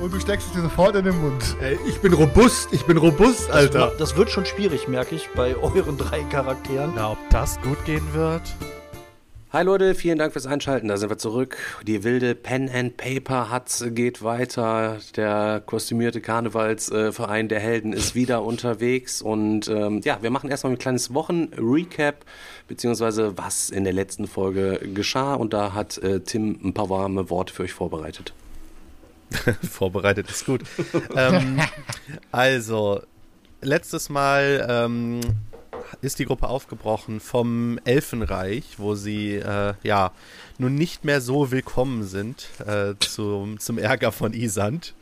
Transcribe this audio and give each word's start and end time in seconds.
Und 0.00 0.14
du 0.14 0.18
steckst 0.18 0.46
es 0.48 0.54
dir 0.54 0.62
sofort 0.62 0.96
in 0.96 1.04
den 1.04 1.20
Mund. 1.20 1.56
Ey, 1.60 1.78
ich 1.86 2.00
bin 2.00 2.14
robust, 2.14 2.72
ich 2.72 2.86
bin 2.86 2.96
robust, 2.96 3.50
Alter. 3.50 3.88
Das, 3.88 3.98
das 3.98 4.16
wird 4.16 4.30
schon 4.30 4.46
schwierig, 4.46 4.88
merke 4.88 5.14
ich, 5.14 5.28
bei 5.36 5.54
euren 5.54 5.98
drei 5.98 6.22
Charakteren. 6.22 6.92
Na, 6.96 7.12
ob 7.12 7.18
das 7.28 7.60
gut 7.60 7.84
gehen 7.84 8.14
wird? 8.14 8.40
Hi 9.52 9.62
Leute, 9.62 9.94
vielen 9.94 10.16
Dank 10.16 10.32
fürs 10.32 10.46
Einschalten. 10.46 10.88
Da 10.88 10.96
sind 10.96 11.10
wir 11.10 11.18
zurück. 11.18 11.58
Die 11.86 12.02
wilde 12.02 12.34
Pen 12.34 12.70
and 12.70 12.96
Paper 12.96 13.50
Hatz 13.50 13.84
geht 13.88 14.22
weiter. 14.22 14.96
Der 15.16 15.60
kostümierte 15.66 16.22
Karnevalsverein 16.22 17.48
der 17.48 17.60
Helden 17.60 17.92
ist 17.92 18.14
wieder 18.14 18.42
unterwegs. 18.44 19.20
Und 19.20 19.68
ähm, 19.68 20.00
ja, 20.02 20.18
wir 20.22 20.30
machen 20.30 20.48
erstmal 20.48 20.72
ein 20.72 20.78
kleines 20.78 21.12
Wochen-Recap, 21.12 22.24
beziehungsweise 22.68 23.36
was 23.36 23.68
in 23.68 23.84
der 23.84 23.92
letzten 23.92 24.26
Folge 24.28 24.80
geschah. 24.94 25.34
Und 25.34 25.52
da 25.52 25.74
hat 25.74 25.98
äh, 25.98 26.20
Tim 26.20 26.58
ein 26.64 26.72
paar 26.72 26.88
warme 26.88 27.28
Worte 27.28 27.52
für 27.52 27.64
euch 27.64 27.74
vorbereitet. 27.74 28.32
vorbereitet 29.70 30.30
ist 30.30 30.46
gut. 30.46 30.62
ähm, 31.16 31.60
also, 32.32 33.02
letztes 33.60 34.08
Mal 34.08 34.66
ähm, 34.68 35.20
ist 36.02 36.18
die 36.18 36.24
Gruppe 36.24 36.48
aufgebrochen 36.48 37.20
vom 37.20 37.78
Elfenreich, 37.84 38.78
wo 38.78 38.94
sie 38.94 39.36
äh, 39.36 39.74
ja 39.82 40.12
nun 40.58 40.74
nicht 40.74 41.04
mehr 41.04 41.20
so 41.20 41.50
willkommen 41.50 42.04
sind 42.04 42.48
äh, 42.66 42.94
zum, 43.00 43.58
zum 43.58 43.78
Ärger 43.78 44.12
von 44.12 44.32
Isand. 44.32 44.94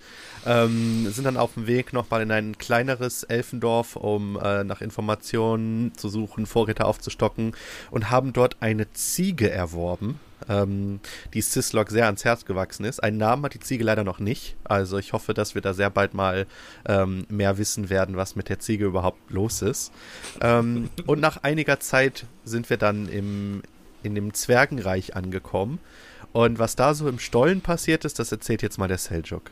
Ähm, 0.46 1.10
sind 1.10 1.24
dann 1.24 1.36
auf 1.36 1.54
dem 1.54 1.66
Weg 1.66 1.92
nochmal 1.92 2.22
in 2.22 2.30
ein 2.30 2.56
kleineres 2.58 3.24
Elfendorf, 3.24 3.96
um 3.96 4.38
äh, 4.40 4.64
nach 4.64 4.80
Informationen 4.80 5.92
zu 5.96 6.08
suchen, 6.08 6.46
Vorräte 6.46 6.84
aufzustocken 6.84 7.54
und 7.90 8.10
haben 8.10 8.32
dort 8.32 8.56
eine 8.60 8.90
Ziege 8.92 9.50
erworben, 9.50 10.20
ähm, 10.48 11.00
die 11.34 11.40
Syslog 11.40 11.90
sehr 11.90 12.06
ans 12.06 12.24
Herz 12.24 12.44
gewachsen 12.44 12.84
ist. 12.84 13.02
Einen 13.02 13.18
Namen 13.18 13.44
hat 13.44 13.54
die 13.54 13.60
Ziege 13.60 13.84
leider 13.84 14.04
noch 14.04 14.18
nicht. 14.18 14.56
Also 14.64 14.98
ich 14.98 15.12
hoffe, 15.12 15.34
dass 15.34 15.54
wir 15.54 15.62
da 15.62 15.74
sehr 15.74 15.90
bald 15.90 16.14
mal 16.14 16.46
ähm, 16.86 17.26
mehr 17.28 17.58
wissen 17.58 17.90
werden, 17.90 18.16
was 18.16 18.36
mit 18.36 18.48
der 18.48 18.58
Ziege 18.58 18.86
überhaupt 18.86 19.30
los 19.30 19.62
ist. 19.62 19.92
Ähm, 20.40 20.90
und 21.06 21.20
nach 21.20 21.42
einiger 21.42 21.80
Zeit 21.80 22.26
sind 22.44 22.70
wir 22.70 22.76
dann 22.76 23.08
im, 23.08 23.62
in 24.02 24.14
dem 24.14 24.34
Zwergenreich 24.34 25.16
angekommen. 25.16 25.78
Und 26.32 26.58
was 26.58 26.76
da 26.76 26.94
so 26.94 27.08
im 27.08 27.18
Stollen 27.18 27.62
passiert 27.62 28.04
ist, 28.04 28.18
das 28.18 28.32
erzählt 28.32 28.62
jetzt 28.62 28.78
mal 28.78 28.88
der 28.88 28.98
Seljuk. 28.98 29.50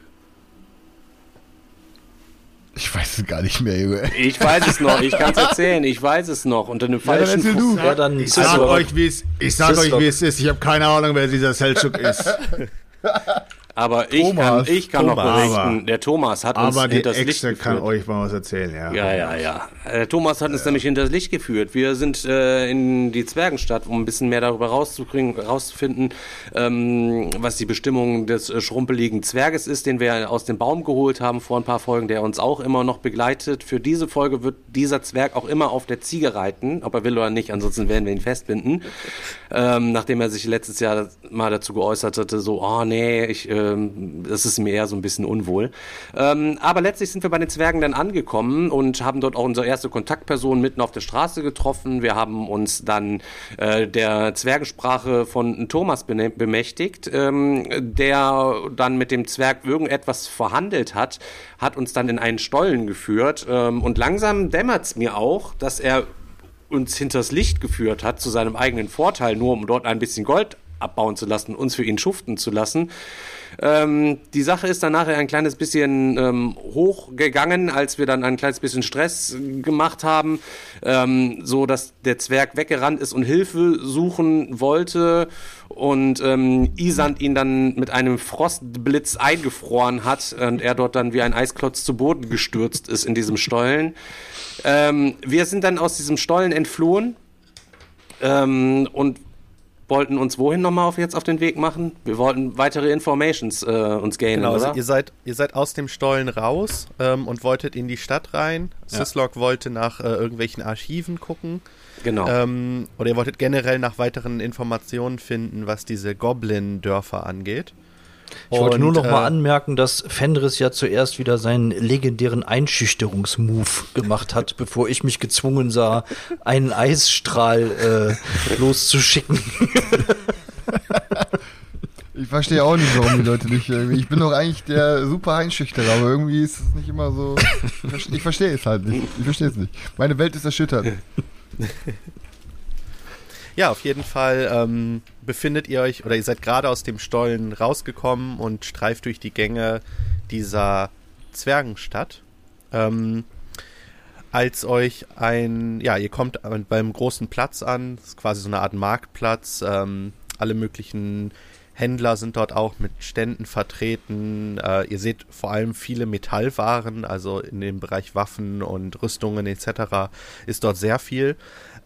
Ich 2.76 2.94
weiß 2.94 3.18
es 3.18 3.26
gar 3.26 3.40
nicht 3.40 3.62
mehr, 3.62 3.78
Junge. 3.80 4.02
Ich 4.18 4.38
weiß 4.38 4.66
es 4.66 4.80
noch, 4.80 5.00
ich 5.00 5.12
kann 5.12 5.32
es 5.32 5.38
erzählen, 5.38 5.82
ich 5.82 6.00
weiß 6.00 6.28
es 6.28 6.44
noch. 6.44 6.68
Unter 6.68 6.86
einem 6.86 7.00
falschen 7.00 7.42
dann 7.42 7.54
erzähl 7.54 7.54
du. 7.54 7.76
Ja, 7.78 7.94
dann 7.94 8.20
Ich 8.20 8.32
sag 8.34 8.58
euch, 8.60 8.94
wie 8.94 9.06
es, 9.06 9.24
ich 9.38 9.56
sag 9.56 9.78
euch, 9.78 9.98
wie 9.98 10.06
es 10.06 10.20
ist. 10.20 10.38
Ich 10.40 10.46
habe 10.48 10.58
keine 10.58 10.86
Ahnung, 10.86 11.14
wer 11.14 11.26
dieser 11.26 11.54
Selchuk 11.54 11.98
ist. 11.98 12.22
Aber 13.74 14.12
ich 14.12 14.22
kann, 14.24 14.36
Thomas. 14.36 14.68
ich 14.68 14.90
kann 14.90 15.06
noch 15.06 15.16
Thomas. 15.16 15.36
berichten, 15.36 15.86
der 15.86 16.00
Thomas 16.00 16.44
hat 16.44 16.58
uns 16.58 16.76
Aber 16.76 16.88
die 16.88 16.96
Licht 16.96 17.06
Exe 17.18 17.54
kann 17.54 17.76
geführt. 17.76 17.82
euch 17.82 18.06
mal 18.06 18.24
was 18.26 18.32
erzählen, 18.32 18.74
ja. 18.74 18.92
Ja, 18.92 19.14
ja, 19.14 19.36
ja. 19.36 19.68
Äh, 19.86 20.06
Thomas 20.06 20.40
hat 20.40 20.50
uns 20.50 20.64
nämlich 20.64 20.82
hinters 20.82 21.10
Licht 21.10 21.30
geführt. 21.30 21.74
Wir 21.74 21.94
sind 21.94 22.24
äh, 22.24 22.68
in 22.68 23.12
die 23.12 23.24
Zwergenstadt, 23.24 23.86
um 23.86 24.00
ein 24.00 24.04
bisschen 24.04 24.28
mehr 24.28 24.40
darüber 24.40 24.66
rauszukriegen, 24.66 25.38
rauszufinden, 25.38 26.12
ähm, 26.54 27.30
was 27.38 27.56
die 27.56 27.66
Bestimmung 27.66 28.26
des 28.26 28.50
äh, 28.50 28.60
schrumpeligen 28.60 29.22
Zwerges 29.22 29.66
ist, 29.66 29.86
den 29.86 30.00
wir 30.00 30.30
aus 30.30 30.44
dem 30.44 30.58
Baum 30.58 30.82
geholt 30.82 31.20
haben 31.20 31.40
vor 31.40 31.58
ein 31.58 31.62
paar 31.62 31.78
Folgen, 31.78 32.08
der 32.08 32.22
uns 32.22 32.38
auch 32.38 32.60
immer 32.60 32.84
noch 32.84 32.98
begleitet. 32.98 33.62
Für 33.62 33.78
diese 33.80 34.08
Folge 34.08 34.42
wird 34.42 34.56
dieser 34.68 35.02
Zwerg 35.02 35.36
auch 35.36 35.46
immer 35.46 35.70
auf 35.70 35.86
der 35.86 36.00
Ziege 36.00 36.34
reiten, 36.34 36.82
ob 36.82 36.94
er 36.94 37.04
will 37.04 37.16
oder 37.16 37.30
nicht, 37.30 37.52
ansonsten 37.52 37.88
werden 37.88 38.06
wir 38.06 38.12
ihn 38.12 38.20
festbinden. 38.20 38.82
Ähm, 39.50 39.92
nachdem 39.92 40.20
er 40.20 40.30
sich 40.30 40.44
letztes 40.46 40.80
Jahr 40.80 41.08
mal 41.30 41.50
dazu 41.50 41.74
geäußert 41.74 42.18
hatte, 42.18 42.40
so, 42.40 42.62
oh 42.62 42.84
nee, 42.84 43.24
ich, 43.26 43.48
ähm, 43.48 44.24
das 44.28 44.46
ist 44.46 44.58
mir 44.58 44.72
eher 44.72 44.86
so 44.86 44.96
ein 44.96 45.02
bisschen 45.02 45.24
unwohl. 45.24 45.70
Ähm, 46.16 46.58
aber 46.60 46.80
letztlich 46.80 47.10
sind 47.10 47.22
wir 47.22 47.30
bei 47.30 47.38
den 47.38 47.48
Zwergen 47.48 47.80
dann 47.80 47.94
angekommen 47.94 48.70
und 48.70 49.02
haben 49.02 49.20
dort 49.20 49.36
auch 49.36 49.44
unsere 49.44 49.66
erste 49.76 49.90
Kontaktperson 49.90 50.58
mitten 50.58 50.80
auf 50.80 50.90
der 50.90 51.02
Straße 51.02 51.42
getroffen. 51.42 52.00
Wir 52.00 52.14
haben 52.14 52.48
uns 52.48 52.82
dann 52.82 53.20
äh, 53.58 53.86
der 53.86 54.34
Zwergensprache 54.34 55.26
von 55.26 55.68
Thomas 55.68 56.04
bemächtigt, 56.04 57.10
ähm, 57.12 57.66
der 57.78 58.54
dann 58.74 58.96
mit 58.96 59.10
dem 59.10 59.26
Zwerg 59.26 59.66
irgendetwas 59.66 60.28
verhandelt 60.28 60.94
hat, 60.94 61.18
hat 61.58 61.76
uns 61.76 61.92
dann 61.92 62.08
in 62.08 62.18
einen 62.18 62.38
Stollen 62.38 62.86
geführt 62.86 63.46
ähm, 63.50 63.82
und 63.82 63.98
langsam 63.98 64.48
dämmert's 64.48 64.96
mir 64.96 65.14
auch, 65.14 65.52
dass 65.52 65.78
er 65.78 66.06
uns 66.70 66.96
hinters 66.96 67.30
Licht 67.30 67.60
geführt 67.60 68.02
hat, 68.02 68.18
zu 68.18 68.30
seinem 68.30 68.56
eigenen 68.56 68.88
Vorteil, 68.88 69.36
nur 69.36 69.52
um 69.52 69.66
dort 69.66 69.84
ein 69.84 69.98
bisschen 69.98 70.24
Gold 70.24 70.56
abbauen 70.78 71.16
zu 71.16 71.26
lassen, 71.26 71.54
uns 71.54 71.74
für 71.74 71.84
ihn 71.84 71.98
schuften 71.98 72.38
zu 72.38 72.50
lassen. 72.50 72.90
Ähm, 73.60 74.18
die 74.34 74.42
Sache 74.42 74.66
ist 74.66 74.82
dann 74.82 74.92
nachher 74.92 75.16
ein 75.16 75.26
kleines 75.26 75.56
bisschen 75.56 76.18
ähm, 76.18 76.56
hochgegangen, 76.56 77.70
als 77.70 77.98
wir 77.98 78.06
dann 78.06 78.24
ein 78.24 78.36
kleines 78.36 78.60
bisschen 78.60 78.82
Stress 78.82 79.36
gemacht 79.62 80.04
haben, 80.04 80.40
ähm, 80.82 81.40
so 81.42 81.66
dass 81.66 81.94
der 82.04 82.18
Zwerg 82.18 82.56
weggerannt 82.56 83.00
ist 83.00 83.12
und 83.12 83.22
Hilfe 83.22 83.78
suchen 83.80 84.60
wollte 84.60 85.28
und 85.68 86.20
ähm, 86.22 86.72
Isand 86.76 87.20
ihn 87.20 87.34
dann 87.34 87.74
mit 87.76 87.90
einem 87.90 88.18
Frostblitz 88.18 89.16
eingefroren 89.16 90.04
hat 90.04 90.34
und 90.38 90.60
er 90.60 90.74
dort 90.74 90.94
dann 90.96 91.12
wie 91.12 91.22
ein 91.22 91.34
Eisklotz 91.34 91.84
zu 91.84 91.96
Boden 91.96 92.28
gestürzt 92.28 92.88
ist 92.88 93.04
in 93.04 93.14
diesem 93.14 93.36
Stollen. 93.36 93.94
Ähm, 94.64 95.16
wir 95.26 95.46
sind 95.46 95.64
dann 95.64 95.78
aus 95.78 95.96
diesem 95.96 96.16
Stollen 96.16 96.52
entflohen 96.52 97.16
ähm, 98.22 98.88
und 98.92 99.18
wollten 99.88 100.18
uns 100.18 100.38
wohin 100.38 100.60
nochmal 100.60 100.88
auf 100.88 100.98
jetzt 100.98 101.14
auf 101.14 101.24
den 101.24 101.40
Weg 101.40 101.56
machen? 101.56 101.92
Wir 102.04 102.18
wollten 102.18 102.58
weitere 102.58 102.90
Informations 102.90 103.62
äh, 103.62 103.66
uns 103.66 104.18
gainen, 104.18 104.36
Genau, 104.42 104.52
also 104.52 104.66
oder? 104.66 104.76
ihr 104.76 104.82
seid, 104.82 105.12
ihr 105.24 105.34
seid 105.34 105.54
aus 105.54 105.74
dem 105.74 105.88
Stollen 105.88 106.28
raus 106.28 106.86
ähm, 106.98 107.28
und 107.28 107.44
wolltet 107.44 107.76
in 107.76 107.86
die 107.88 107.96
Stadt 107.96 108.34
rein. 108.34 108.70
Ja. 108.90 108.98
Syslog 109.04 109.36
wollte 109.36 109.70
nach 109.70 110.00
äh, 110.00 110.04
irgendwelchen 110.04 110.62
Archiven 110.62 111.20
gucken. 111.20 111.60
genau. 112.02 112.26
Ähm, 112.28 112.88
oder 112.98 113.10
ihr 113.10 113.16
wolltet 113.16 113.38
generell 113.38 113.78
nach 113.78 113.98
weiteren 113.98 114.40
Informationen 114.40 115.18
finden, 115.18 115.66
was 115.66 115.84
diese 115.84 116.14
Goblin-Dörfer 116.14 117.26
angeht. 117.26 117.72
Ich 118.50 118.58
wollte 118.58 118.76
Und, 118.76 118.82
nur 118.82 118.92
noch 118.92 119.04
mal 119.04 119.22
äh, 119.22 119.26
anmerken, 119.26 119.76
dass 119.76 120.04
Fenris 120.06 120.58
ja 120.58 120.70
zuerst 120.70 121.18
wieder 121.18 121.38
seinen 121.38 121.70
legendären 121.70 122.42
Einschüchterungsmove 122.42 123.86
gemacht 123.94 124.34
hat, 124.34 124.56
bevor 124.56 124.88
ich 124.88 125.04
mich 125.04 125.18
gezwungen 125.18 125.70
sah, 125.70 126.04
einen 126.44 126.72
Eisstrahl 126.72 128.18
äh, 128.18 128.60
loszuschicken. 128.60 129.38
Ich 132.18 132.28
verstehe 132.28 132.64
auch 132.64 132.78
nicht, 132.78 132.96
warum 132.98 133.18
die 133.18 133.28
Leute 133.28 133.46
nicht 133.46 133.68
irgendwie. 133.68 133.98
Ich 133.98 134.08
bin 134.08 134.20
doch 134.20 134.32
eigentlich 134.32 134.64
der 134.64 135.06
super 135.06 135.34
Einschüchterer, 135.34 135.92
aber 135.98 136.08
irgendwie 136.08 136.42
ist 136.42 136.60
es 136.60 136.74
nicht 136.74 136.88
immer 136.88 137.12
so. 137.12 137.36
Ich 138.10 138.22
verstehe 138.22 138.54
es 138.54 138.64
halt 138.64 138.86
nicht. 138.86 139.06
Ich 139.18 139.24
verstehe 139.24 139.48
es 139.48 139.56
nicht. 139.56 139.70
Meine 139.98 140.16
Welt 140.16 140.34
ist 140.34 140.46
erschüttert. 140.46 140.86
Ja, 143.56 143.70
auf 143.70 143.80
jeden 143.84 144.04
Fall 144.04 144.50
ähm, 144.52 145.00
befindet 145.22 145.66
ihr 145.66 145.80
euch 145.80 146.04
oder 146.04 146.14
ihr 146.14 146.22
seid 146.22 146.42
gerade 146.42 146.68
aus 146.68 146.82
dem 146.82 146.98
Stollen 146.98 147.54
rausgekommen 147.54 148.38
und 148.38 148.66
streift 148.66 149.06
durch 149.06 149.18
die 149.18 149.30
Gänge 149.30 149.80
dieser 150.30 150.90
Zwergenstadt. 151.32 152.22
Ähm, 152.70 153.24
als 154.30 154.66
euch 154.66 155.06
ein, 155.16 155.80
ja, 155.80 155.96
ihr 155.96 156.10
kommt 156.10 156.38
beim 156.68 156.92
großen 156.92 157.28
Platz 157.28 157.62
an, 157.62 157.96
das 157.96 158.08
ist 158.08 158.16
quasi 158.18 158.42
so 158.42 158.48
eine 158.48 158.60
Art 158.60 158.74
Marktplatz, 158.74 159.64
ähm, 159.66 160.12
alle 160.36 160.52
möglichen 160.52 161.32
Händler 161.72 162.18
sind 162.18 162.36
dort 162.36 162.52
auch 162.52 162.78
mit 162.78 162.92
Ständen 162.98 163.46
vertreten. 163.46 164.58
Äh, 164.58 164.84
ihr 164.84 164.98
seht 164.98 165.26
vor 165.30 165.52
allem 165.52 165.74
viele 165.74 166.04
Metallwaren, 166.04 167.06
also 167.06 167.40
in 167.40 167.60
dem 167.60 167.80
Bereich 167.80 168.14
Waffen 168.14 168.62
und 168.62 169.02
Rüstungen 169.02 169.46
etc. 169.46 170.10
ist 170.46 170.64
dort 170.64 170.76
sehr 170.76 170.98
viel. 170.98 171.36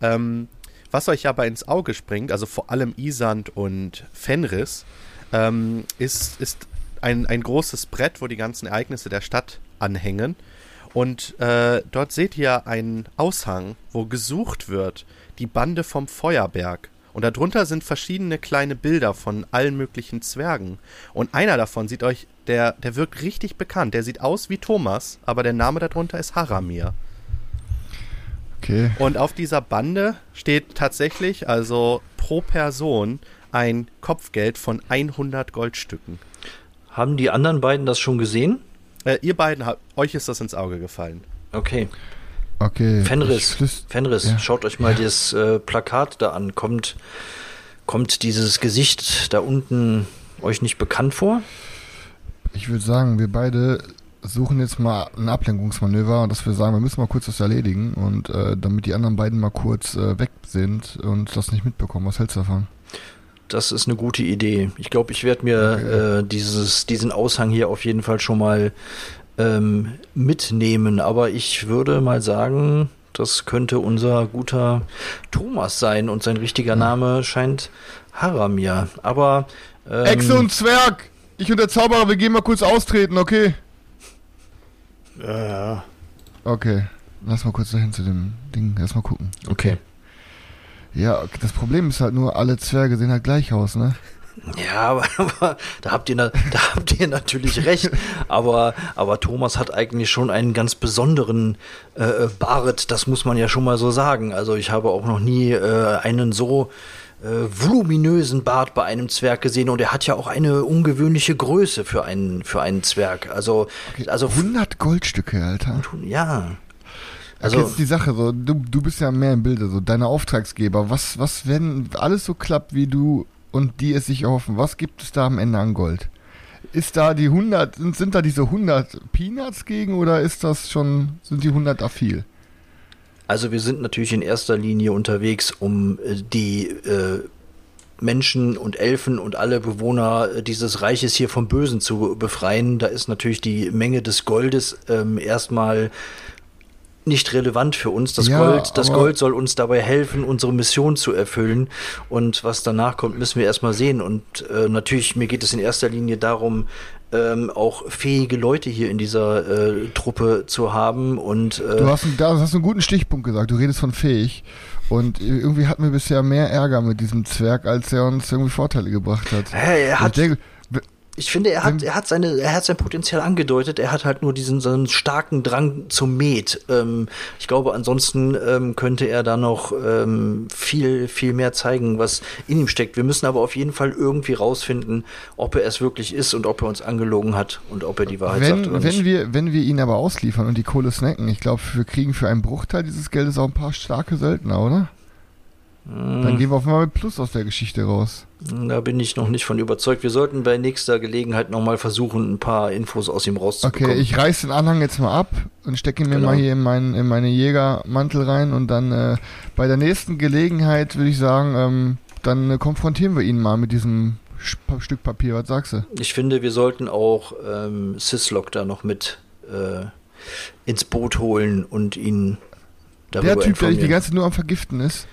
Ähm, 0.00 0.49
was 0.90 1.08
euch 1.08 1.26
aber 1.26 1.46
ins 1.46 1.66
Auge 1.66 1.94
springt, 1.94 2.32
also 2.32 2.46
vor 2.46 2.70
allem 2.70 2.94
Isand 2.96 3.56
und 3.56 4.04
Fenris, 4.12 4.84
ähm, 5.32 5.84
ist, 5.98 6.40
ist 6.40 6.66
ein, 7.00 7.26
ein 7.26 7.42
großes 7.42 7.87
Brett, 7.87 8.20
wo 8.20 8.26
die 8.26 8.37
ganzen 8.37 8.66
Ereignisse 8.66 9.08
der 9.08 9.20
Stadt 9.20 9.60
anhängen. 9.78 10.37
Und 10.92 11.38
äh, 11.38 11.82
dort 11.90 12.12
seht 12.12 12.37
ihr 12.37 12.66
einen 12.66 13.06
Aushang, 13.16 13.76
wo 13.92 14.06
gesucht 14.06 14.69
wird, 14.69 15.06
die 15.38 15.46
Bande 15.46 15.84
vom 15.84 16.08
Feuerberg. 16.08 16.90
Und 17.12 17.25
darunter 17.25 17.66
sind 17.66 17.82
verschiedene 17.84 18.38
kleine 18.38 18.76
Bilder 18.76 19.14
von 19.14 19.46
allen 19.50 19.76
möglichen 19.76 20.22
Zwergen. 20.22 20.78
Und 21.12 21.34
einer 21.34 21.56
davon 21.56 21.88
sieht 21.88 22.02
euch, 22.02 22.26
der, 22.46 22.72
der 22.72 22.96
wirkt 22.96 23.22
richtig 23.22 23.56
bekannt. 23.56 23.94
Der 23.94 24.02
sieht 24.02 24.20
aus 24.20 24.48
wie 24.48 24.58
Thomas, 24.58 25.19
aber 25.26 25.43
der 25.43 25.52
Name 25.52 25.81
darunter 25.81 26.19
ist 26.19 26.34
Haramir. 26.34 26.94
Okay. 28.62 28.90
Und 28.98 29.16
auf 29.16 29.32
dieser 29.32 29.60
Bande 29.60 30.16
steht 30.34 30.74
tatsächlich, 30.74 31.48
also 31.48 32.02
pro 32.16 32.40
Person, 32.42 33.18
ein 33.52 33.88
Kopfgeld 34.00 34.58
von 34.58 34.82
100 34.88 35.52
Goldstücken. 35.52 36.18
Haben 36.90 37.16
die 37.16 37.30
anderen 37.30 37.60
beiden 37.60 37.86
das 37.86 37.98
schon 37.98 38.18
gesehen? 38.18 38.60
Äh, 39.04 39.18
ihr 39.22 39.34
beiden, 39.36 39.64
habt- 39.64 39.80
euch 39.96 40.14
ist 40.14 40.28
das 40.28 40.40
ins 40.40 40.54
Auge 40.54 40.78
gefallen. 40.78 41.22
Okay. 41.52 41.88
Okay. 42.58 43.02
Fenris, 43.04 43.56
Fenris, 43.88 44.24
Ja. 44.24 44.38
schaut 44.38 44.64
euch 44.66 44.78
mal 44.78 44.94
das 44.94 45.32
äh, 45.32 45.58
Plakat 45.58 46.20
da 46.20 46.32
an. 46.32 46.54
Kommt, 46.54 46.96
kommt 47.86 48.22
dieses 48.22 48.60
Gesicht 48.60 49.32
da 49.32 49.38
unten 49.38 50.06
euch 50.42 50.60
nicht 50.60 50.76
bekannt 50.76 51.14
vor? 51.14 51.42
Ich 52.52 52.68
würde 52.68 52.84
sagen, 52.84 53.18
wir 53.18 53.28
beide 53.28 53.82
suchen 54.22 54.61
jetzt 54.61 54.78
mal 54.78 55.08
ein 55.17 55.28
Ablenkungsmanöver, 55.28 56.26
dass 56.28 56.44
wir 56.46 56.52
sagen, 56.52 56.75
wir 56.75 56.81
müssen 56.81 57.00
mal 57.00 57.06
kurz 57.06 57.26
das 57.26 57.40
erledigen 57.40 57.94
und 57.94 58.28
äh, 58.31 58.56
damit 58.56 58.87
die 58.87 58.94
anderen 58.94 59.17
beiden 59.17 59.40
mal 59.40 59.50
kurz 59.50 59.94
äh, 59.96 60.19
weg 60.19 60.31
sind 60.46 60.99
und 61.02 61.34
das 61.37 61.52
nicht 61.52 61.64
mitbekommen. 61.64 62.06
Was 62.06 62.19
hältst 62.19 62.37
du 62.37 62.40
davon? 62.40 62.67
Das 63.49 63.72
ist 63.72 63.88
eine 63.88 63.96
gute 63.96 64.22
Idee. 64.22 64.70
Ich 64.76 64.90
glaube, 64.90 65.12
ich 65.12 65.25
werde 65.25 65.44
mir 65.44 65.78
Okay. 65.81 66.19
äh, 66.19 66.22
dieses, 66.22 66.87
diesen 66.87 67.11
Aushang 67.12 67.50
hier 67.50 67.69
auf 67.69 67.84
jeden 67.84 68.02
Fall 68.02 68.20
schon 68.20 68.38
mal 68.38 68.72
ähm, 69.38 69.93
mitnehmen. 70.14 71.00
Aber 71.00 71.31
ich 71.31 71.67
würde 71.67 72.00
mal 72.00 72.22
sagen, 72.22 72.90
das 73.12 73.46
könnte 73.46 73.81
unser 73.81 74.26
guter 74.26 74.82
Thomas 75.32 75.81
sein 75.81 76.08
und 76.08 76.22
sein 76.22 76.37
richtiger 76.37 76.76
Name 76.76 77.25
scheint 77.25 77.70
Haramir. 78.12 78.88
Aber 79.02 79.46
ähm, 79.90 80.05
Echse 80.05 80.38
und 80.38 80.52
Zwerg! 80.52 81.11
Ich 81.38 81.50
und 81.50 81.58
der 81.58 81.69
Zauberer, 81.69 82.06
wir 82.06 82.17
gehen 82.17 82.32
mal 82.32 82.43
kurz 82.43 82.62
austreten, 82.62 83.17
okay? 83.17 83.55
Ja, 85.22 85.46
ja. 85.46 85.84
Okay. 86.44 86.84
Lass 87.26 87.44
mal 87.44 87.52
kurz 87.52 87.70
dahin 87.70 87.93
zu 87.93 88.02
dem 88.02 88.32
Ding. 88.55 88.76
Erstmal 88.78 89.02
gucken. 89.02 89.31
okay. 89.49 89.76
Ja, 90.93 91.22
das 91.40 91.52
Problem 91.52 91.88
ist 91.90 92.00
halt 92.00 92.14
nur, 92.14 92.34
alle 92.34 92.56
Zwerge 92.56 92.96
sehen 92.96 93.12
halt 93.12 93.22
gleich 93.22 93.52
aus, 93.52 93.76
ne? 93.76 93.94
Ja, 94.56 94.81
aber, 94.90 95.05
aber 95.19 95.56
da 95.82 95.90
habt 95.90 96.08
ihr 96.08 96.17
da 96.17 96.31
habt 96.75 96.99
ihr 96.99 97.08
natürlich 97.08 97.64
recht. 97.67 97.90
Aber 98.28 98.75
aber 98.96 99.20
Thomas 99.20 99.58
hat 99.58 99.72
eigentlich 99.72 100.11
schon 100.11 100.31
einen 100.31 100.52
ganz 100.52 100.75
besonderen 100.75 101.56
äh, 101.94 102.28
Bart. 102.38 102.90
Das 102.90 103.06
muss 103.06 103.25
man 103.25 103.37
ja 103.37 103.49
schon 103.49 103.64
mal 103.64 103.78
so 103.78 103.90
sagen. 103.90 104.32
Also 104.32 104.56
ich 104.56 104.70
habe 104.70 104.90
auch 104.90 105.05
noch 105.05 105.20
nie 105.20 105.52
äh, 105.52 105.99
einen 105.99 106.32
so 106.32 106.70
äh, 107.22 107.46
voluminösen 107.50 108.44
Bart 108.44 108.75
bei 108.75 108.84
einem 108.84 109.08
Zwerg 109.08 109.43
gesehen 109.43 109.69
und 109.69 109.81
er 109.81 109.93
hat 109.93 110.06
ja 110.06 110.14
auch 110.14 110.26
eine 110.26 110.64
ungewöhnliche 110.64 111.37
Größe 111.37 111.84
für 111.84 112.05
einen 112.05 112.44
für 112.44 112.62
einen 112.62 112.82
Zwerg. 112.82 113.31
Also 113.31 113.69
also 114.06 114.28
100 114.28 114.78
Goldstücke, 114.78 115.44
Alter. 115.44 115.81
ja. 116.05 116.56
Also 117.40 117.56
Also 117.56 117.69
jetzt 117.69 117.78
die 117.78 117.84
Sache 117.84 118.14
so, 118.14 118.32
du, 118.32 118.55
du 118.55 118.82
bist 118.82 119.00
ja 119.00 119.11
mehr 119.11 119.32
im 119.32 119.43
Bilde, 119.43 119.69
so 119.69 119.81
deine 119.81 120.06
Auftragsgeber. 120.06 120.90
Was, 120.90 121.19
was, 121.19 121.46
wenn 121.46 121.88
alles 121.94 122.25
so 122.25 122.34
klappt, 122.34 122.75
wie 122.75 122.87
du 122.87 123.26
und 123.50 123.81
die 123.81 123.94
es 123.94 124.06
sich 124.06 124.22
erhoffen, 124.25 124.56
was 124.56 124.76
gibt 124.76 125.02
es 125.02 125.12
da 125.12 125.26
am 125.26 125.38
Ende 125.38 125.58
an 125.58 125.75
Gold? 125.75 126.11
Ist 126.72 126.96
da 126.96 127.14
die 127.14 127.26
100, 127.26 127.76
sind, 127.76 127.96
sind 127.96 128.14
da 128.14 128.22
diese 128.22 128.43
100 128.43 129.12
Peanuts 129.12 129.64
gegen 129.64 129.94
oder 129.94 130.20
ist 130.20 130.44
das 130.44 130.70
schon, 130.70 131.19
sind 131.22 131.43
die 131.43 131.49
100 131.49 131.81
da 131.81 131.88
viel? 131.88 132.25
Also 133.31 133.53
wir 133.53 133.61
sind 133.61 133.81
natürlich 133.81 134.12
in 134.12 134.23
erster 134.23 134.59
Linie 134.59 134.91
unterwegs, 134.91 135.53
um 135.53 136.00
äh, 136.00 136.17
die 136.32 136.67
äh, 136.67 137.21
Menschen 138.00 138.56
und 138.56 138.81
Elfen 138.81 139.21
und 139.21 139.37
alle 139.37 139.61
Bewohner 139.61 140.29
äh, 140.35 140.43
dieses 140.43 140.82
Reiches 140.82 141.15
hier 141.15 141.29
vom 141.29 141.47
Bösen 141.47 141.81
zu 141.81 142.17
befreien. 142.19 142.81
Da 142.81 142.88
ist 142.88 143.06
natürlich 143.06 143.41
die 143.41 143.71
Menge 143.71 144.03
des 144.03 144.25
Goldes 144.25 144.79
ähm, 144.88 145.17
erstmal 145.17 145.93
nicht 147.05 147.32
relevant 147.32 147.77
für 147.77 147.91
uns. 147.91 148.15
Das 148.15 148.27
Ja, 148.27 148.38
Gold, 148.38 148.73
das 148.75 148.93
Gold 148.93 149.17
soll 149.17 149.32
uns 149.32 149.55
dabei 149.55 149.81
helfen, 149.81 150.25
unsere 150.25 150.53
Mission 150.53 150.97
zu 150.97 151.12
erfüllen. 151.12 151.69
Und 152.09 152.43
was 152.43 152.65
danach 152.65 152.97
kommt, 152.97 153.17
müssen 153.17 153.38
wir 153.38 153.47
erstmal 153.47 153.75
sehen. 153.75 154.00
Und 154.00 154.44
äh, 154.50 154.69
natürlich, 154.69 155.15
mir 155.15 155.29
geht 155.29 155.44
es 155.44 155.53
in 155.53 155.61
erster 155.61 155.88
Linie 155.88 156.17
darum, 156.17 156.67
ähm, 157.12 157.50
auch 157.50 157.90
fähige 157.90 158.36
Leute 158.36 158.70
hier 158.70 158.90
in 158.90 158.98
dieser 158.98 159.48
äh, 159.48 159.88
Truppe 159.94 160.44
zu 160.46 160.72
haben. 160.72 161.18
Und 161.18 161.58
äh, 161.60 161.76
Du 161.76 161.86
hast, 161.86 162.04
einen, 162.04 162.16
da 162.16 162.38
hast 162.38 162.54
einen 162.54 162.62
guten 162.62 162.82
Stichpunkt 162.82 163.24
gesagt, 163.24 163.50
du 163.50 163.56
redest 163.56 163.80
von 163.80 163.92
fähig. 163.92 164.44
Und 164.88 165.20
irgendwie 165.20 165.68
hatten 165.68 165.84
wir 165.84 165.90
bisher 165.90 166.22
mehr 166.22 166.50
Ärger 166.50 166.80
mit 166.80 167.00
diesem 167.00 167.24
Zwerg, 167.24 167.64
als 167.64 167.92
er 167.92 168.06
uns 168.06 168.30
irgendwie 168.32 168.50
Vorteile 168.50 168.90
gebracht 168.90 169.30
hat. 169.30 169.52
Hä, 169.52 169.86
er 169.86 170.00
hat, 170.00 170.16
denke, 170.16 170.36
Ich 171.20 171.31
finde, 171.31 171.50
er 171.50 171.64
hat, 171.64 171.81
Wenn- 171.82 171.87
er 171.87 171.94
hat 171.94 172.08
seine, 172.08 172.40
er 172.40 172.55
hat 172.55 172.64
sein 172.64 172.76
Potenzial 172.76 173.20
angedeutet. 173.20 173.78
Er 173.78 173.93
hat 173.93 174.05
halt 174.06 174.22
nur 174.22 174.32
diesen 174.32 174.61
so 174.61 174.70
einen 174.70 174.87
starken 174.87 175.43
Drang 175.43 175.84
zum 175.90 176.17
Met. 176.17 176.62
Ähm, 176.70 177.08
ich 177.38 177.46
glaube, 177.46 177.75
ansonsten 177.75 178.34
ähm, 178.34 178.75
könnte 178.75 179.05
er 179.05 179.22
da 179.22 179.37
noch 179.37 179.72
ähm, 179.72 180.49
viel, 180.55 181.08
viel 181.08 181.34
mehr 181.34 181.52
zeigen, 181.52 181.99
was 181.99 182.22
in 182.49 182.61
ihm 182.61 182.69
steckt. 182.69 182.96
Wir 182.96 183.05
müssen 183.05 183.26
aber 183.26 183.40
auf 183.40 183.55
jeden 183.55 183.72
Fall 183.72 183.90
irgendwie 183.90 184.32
rausfinden, 184.32 185.05
ob 185.37 185.56
er 185.56 185.64
es 185.67 185.82
wirklich 185.82 186.14
ist 186.14 186.32
und 186.32 186.46
ob 186.46 186.62
er 186.62 186.69
uns 186.69 186.81
angelogen 186.81 187.37
hat 187.37 187.61
und 187.69 187.84
ob 187.84 188.00
er 188.00 188.06
die 188.06 188.19
Wahrheit 188.20 188.46
sagt 188.46 188.67
oder 188.67 188.72
wenn, 188.76 188.82
wenn, 188.82 188.88
nicht. 188.88 189.05
wir, 189.05 189.34
wenn 189.34 189.52
wir 189.52 189.61
ihn 189.62 189.78
aber 189.78 189.96
ausliefern 189.96 190.46
und 190.46 190.56
die 190.56 190.62
Kohle 190.62 190.90
snacken, 190.90 191.28
ich 191.28 191.40
glaube, 191.40 191.61
wir 191.75 191.84
kriegen 191.84 192.14
für 192.14 192.28
einen 192.28 192.40
Bruchteil 192.40 192.82
dieses 192.82 193.11
Geldes 193.11 193.37
auch 193.37 193.44
ein 193.49 193.52
paar 193.52 193.72
starke 193.75 194.17
Söldner, 194.17 194.61
oder? 194.61 194.88
Hm. 195.92 196.22
Dann 196.22 196.38
gehen 196.38 196.50
wir 196.50 196.56
auf 196.56 196.66
einmal 196.66 196.82
mit 196.87 196.94
Plus 196.94 197.19
aus 197.19 197.32
der 197.32 197.44
Geschichte 197.44 197.82
raus. 197.84 198.26
Da 198.40 198.81
bin 198.81 199.00
ich 199.00 199.16
noch 199.16 199.28
nicht 199.28 199.44
von 199.44 199.58
überzeugt. 199.58 200.02
Wir 200.02 200.10
sollten 200.10 200.44
bei 200.44 200.56
nächster 200.56 201.00
Gelegenheit 201.00 201.50
nochmal 201.50 201.78
versuchen, 201.78 202.32
ein 202.32 202.38
paar 202.38 202.70
Infos 202.70 203.08
aus 203.08 203.26
ihm 203.26 203.37
rauszubekommen. 203.37 203.90
Okay, 203.90 204.00
ich 204.00 204.16
reiß 204.16 204.42
den 204.42 204.52
Anhang 204.52 204.81
jetzt 204.81 204.98
mal 205.00 205.12
ab 205.12 205.31
und 205.64 205.78
stecke 205.78 206.04
ihn 206.04 206.08
mir 206.08 206.16
Genau. 206.16 206.28
mal 206.28 206.37
hier 206.37 206.52
in, 206.52 206.62
meinen, 206.62 206.94
in 206.94 207.06
meine 207.06 207.28
Jägermantel 207.28 208.22
rein 208.22 208.52
und 208.52 208.69
dann 208.69 208.92
äh, 208.92 209.16
bei 209.56 209.66
der 209.66 209.76
nächsten 209.76 210.16
Gelegenheit 210.16 210.96
würde 210.96 211.10
ich 211.10 211.19
sagen, 211.19 211.54
ähm, 211.56 211.98
dann 212.22 212.50
äh, 212.50 212.58
konfrontieren 212.58 213.16
wir 213.16 213.22
ihn 213.22 213.40
mal 213.40 213.56
mit 213.56 213.72
diesem 213.72 214.16
Stück 214.38 215.02
Papier. 215.02 215.34
Was 215.34 215.48
sagst 215.48 215.72
du? 215.72 215.84
Ich 215.98 216.14
finde, 216.14 216.40
wir 216.40 216.50
sollten 216.52 216.88
auch 216.88 217.32
ähm, 217.46 217.98
Syslok 217.98 218.52
da 218.52 218.64
noch 218.64 218.84
mit 218.84 219.19
äh, 219.50 219.86
ins 220.64 220.84
Boot 220.84 221.19
holen 221.19 221.64
und 221.64 221.96
ihn 221.96 222.38
darüber 223.10 223.34
Der 223.34 223.44
Typ, 223.44 223.58
der 223.58 223.70
dich 223.70 223.81
die 223.81 223.88
ganze 223.88 224.08
Zeit 224.08 224.14
nur 224.14 224.25
am 224.25 224.32
Vergiften 224.32 224.81
ist. 224.81 225.06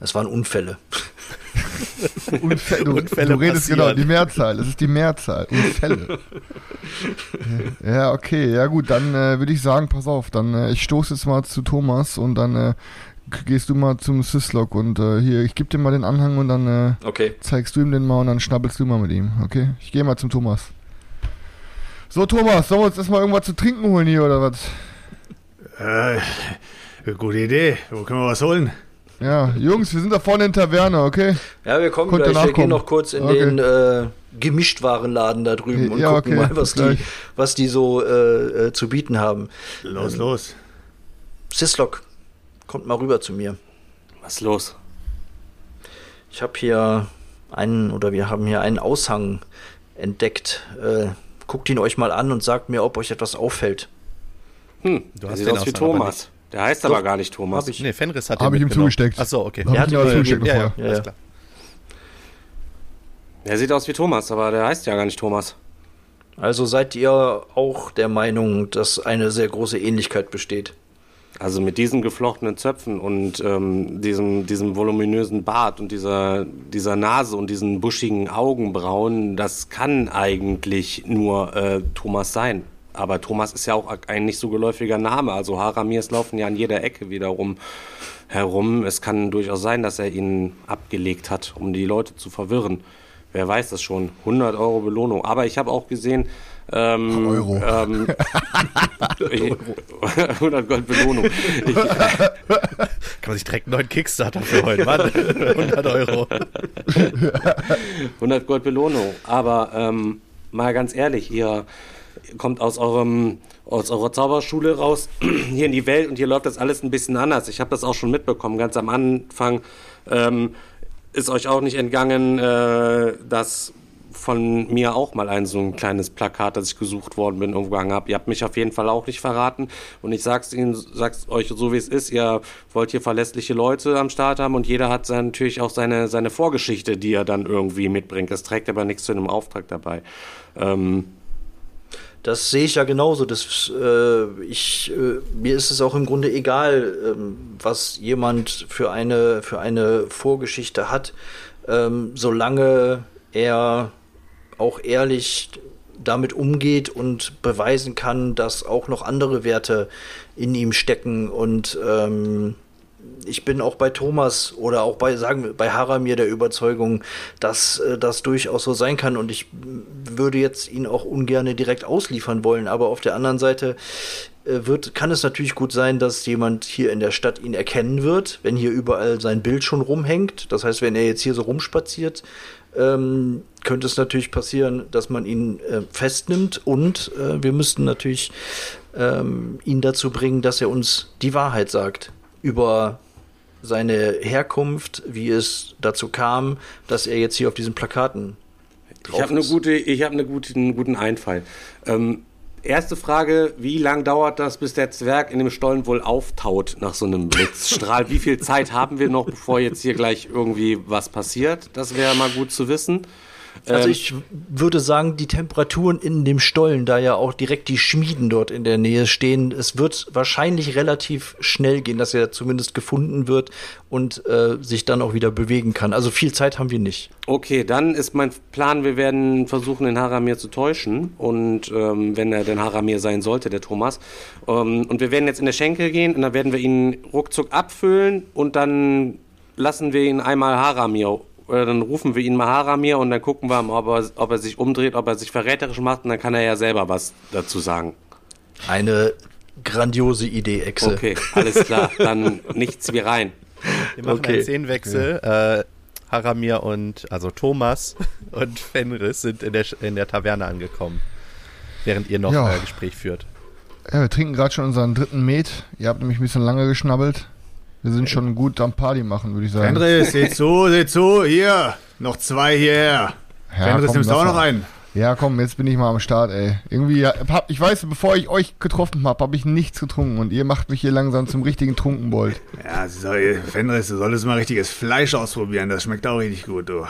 Das 0.00 0.14
waren 0.14 0.26
Unfälle. 0.26 0.78
Unfälle, 2.42 2.84
du, 2.84 2.96
Unfälle 2.96 3.28
du 3.28 3.34
redest 3.40 3.68
passieren. 3.68 3.80
genau, 3.80 3.92
die 3.94 4.04
Mehrzahl. 4.04 4.58
Es 4.58 4.68
ist 4.68 4.80
die 4.80 4.86
Mehrzahl. 4.88 5.46
Unfälle. 5.50 6.18
ja, 7.84 8.12
okay. 8.12 8.52
Ja 8.52 8.66
gut, 8.66 8.90
dann 8.90 9.14
äh, 9.14 9.38
würde 9.38 9.52
ich 9.52 9.62
sagen, 9.62 9.88
pass 9.88 10.06
auf. 10.06 10.30
Dann 10.30 10.54
äh, 10.54 10.70
ich 10.70 10.82
stoße 10.82 11.14
jetzt 11.14 11.26
mal 11.26 11.42
zu 11.44 11.62
Thomas 11.62 12.18
und 12.18 12.34
dann 12.36 12.56
äh, 12.56 12.74
gehst 13.46 13.68
du 13.68 13.74
mal 13.74 13.96
zum 13.98 14.22
Syslog 14.22 14.74
und 14.74 14.98
äh, 14.98 15.20
hier, 15.20 15.42
ich 15.42 15.54
gebe 15.54 15.68
dir 15.68 15.78
mal 15.78 15.92
den 15.92 16.04
Anhang 16.04 16.38
und 16.38 16.48
dann 16.48 16.66
äh, 16.66 17.06
Okay. 17.06 17.34
zeigst 17.40 17.76
du 17.76 17.80
ihm 17.80 17.92
den 17.92 18.06
mal 18.06 18.20
und 18.20 18.26
dann 18.28 18.40
schnabbelst 18.40 18.78
du 18.80 18.86
mal 18.86 18.98
mit 18.98 19.10
ihm. 19.12 19.30
Okay? 19.44 19.70
Ich 19.80 19.92
gehe 19.92 20.02
mal 20.04 20.16
zum 20.16 20.30
Thomas. 20.30 20.68
So, 22.08 22.26
Thomas, 22.26 22.68
sollen 22.68 22.80
wir 22.82 22.86
uns 22.86 22.98
erstmal 22.98 23.20
irgendwas 23.20 23.44
zu 23.46 23.52
trinken 23.54 23.84
holen 23.84 24.06
hier 24.06 24.24
oder 24.24 24.40
was? 24.40 24.68
Äh, 25.78 26.18
gute 27.14 27.38
Idee. 27.38 27.78
Wo 27.90 28.02
können 28.02 28.20
wir 28.20 28.26
was 28.26 28.42
holen? 28.42 28.70
Ja, 29.20 29.52
Jungs, 29.58 29.92
wir 29.92 30.00
sind 30.00 30.10
da 30.12 30.18
vorne 30.18 30.46
in 30.46 30.52
der 30.52 30.64
Taverne, 30.64 31.02
okay? 31.02 31.36
Ja, 31.64 31.78
wir 31.80 31.90
kommen 31.90 32.10
Könnt 32.10 32.24
gleich. 32.24 32.46
Wir 32.46 32.52
gehen 32.54 32.70
noch 32.70 32.86
kurz 32.86 33.12
in 33.12 33.22
Okay. 33.24 33.38
den 33.38 33.58
äh, 33.58 34.06
Gemischtwarenladen 34.38 35.44
da 35.44 35.56
drüben 35.56 35.92
und 35.92 35.98
Ja, 35.98 36.14
gucken 36.14 36.38
okay, 36.38 36.48
mal, 36.48 36.56
was 36.56 36.72
die, 36.72 36.96
was 37.36 37.54
die 37.54 37.68
so 37.68 38.02
äh, 38.02 38.66
äh, 38.68 38.72
zu 38.72 38.88
bieten 38.88 39.18
haben. 39.18 39.50
Los, 39.82 40.16
los. 40.16 40.54
Syslok, 41.52 42.02
kommt 42.66 42.86
mal 42.86 42.94
rüber 42.94 43.20
zu 43.20 43.32
mir. 43.34 43.56
Was 44.22 44.34
ist 44.34 44.40
los? 44.40 44.76
Ich 46.30 46.40
habe 46.42 46.52
hier 46.56 47.06
einen, 47.50 47.90
oder 47.90 48.12
wir 48.12 48.30
haben 48.30 48.46
hier 48.46 48.60
einen 48.62 48.78
Aushang 48.78 49.40
entdeckt. 49.96 50.62
Äh, 50.82 51.08
guckt 51.46 51.68
ihn 51.68 51.78
euch 51.78 51.98
mal 51.98 52.12
an 52.12 52.32
und 52.32 52.42
sagt 52.42 52.68
mir, 52.70 52.82
ob 52.84 52.96
euch 52.96 53.10
etwas 53.10 53.34
auffällt. 53.34 53.88
Hm, 54.82 55.02
Du 55.20 55.28
hast 55.28 55.38
sieht 55.38 55.48
den 55.48 55.58
aus 55.58 55.66
wie 55.66 55.72
Thomas. 55.72 56.28
Der 56.52 56.62
heißt 56.62 56.84
aber 56.84 57.02
gar 57.02 57.16
nicht 57.16 57.32
Thomas. 57.34 57.64
Hab 57.64 57.70
ich. 57.70 57.80
Nee, 57.80 57.92
Fenris 57.92 58.28
hat 58.30 58.40
Hab 58.40 58.52
den 58.52 58.56
ich 58.56 58.62
ihm 58.62 58.70
zugesteckt. 58.70 59.18
Achso, 59.18 59.46
okay. 59.46 59.64
Hab 59.66 59.74
Ja, 59.74 59.84
ich 59.86 59.92
ihm 59.92 60.04
die- 60.04 60.10
zugesteckt 60.12 60.46
ja, 60.46 60.54
ja, 60.54 60.60
vorher. 60.70 60.72
Ja, 60.76 60.84
alles 60.84 60.98
ja. 60.98 61.02
klar. 61.02 61.14
Der 63.46 63.58
sieht 63.58 63.72
aus 63.72 63.88
wie 63.88 63.92
Thomas, 63.92 64.30
aber 64.30 64.50
der 64.50 64.66
heißt 64.66 64.86
ja 64.86 64.96
gar 64.96 65.04
nicht 65.04 65.18
Thomas. 65.18 65.54
Also 66.36 66.64
seid 66.66 66.94
ihr 66.94 67.10
auch 67.54 67.90
der 67.90 68.08
Meinung, 68.08 68.70
dass 68.70 68.98
eine 68.98 69.30
sehr 69.30 69.48
große 69.48 69.78
Ähnlichkeit 69.78 70.30
besteht? 70.30 70.74
Also 71.38 71.60
mit 71.60 71.78
diesen 71.78 72.02
geflochtenen 72.02 72.56
Zöpfen 72.56 73.00
und 73.00 73.40
ähm, 73.40 74.00
diesem, 74.02 74.46
diesem 74.46 74.76
voluminösen 74.76 75.42
Bart 75.44 75.80
und 75.80 75.90
dieser, 75.90 76.44
dieser 76.44 76.96
Nase 76.96 77.36
und 77.36 77.48
diesen 77.48 77.80
buschigen 77.80 78.28
Augenbrauen, 78.28 79.36
das 79.36 79.68
kann 79.70 80.08
eigentlich 80.08 81.04
nur 81.06 81.56
äh, 81.56 81.80
Thomas 81.94 82.32
sein. 82.32 82.64
Aber 83.00 83.20
Thomas 83.20 83.52
ist 83.52 83.66
ja 83.66 83.74
auch 83.74 83.92
ein 84.06 84.24
nicht 84.24 84.38
so 84.38 84.48
geläufiger 84.48 84.98
Name. 84.98 85.32
Also 85.32 85.58
Haramirs 85.58 86.10
laufen 86.10 86.38
ja 86.38 86.46
an 86.46 86.56
jeder 86.56 86.84
Ecke 86.84 87.10
wiederum 87.10 87.56
herum. 88.28 88.84
Es 88.84 89.00
kann 89.00 89.30
durchaus 89.30 89.62
sein, 89.62 89.82
dass 89.82 89.98
er 89.98 90.08
ihn 90.08 90.52
abgelegt 90.66 91.30
hat, 91.30 91.54
um 91.58 91.72
die 91.72 91.84
Leute 91.84 92.14
zu 92.16 92.30
verwirren. 92.30 92.82
Wer 93.32 93.46
weiß 93.46 93.70
das 93.70 93.80
schon? 93.80 94.10
100 94.20 94.56
Euro 94.56 94.80
Belohnung. 94.80 95.24
Aber 95.24 95.46
ich 95.46 95.56
habe 95.56 95.70
auch 95.70 95.86
gesehen, 95.86 96.28
ähm, 96.72 97.26
Euro. 97.26 97.56
Ähm, 97.56 98.06
100 100.40 100.68
Gold 100.68 100.86
Belohnung. 100.86 101.24
Ich, 101.66 101.74
Kann 101.74 103.26
man 103.26 103.34
sich 103.34 103.44
direkt 103.44 103.66
einen 103.66 103.76
neuen 103.76 103.88
Kickstarter 103.88 104.40
für 104.40 104.62
heute, 104.62 104.84
Mann. 104.84 105.00
100 105.00 105.86
Euro. 106.08 106.26
100 108.16 108.46
Gold 108.46 108.62
Belohnung. 108.62 109.14
Aber 109.24 109.70
ähm, 109.74 110.20
mal 110.52 110.72
ganz 110.72 110.94
ehrlich, 110.94 111.30
ihr 111.30 111.64
kommt 112.38 112.60
aus 112.60 112.78
eurem 112.78 113.38
aus 113.66 113.90
eurer 113.90 114.12
Zauberschule 114.12 114.76
raus 114.76 115.08
hier 115.20 115.66
in 115.66 115.72
die 115.72 115.86
Welt 115.86 116.08
und 116.08 116.16
hier 116.16 116.26
läuft 116.26 116.46
das 116.46 116.58
alles 116.58 116.82
ein 116.82 116.90
bisschen 116.90 117.16
anders. 117.16 117.48
Ich 117.48 117.60
habe 117.60 117.70
das 117.70 117.84
auch 117.84 117.94
schon 117.94 118.10
mitbekommen. 118.10 118.58
Ganz 118.58 118.76
am 118.76 118.88
Anfang 118.88 119.60
ähm, 120.10 120.54
ist 121.12 121.30
euch 121.30 121.46
auch 121.46 121.60
nicht 121.60 121.76
entgangen, 121.76 122.38
äh, 122.38 123.14
dass 123.28 123.72
von 124.12 124.72
mir 124.72 124.94
auch 124.94 125.14
mal 125.14 125.28
ein 125.28 125.46
so 125.46 125.58
ein 125.58 125.76
kleines 125.76 126.10
Plakat, 126.10 126.56
das 126.56 126.72
ich 126.72 126.78
gesucht 126.78 127.16
worden 127.16 127.38
bin, 127.38 127.52
irgendwo 127.52 127.70
gehangen 127.70 127.92
habe. 127.92 128.10
Ihr 128.10 128.16
habt 128.16 128.28
mich 128.28 128.44
auf 128.44 128.56
jeden 128.56 128.72
Fall 128.72 128.88
auch 128.88 129.06
nicht 129.06 129.20
verraten. 129.20 129.68
Und 130.02 130.12
ich 130.12 130.22
sag's 130.22 130.52
Ihnen, 130.52 130.74
sag's 130.74 131.26
euch 131.28 131.48
so 131.48 131.72
wie 131.72 131.76
es 131.76 131.88
ist. 131.88 132.10
Ihr 132.10 132.40
wollt 132.72 132.90
hier 132.90 133.00
verlässliche 133.00 133.54
Leute 133.54 133.98
am 133.98 134.10
Start 134.10 134.40
haben 134.40 134.54
und 134.54 134.66
jeder 134.66 134.88
hat 134.88 135.08
dann 135.08 135.26
natürlich 135.26 135.60
auch 135.60 135.70
seine, 135.70 136.08
seine 136.08 136.30
Vorgeschichte, 136.30 136.96
die 136.96 137.14
er 137.14 137.24
dann 137.24 137.46
irgendwie 137.46 137.88
mitbringt. 137.88 138.30
Das 138.30 138.42
trägt 138.42 138.68
aber 138.68 138.84
nichts 138.84 139.04
zu 139.04 139.12
einem 139.12 139.28
Auftrag 139.28 139.68
dabei. 139.68 140.02
Ähm, 140.56 141.04
Das 142.22 142.50
sehe 142.50 142.64
ich 142.64 142.74
ja 142.74 142.84
genauso. 142.84 143.24
Das, 143.24 143.70
äh, 143.74 144.24
ich, 144.44 144.92
äh, 144.94 145.20
mir 145.34 145.56
ist 145.56 145.70
es 145.70 145.80
auch 145.80 145.94
im 145.94 146.04
Grunde 146.04 146.30
egal, 146.30 146.96
ähm, 147.04 147.56
was 147.58 147.98
jemand 147.98 148.66
für 148.68 148.90
eine, 148.90 149.42
für 149.42 149.58
eine 149.58 150.06
Vorgeschichte 150.08 150.90
hat, 150.90 151.14
ähm, 151.66 152.12
solange 152.14 153.04
er 153.32 153.92
auch 154.58 154.80
ehrlich 154.82 155.50
damit 156.02 156.32
umgeht 156.32 156.88
und 156.88 157.42
beweisen 157.42 157.94
kann, 157.94 158.34
dass 158.34 158.64
auch 158.64 158.88
noch 158.88 159.02
andere 159.02 159.44
Werte 159.44 159.88
in 160.36 160.54
ihm 160.54 160.72
stecken 160.72 161.28
und 161.28 161.78
ähm, 161.86 162.54
ich 163.26 163.44
bin 163.44 163.60
auch 163.60 163.76
bei 163.76 163.90
Thomas 163.90 164.54
oder 164.56 164.82
auch 164.82 164.96
bei, 164.96 165.16
sagen 165.16 165.44
wir, 165.44 165.52
bei 165.52 165.70
Haramir 165.70 166.16
der 166.16 166.28
Überzeugung, 166.28 167.02
dass 167.38 167.78
äh, 167.78 167.98
das 167.98 168.22
durchaus 168.22 168.64
so 168.64 168.74
sein 168.74 168.96
kann. 168.96 169.16
Und 169.16 169.30
ich 169.30 169.46
würde 169.52 170.38
jetzt 170.38 170.70
ihn 170.70 170.86
auch 170.86 171.04
ungern 171.04 171.56
direkt 171.56 171.84
ausliefern 171.84 172.44
wollen. 172.44 172.68
Aber 172.68 172.88
auf 172.88 173.00
der 173.00 173.14
anderen 173.14 173.38
Seite 173.38 173.76
äh, 174.44 174.66
wird, 174.66 174.94
kann 174.94 175.10
es 175.10 175.22
natürlich 175.22 175.54
gut 175.54 175.72
sein, 175.72 175.98
dass 175.98 176.26
jemand 176.26 176.64
hier 176.64 176.92
in 176.92 177.00
der 177.00 177.10
Stadt 177.10 177.40
ihn 177.40 177.54
erkennen 177.54 178.02
wird, 178.02 178.40
wenn 178.42 178.56
hier 178.56 178.70
überall 178.70 179.20
sein 179.20 179.42
Bild 179.42 179.64
schon 179.64 179.80
rumhängt. 179.80 180.52
Das 180.52 180.64
heißt, 180.64 180.82
wenn 180.82 180.96
er 180.96 181.06
jetzt 181.06 181.22
hier 181.22 181.34
so 181.34 181.42
rumspaziert, 181.42 182.22
ähm, 182.76 183.42
könnte 183.64 183.86
es 183.86 183.96
natürlich 183.96 184.30
passieren, 184.30 184.86
dass 184.90 185.10
man 185.10 185.26
ihn 185.26 185.60
äh, 185.60 185.82
festnimmt. 185.90 186.60
Und 186.64 187.12
äh, 187.16 187.42
wir 187.42 187.52
müssten 187.52 187.84
natürlich 187.84 188.32
ähm, 188.96 189.58
ihn 189.64 189.80
dazu 189.80 190.10
bringen, 190.10 190.42
dass 190.42 190.60
er 190.60 190.70
uns 190.70 191.12
die 191.22 191.34
Wahrheit 191.34 191.70
sagt 191.70 192.12
über 192.42 192.98
seine 193.62 194.18
Herkunft, 194.22 195.02
wie 195.06 195.28
es 195.28 195.74
dazu 195.80 196.08
kam, 196.08 196.56
dass 196.86 197.06
er 197.06 197.18
jetzt 197.18 197.36
hier 197.36 197.48
auf 197.48 197.54
diesen 197.54 197.74
Plakaten 197.74 198.36
drauf 199.02 199.20
Ich 199.20 199.30
eine 199.30 199.40
ist. 199.40 199.50
gute, 199.50 199.72
ich 199.72 200.02
habe 200.02 200.14
eine 200.14 200.24
gute, 200.24 200.54
einen 200.54 200.74
guten 200.74 200.96
Einfall. 200.96 201.42
Ähm, 201.86 202.22
erste 202.62 202.96
Frage: 202.96 203.52
Wie 203.58 203.78
lang 203.78 204.04
dauert 204.04 204.38
das, 204.38 204.56
bis 204.56 204.72
der 204.74 204.90
Zwerg 204.90 205.30
in 205.30 205.38
dem 205.38 205.50
Stollen 205.50 205.86
wohl 205.86 206.00
auftaut 206.00 206.76
nach 206.80 206.94
so 206.94 207.04
einem 207.06 207.28
Blitzstrahl? 207.28 208.08
Wie 208.08 208.18
viel 208.18 208.38
Zeit 208.38 208.72
haben 208.72 208.98
wir 208.98 209.08
noch, 209.10 209.26
bevor 209.26 209.60
jetzt 209.60 209.82
hier 209.82 209.94
gleich 209.94 210.28
irgendwie 210.32 210.78
was 210.86 211.08
passiert? 211.10 211.70
Das 211.74 211.94
wäre 211.96 212.14
mal 212.14 212.30
gut 212.30 212.50
zu 212.52 212.68
wissen. 212.68 213.06
Also 213.66 213.86
Ähm, 213.86 213.90
ich 213.90 214.14
würde 214.48 214.80
sagen, 214.80 215.16
die 215.16 215.26
Temperaturen 215.26 215.98
in 215.98 216.24
dem 216.24 216.38
Stollen, 216.38 216.86
da 216.86 216.98
ja 216.98 217.14
auch 217.14 217.34
direkt 217.34 217.68
die 217.68 217.78
Schmieden 217.78 218.30
dort 218.30 218.50
in 218.50 218.64
der 218.64 218.78
Nähe 218.78 219.06
stehen, 219.06 219.52
es 219.52 219.78
wird 219.78 220.08
wahrscheinlich 220.12 220.76
relativ 220.76 221.36
schnell 221.40 221.80
gehen, 221.80 221.98
dass 221.98 222.14
er 222.14 222.32
zumindest 222.32 222.74
gefunden 222.74 223.28
wird 223.28 223.50
und 223.88 224.24
äh, 224.26 224.56
sich 224.62 224.84
dann 224.84 225.02
auch 225.02 225.14
wieder 225.14 225.30
bewegen 225.30 225.74
kann. 225.74 225.92
Also 225.92 226.10
viel 226.10 226.32
Zeit 226.32 226.58
haben 226.58 226.70
wir 226.70 226.78
nicht. 226.78 227.10
Okay, 227.26 227.64
dann 227.64 227.94
ist 227.94 228.14
mein 228.14 228.30
Plan, 228.52 228.84
wir 228.84 228.96
werden 228.96 229.46
versuchen, 229.46 229.86
den 229.86 229.98
Haramir 229.98 230.38
zu 230.38 230.48
täuschen. 230.48 231.14
Und 231.18 231.70
ähm, 231.70 232.16
wenn 232.16 232.32
er 232.32 232.44
denn 232.44 232.60
Haramir 232.60 232.98
sein 232.98 233.22
sollte, 233.22 233.50
der 233.50 233.60
Thomas. 233.60 234.00
Ähm, 234.48 234.86
und 234.86 235.00
wir 235.00 235.10
werden 235.10 235.26
jetzt 235.26 235.40
in 235.40 235.46
der 235.46 235.52
Schenkel 235.52 235.90
gehen 235.90 236.14
und 236.14 236.22
dann 236.22 236.34
werden 236.34 236.52
wir 236.52 236.58
ihn 236.58 236.98
ruckzuck 237.12 237.52
abfüllen 237.52 238.24
und 238.34 238.56
dann 238.56 239.18
lassen 239.56 239.92
wir 239.92 240.02
ihn 240.02 240.20
einmal 240.20 240.56
Haramir. 240.56 241.20
Oder 241.50 241.66
dann 241.66 241.82
rufen 241.82 242.14
wir 242.14 242.22
ihn 242.22 242.36
mal 242.36 242.46
Haramir 242.46 242.98
und 242.98 243.10
dann 243.10 243.20
gucken 243.20 243.50
wir 243.50 243.60
mal, 243.62 243.78
ob 243.80 243.86
er, 243.88 244.10
ob 244.22 244.30
er 244.30 244.38
sich 244.38 244.58
umdreht, 244.58 244.94
ob 244.94 245.06
er 245.08 245.16
sich 245.16 245.30
verräterisch 245.30 245.80
macht 245.80 246.04
und 246.04 246.10
dann 246.10 246.18
kann 246.20 246.32
er 246.34 246.42
ja 246.42 246.56
selber 246.56 246.88
was 246.88 247.12
dazu 247.32 247.58
sagen. 247.58 247.94
Eine 248.68 249.12
grandiose 249.64 250.26
Idee, 250.26 250.60
Exe. 250.62 250.92
Okay, 250.92 251.16
alles 251.34 251.64
klar. 251.64 251.90
Dann 251.98 252.40
nichts 252.54 252.92
wie 252.92 252.98
rein. 253.00 253.32
Wir 253.94 254.04
machen 254.04 254.18
Okay. 254.18 254.32
einen 254.34 254.42
Szenenwechsel. 254.42 255.20
Äh, 255.22 255.64
Haramir 256.12 256.62
und, 256.62 257.10
also 257.12 257.30
Thomas 257.30 257.94
und 258.32 258.58
Fenris 258.58 259.22
sind 259.22 259.42
in 259.42 259.52
der, 259.52 259.64
in 259.80 259.96
der 259.96 260.06
Taverne 260.08 260.44
angekommen. 260.46 261.00
Während 261.84 262.10
ihr 262.10 262.18
noch 262.18 262.32
Ja. 262.32 262.54
äh, 262.54 262.58
Gespräch 262.60 262.94
führt. 262.96 263.26
Ja, 263.92 264.00
wir 264.02 264.08
trinken 264.10 264.34
gerade 264.34 264.52
schon 264.54 264.66
unseren 264.66 264.94
dritten 264.94 265.24
Met. 265.24 265.64
Ihr 265.78 265.88
habt 265.88 266.00
nämlich 266.00 266.18
ein 266.18 266.22
bisschen 266.22 266.42
lange 266.42 266.66
geschnabbelt. 266.68 267.26
Wir 267.82 267.92
sind 267.92 268.10
schon 268.10 268.34
gut 268.34 268.60
am 268.60 268.72
Party 268.72 269.02
machen, 269.02 269.32
würde 269.32 269.46
ich 269.46 269.52
sagen. 269.52 269.74
Fenris, 269.74 270.12
seht 270.12 270.34
zu, 270.34 270.68
seht 270.68 270.90
zu, 270.90 271.24
hier, 271.24 271.74
noch 271.98 272.16
zwei 272.16 272.58
hierher. 272.58 273.14
Ja, 273.56 273.64
Fenris, 273.64 273.86
komm, 273.86 273.94
nimmst 273.94 274.10
du 274.10 274.14
auch 274.14 274.24
noch 274.24 274.36
einen? 274.36 274.66
Ja, 274.92 275.14
komm, 275.14 275.38
jetzt 275.40 275.56
bin 275.56 275.66
ich 275.66 275.76
mal 275.76 275.88
am 275.88 276.00
Start, 276.00 276.30
ey. 276.30 276.58
Irgendwie, 276.68 277.06
hab, 277.06 277.48
ich 277.48 277.58
weiß, 277.58 277.86
bevor 277.88 278.16
ich 278.16 278.28
euch 278.28 278.58
getroffen 278.58 279.06
habe, 279.06 279.22
habe 279.24 279.34
ich 279.34 279.46
nichts 279.46 279.80
getrunken 279.80 280.18
und 280.18 280.32
ihr 280.32 280.44
macht 280.44 280.68
mich 280.68 280.80
hier 280.82 280.90
langsam 280.90 281.26
zum 281.26 281.42
richtigen 281.42 281.74
Trunkenbold. 281.74 282.40
Ja, 282.64 282.86
soll, 282.88 283.40
Fenris, 283.46 283.88
du 283.88 283.96
solltest 283.96 284.26
mal 284.26 284.36
richtiges 284.36 284.68
Fleisch 284.68 285.14
ausprobieren, 285.14 285.68
das 285.68 285.84
schmeckt 285.84 286.06
auch 286.06 286.18
richtig 286.18 286.44
gut, 286.44 286.68
du. 286.68 286.86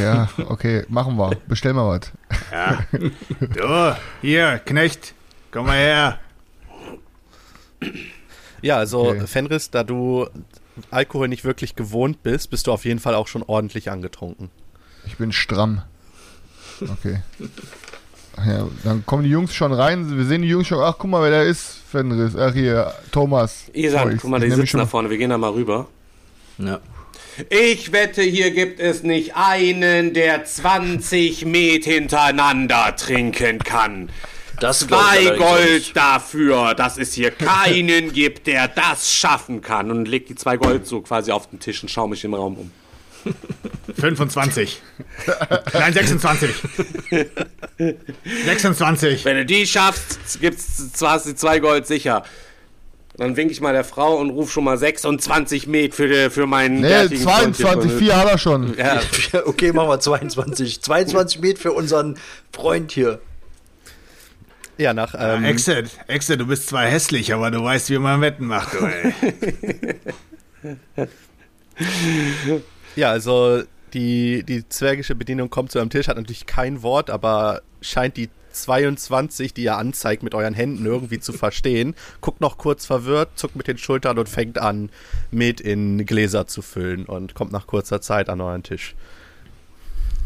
Ja, 0.00 0.28
okay, 0.46 0.84
machen 0.88 1.18
wir. 1.18 1.32
Bestell 1.46 1.74
mal 1.74 1.88
was. 1.88 2.12
Ja. 2.52 2.78
Du, 3.40 3.96
hier, 4.22 4.60
Knecht, 4.64 5.12
komm 5.50 5.66
mal 5.66 5.76
her. 5.76 6.18
Ja, 8.62 8.76
also 8.78 9.08
Okay. 9.10 9.26
Fenris, 9.26 9.70
da 9.70 9.84
du 9.84 10.26
Alkohol 10.90 11.28
nicht 11.28 11.44
wirklich 11.44 11.74
gewohnt 11.76 12.22
bist, 12.22 12.50
bist 12.50 12.66
du 12.66 12.72
auf 12.72 12.84
jeden 12.84 13.00
Fall 13.00 13.14
auch 13.14 13.26
schon 13.28 13.42
ordentlich 13.42 13.90
angetrunken. 13.90 14.50
Ich 15.06 15.16
bin 15.18 15.32
stramm. 15.32 15.82
Okay. 16.80 17.20
Ja, 18.46 18.66
dann 18.84 19.04
kommen 19.04 19.24
die 19.24 19.30
Jungs 19.30 19.54
schon 19.54 19.72
rein. 19.72 20.16
Wir 20.16 20.24
sehen 20.24 20.42
die 20.42 20.48
Jungs 20.48 20.66
schon. 20.66 20.78
Ach, 20.80 20.94
guck 20.98 21.10
mal, 21.10 21.22
wer 21.22 21.30
da 21.30 21.42
ist. 21.42 21.78
Fenris. 21.90 22.34
Ach, 22.34 22.54
hier, 22.54 22.92
Thomas. 23.10 23.64
Isan, 23.74 24.08
Oh, 24.08 24.10
ich- 24.10 24.20
guck 24.22 24.30
mal, 24.30 24.42
ich 24.42 24.48
die 24.50 24.56
sitzen 24.56 24.78
da 24.78 24.86
vorne. 24.86 25.10
Wir 25.10 25.18
gehen 25.18 25.30
da 25.30 25.36
mal 25.38 25.50
rüber. 25.50 25.88
Ja. 26.58 26.80
Ich 27.50 27.92
wette, 27.92 28.22
hier 28.22 28.50
gibt 28.50 28.78
es 28.80 29.02
nicht 29.02 29.36
einen, 29.36 30.12
der 30.14 30.44
20 30.44 31.44
Met 31.46 31.84
hintereinander 31.84 32.94
trinken 32.96 33.58
kann. 33.58 34.10
Das 34.62 34.80
Zwei 34.80 35.36
Gold 35.36 35.72
nicht. 35.72 35.96
dafür, 35.96 36.74
dass 36.74 36.96
es 36.96 37.12
hier 37.14 37.32
keinen 37.32 38.12
gibt, 38.14 38.46
der 38.46 38.68
das 38.68 39.12
schaffen 39.12 39.60
kann. 39.60 39.90
Und 39.90 40.06
legt 40.06 40.28
die 40.28 40.36
zwei 40.36 40.56
Gold 40.56 40.86
so 40.86 41.00
quasi 41.00 41.32
auf 41.32 41.50
den 41.50 41.58
Tisch 41.58 41.82
und 41.82 41.88
schau 41.88 42.06
mich 42.06 42.22
im 42.24 42.34
Raum 42.34 42.56
um. 42.56 42.70
25. 43.98 44.80
Nein, 45.74 45.92
26. 45.92 46.50
26. 48.44 49.24
Wenn 49.24 49.36
du 49.36 49.46
die 49.46 49.66
schaffst, 49.66 50.40
gibt's 50.40 50.92
zwar 50.92 51.20
die 51.20 51.34
zwei 51.34 51.58
Gold 51.58 51.86
sicher. 51.86 52.24
Dann 53.16 53.36
wink 53.36 53.50
ich 53.50 53.60
mal 53.60 53.72
der 53.72 53.84
Frau 53.84 54.16
und 54.16 54.30
ruf 54.30 54.50
schon 54.52 54.64
mal 54.64 54.78
26 54.78 55.66
Met 55.66 55.94
für, 55.94 56.08
die, 56.08 56.30
für 56.30 56.46
meinen 56.46 56.80
Nee, 56.80 56.88
bärtigen 56.88 57.22
Freund 57.22 57.56
hier 57.56 57.66
22, 57.66 57.90
vorne. 57.90 57.98
4 57.98 58.16
hat 58.16 58.28
er 58.30 58.38
schon. 58.38 58.76
Ja, 58.78 59.00
Okay, 59.44 59.72
machen 59.72 59.88
wir 59.88 60.00
22. 60.00 60.80
22 60.82 61.40
Met 61.40 61.58
für 61.58 61.72
unseren 61.72 62.16
Freund 62.52 62.92
hier. 62.92 63.20
Ja, 64.78 64.94
nach 64.94 65.14
ähm, 65.18 65.44
Exe, 65.44 65.84
Exe, 66.06 66.36
du 66.36 66.46
bist 66.46 66.68
zwar 66.68 66.84
hässlich, 66.86 67.32
aber 67.32 67.50
du 67.50 67.62
weißt, 67.62 67.90
wie 67.90 67.98
man 67.98 68.20
Wetten 68.20 68.46
macht, 68.46 68.74
du, 68.74 68.86
ey. 68.86 69.14
Ja, 72.96 73.10
also 73.10 73.62
die, 73.94 74.42
die 74.42 74.68
zwergische 74.68 75.14
Bedienung 75.14 75.50
kommt 75.50 75.72
zu 75.72 75.78
eurem 75.78 75.90
Tisch, 75.90 76.08
hat 76.08 76.16
natürlich 76.16 76.46
kein 76.46 76.82
Wort, 76.82 77.10
aber 77.10 77.62
scheint 77.80 78.16
die 78.16 78.28
22, 78.52 79.54
die 79.54 79.64
ihr 79.64 79.76
anzeigt, 79.76 80.22
mit 80.22 80.34
euren 80.34 80.54
Händen 80.54 80.84
irgendwie 80.84 81.20
zu 81.20 81.32
verstehen. 81.32 81.94
Guckt 82.20 82.40
noch 82.40 82.58
kurz 82.58 82.84
verwirrt, 82.84 83.30
zuckt 83.36 83.56
mit 83.56 83.66
den 83.66 83.78
Schultern 83.78 84.18
und 84.18 84.28
fängt 84.28 84.58
an, 84.58 84.90
mit 85.30 85.60
in 85.60 86.04
Gläser 86.04 86.46
zu 86.46 86.60
füllen 86.60 87.06
und 87.06 87.34
kommt 87.34 87.52
nach 87.52 87.66
kurzer 87.66 88.00
Zeit 88.00 88.28
an 88.28 88.40
euren 88.40 88.62
Tisch. 88.62 88.94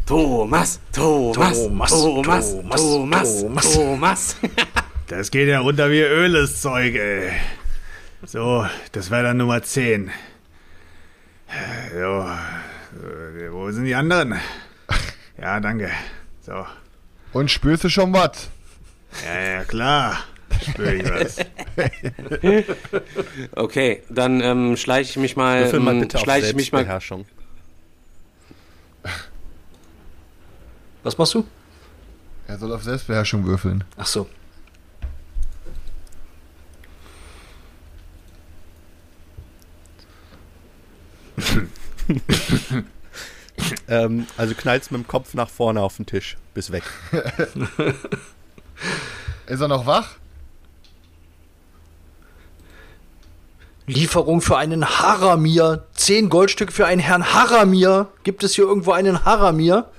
Thomas, 0.07 0.79
Thomas, 0.93 1.67
Thomas, 1.67 1.91
Thomas, 1.91 2.53
Thomas, 2.55 3.41
Thomas, 3.41 3.73
Thomas. 3.73 4.35
Das 5.07 5.31
geht 5.31 5.47
ja 5.49 5.59
runter 5.59 5.89
wie 5.89 6.01
Öl, 6.01 6.33
das 6.33 6.61
Zeug, 6.61 6.95
ey. 6.95 7.31
So, 8.25 8.65
das 8.93 9.11
wäre 9.11 9.23
dann 9.23 9.37
Nummer 9.37 9.61
10. 9.61 10.11
So, 11.93 11.97
äh, 11.97 13.51
wo 13.51 13.69
sind 13.71 13.85
die 13.85 13.95
anderen? 13.95 14.35
Ja, 15.39 15.59
danke. 15.59 15.91
So. 16.41 16.65
Und 17.31 17.51
spürst 17.51 17.83
du 17.83 17.89
schon 17.89 18.11
was? 18.11 18.49
Ja, 19.25 19.39
ja, 19.39 19.63
klar. 19.65 20.23
Spür 20.67 20.93
ich 20.93 21.09
was. 21.09 21.37
Okay, 23.55 24.03
dann 24.09 24.41
ähm, 24.41 24.77
schleiche 24.77 25.11
ich 25.11 25.17
mich 25.17 25.35
mal, 25.35 25.69
ähm, 25.71 26.09
schleiche 26.09 26.47
ich 26.47 26.55
mich 26.55 26.71
mal 26.71 26.85
Was 31.03 31.17
machst 31.17 31.33
du? 31.33 31.45
Er 32.47 32.57
soll 32.57 32.73
auf 32.73 32.83
Selbstbeherrschung 32.83 33.45
würfeln. 33.45 33.83
Ach 33.97 34.07
so. 34.07 34.27
Ähm, 43.87 44.27
also 44.37 44.53
knallst 44.53 44.91
mit 44.91 45.01
dem 45.01 45.07
Kopf 45.07 45.33
nach 45.33 45.49
vorne 45.49 45.81
auf 45.81 45.97
den 45.97 46.05
Tisch. 46.05 46.37
Bis 46.53 46.71
weg. 46.71 46.83
Ist 49.47 49.61
er 49.61 49.67
noch 49.67 49.85
wach? 49.85 50.15
Lieferung 53.87 54.41
für 54.41 54.57
einen 54.57 54.99
Haramir. 54.99 55.85
Zehn 55.93 56.29
Goldstücke 56.29 56.71
für 56.73 56.85
einen 56.85 56.99
Herrn 56.99 57.33
Haramir. 57.33 58.09
Gibt 58.23 58.43
es 58.43 58.53
hier 58.55 58.65
irgendwo 58.65 58.91
einen 58.91 59.23
Haramir? 59.23 59.89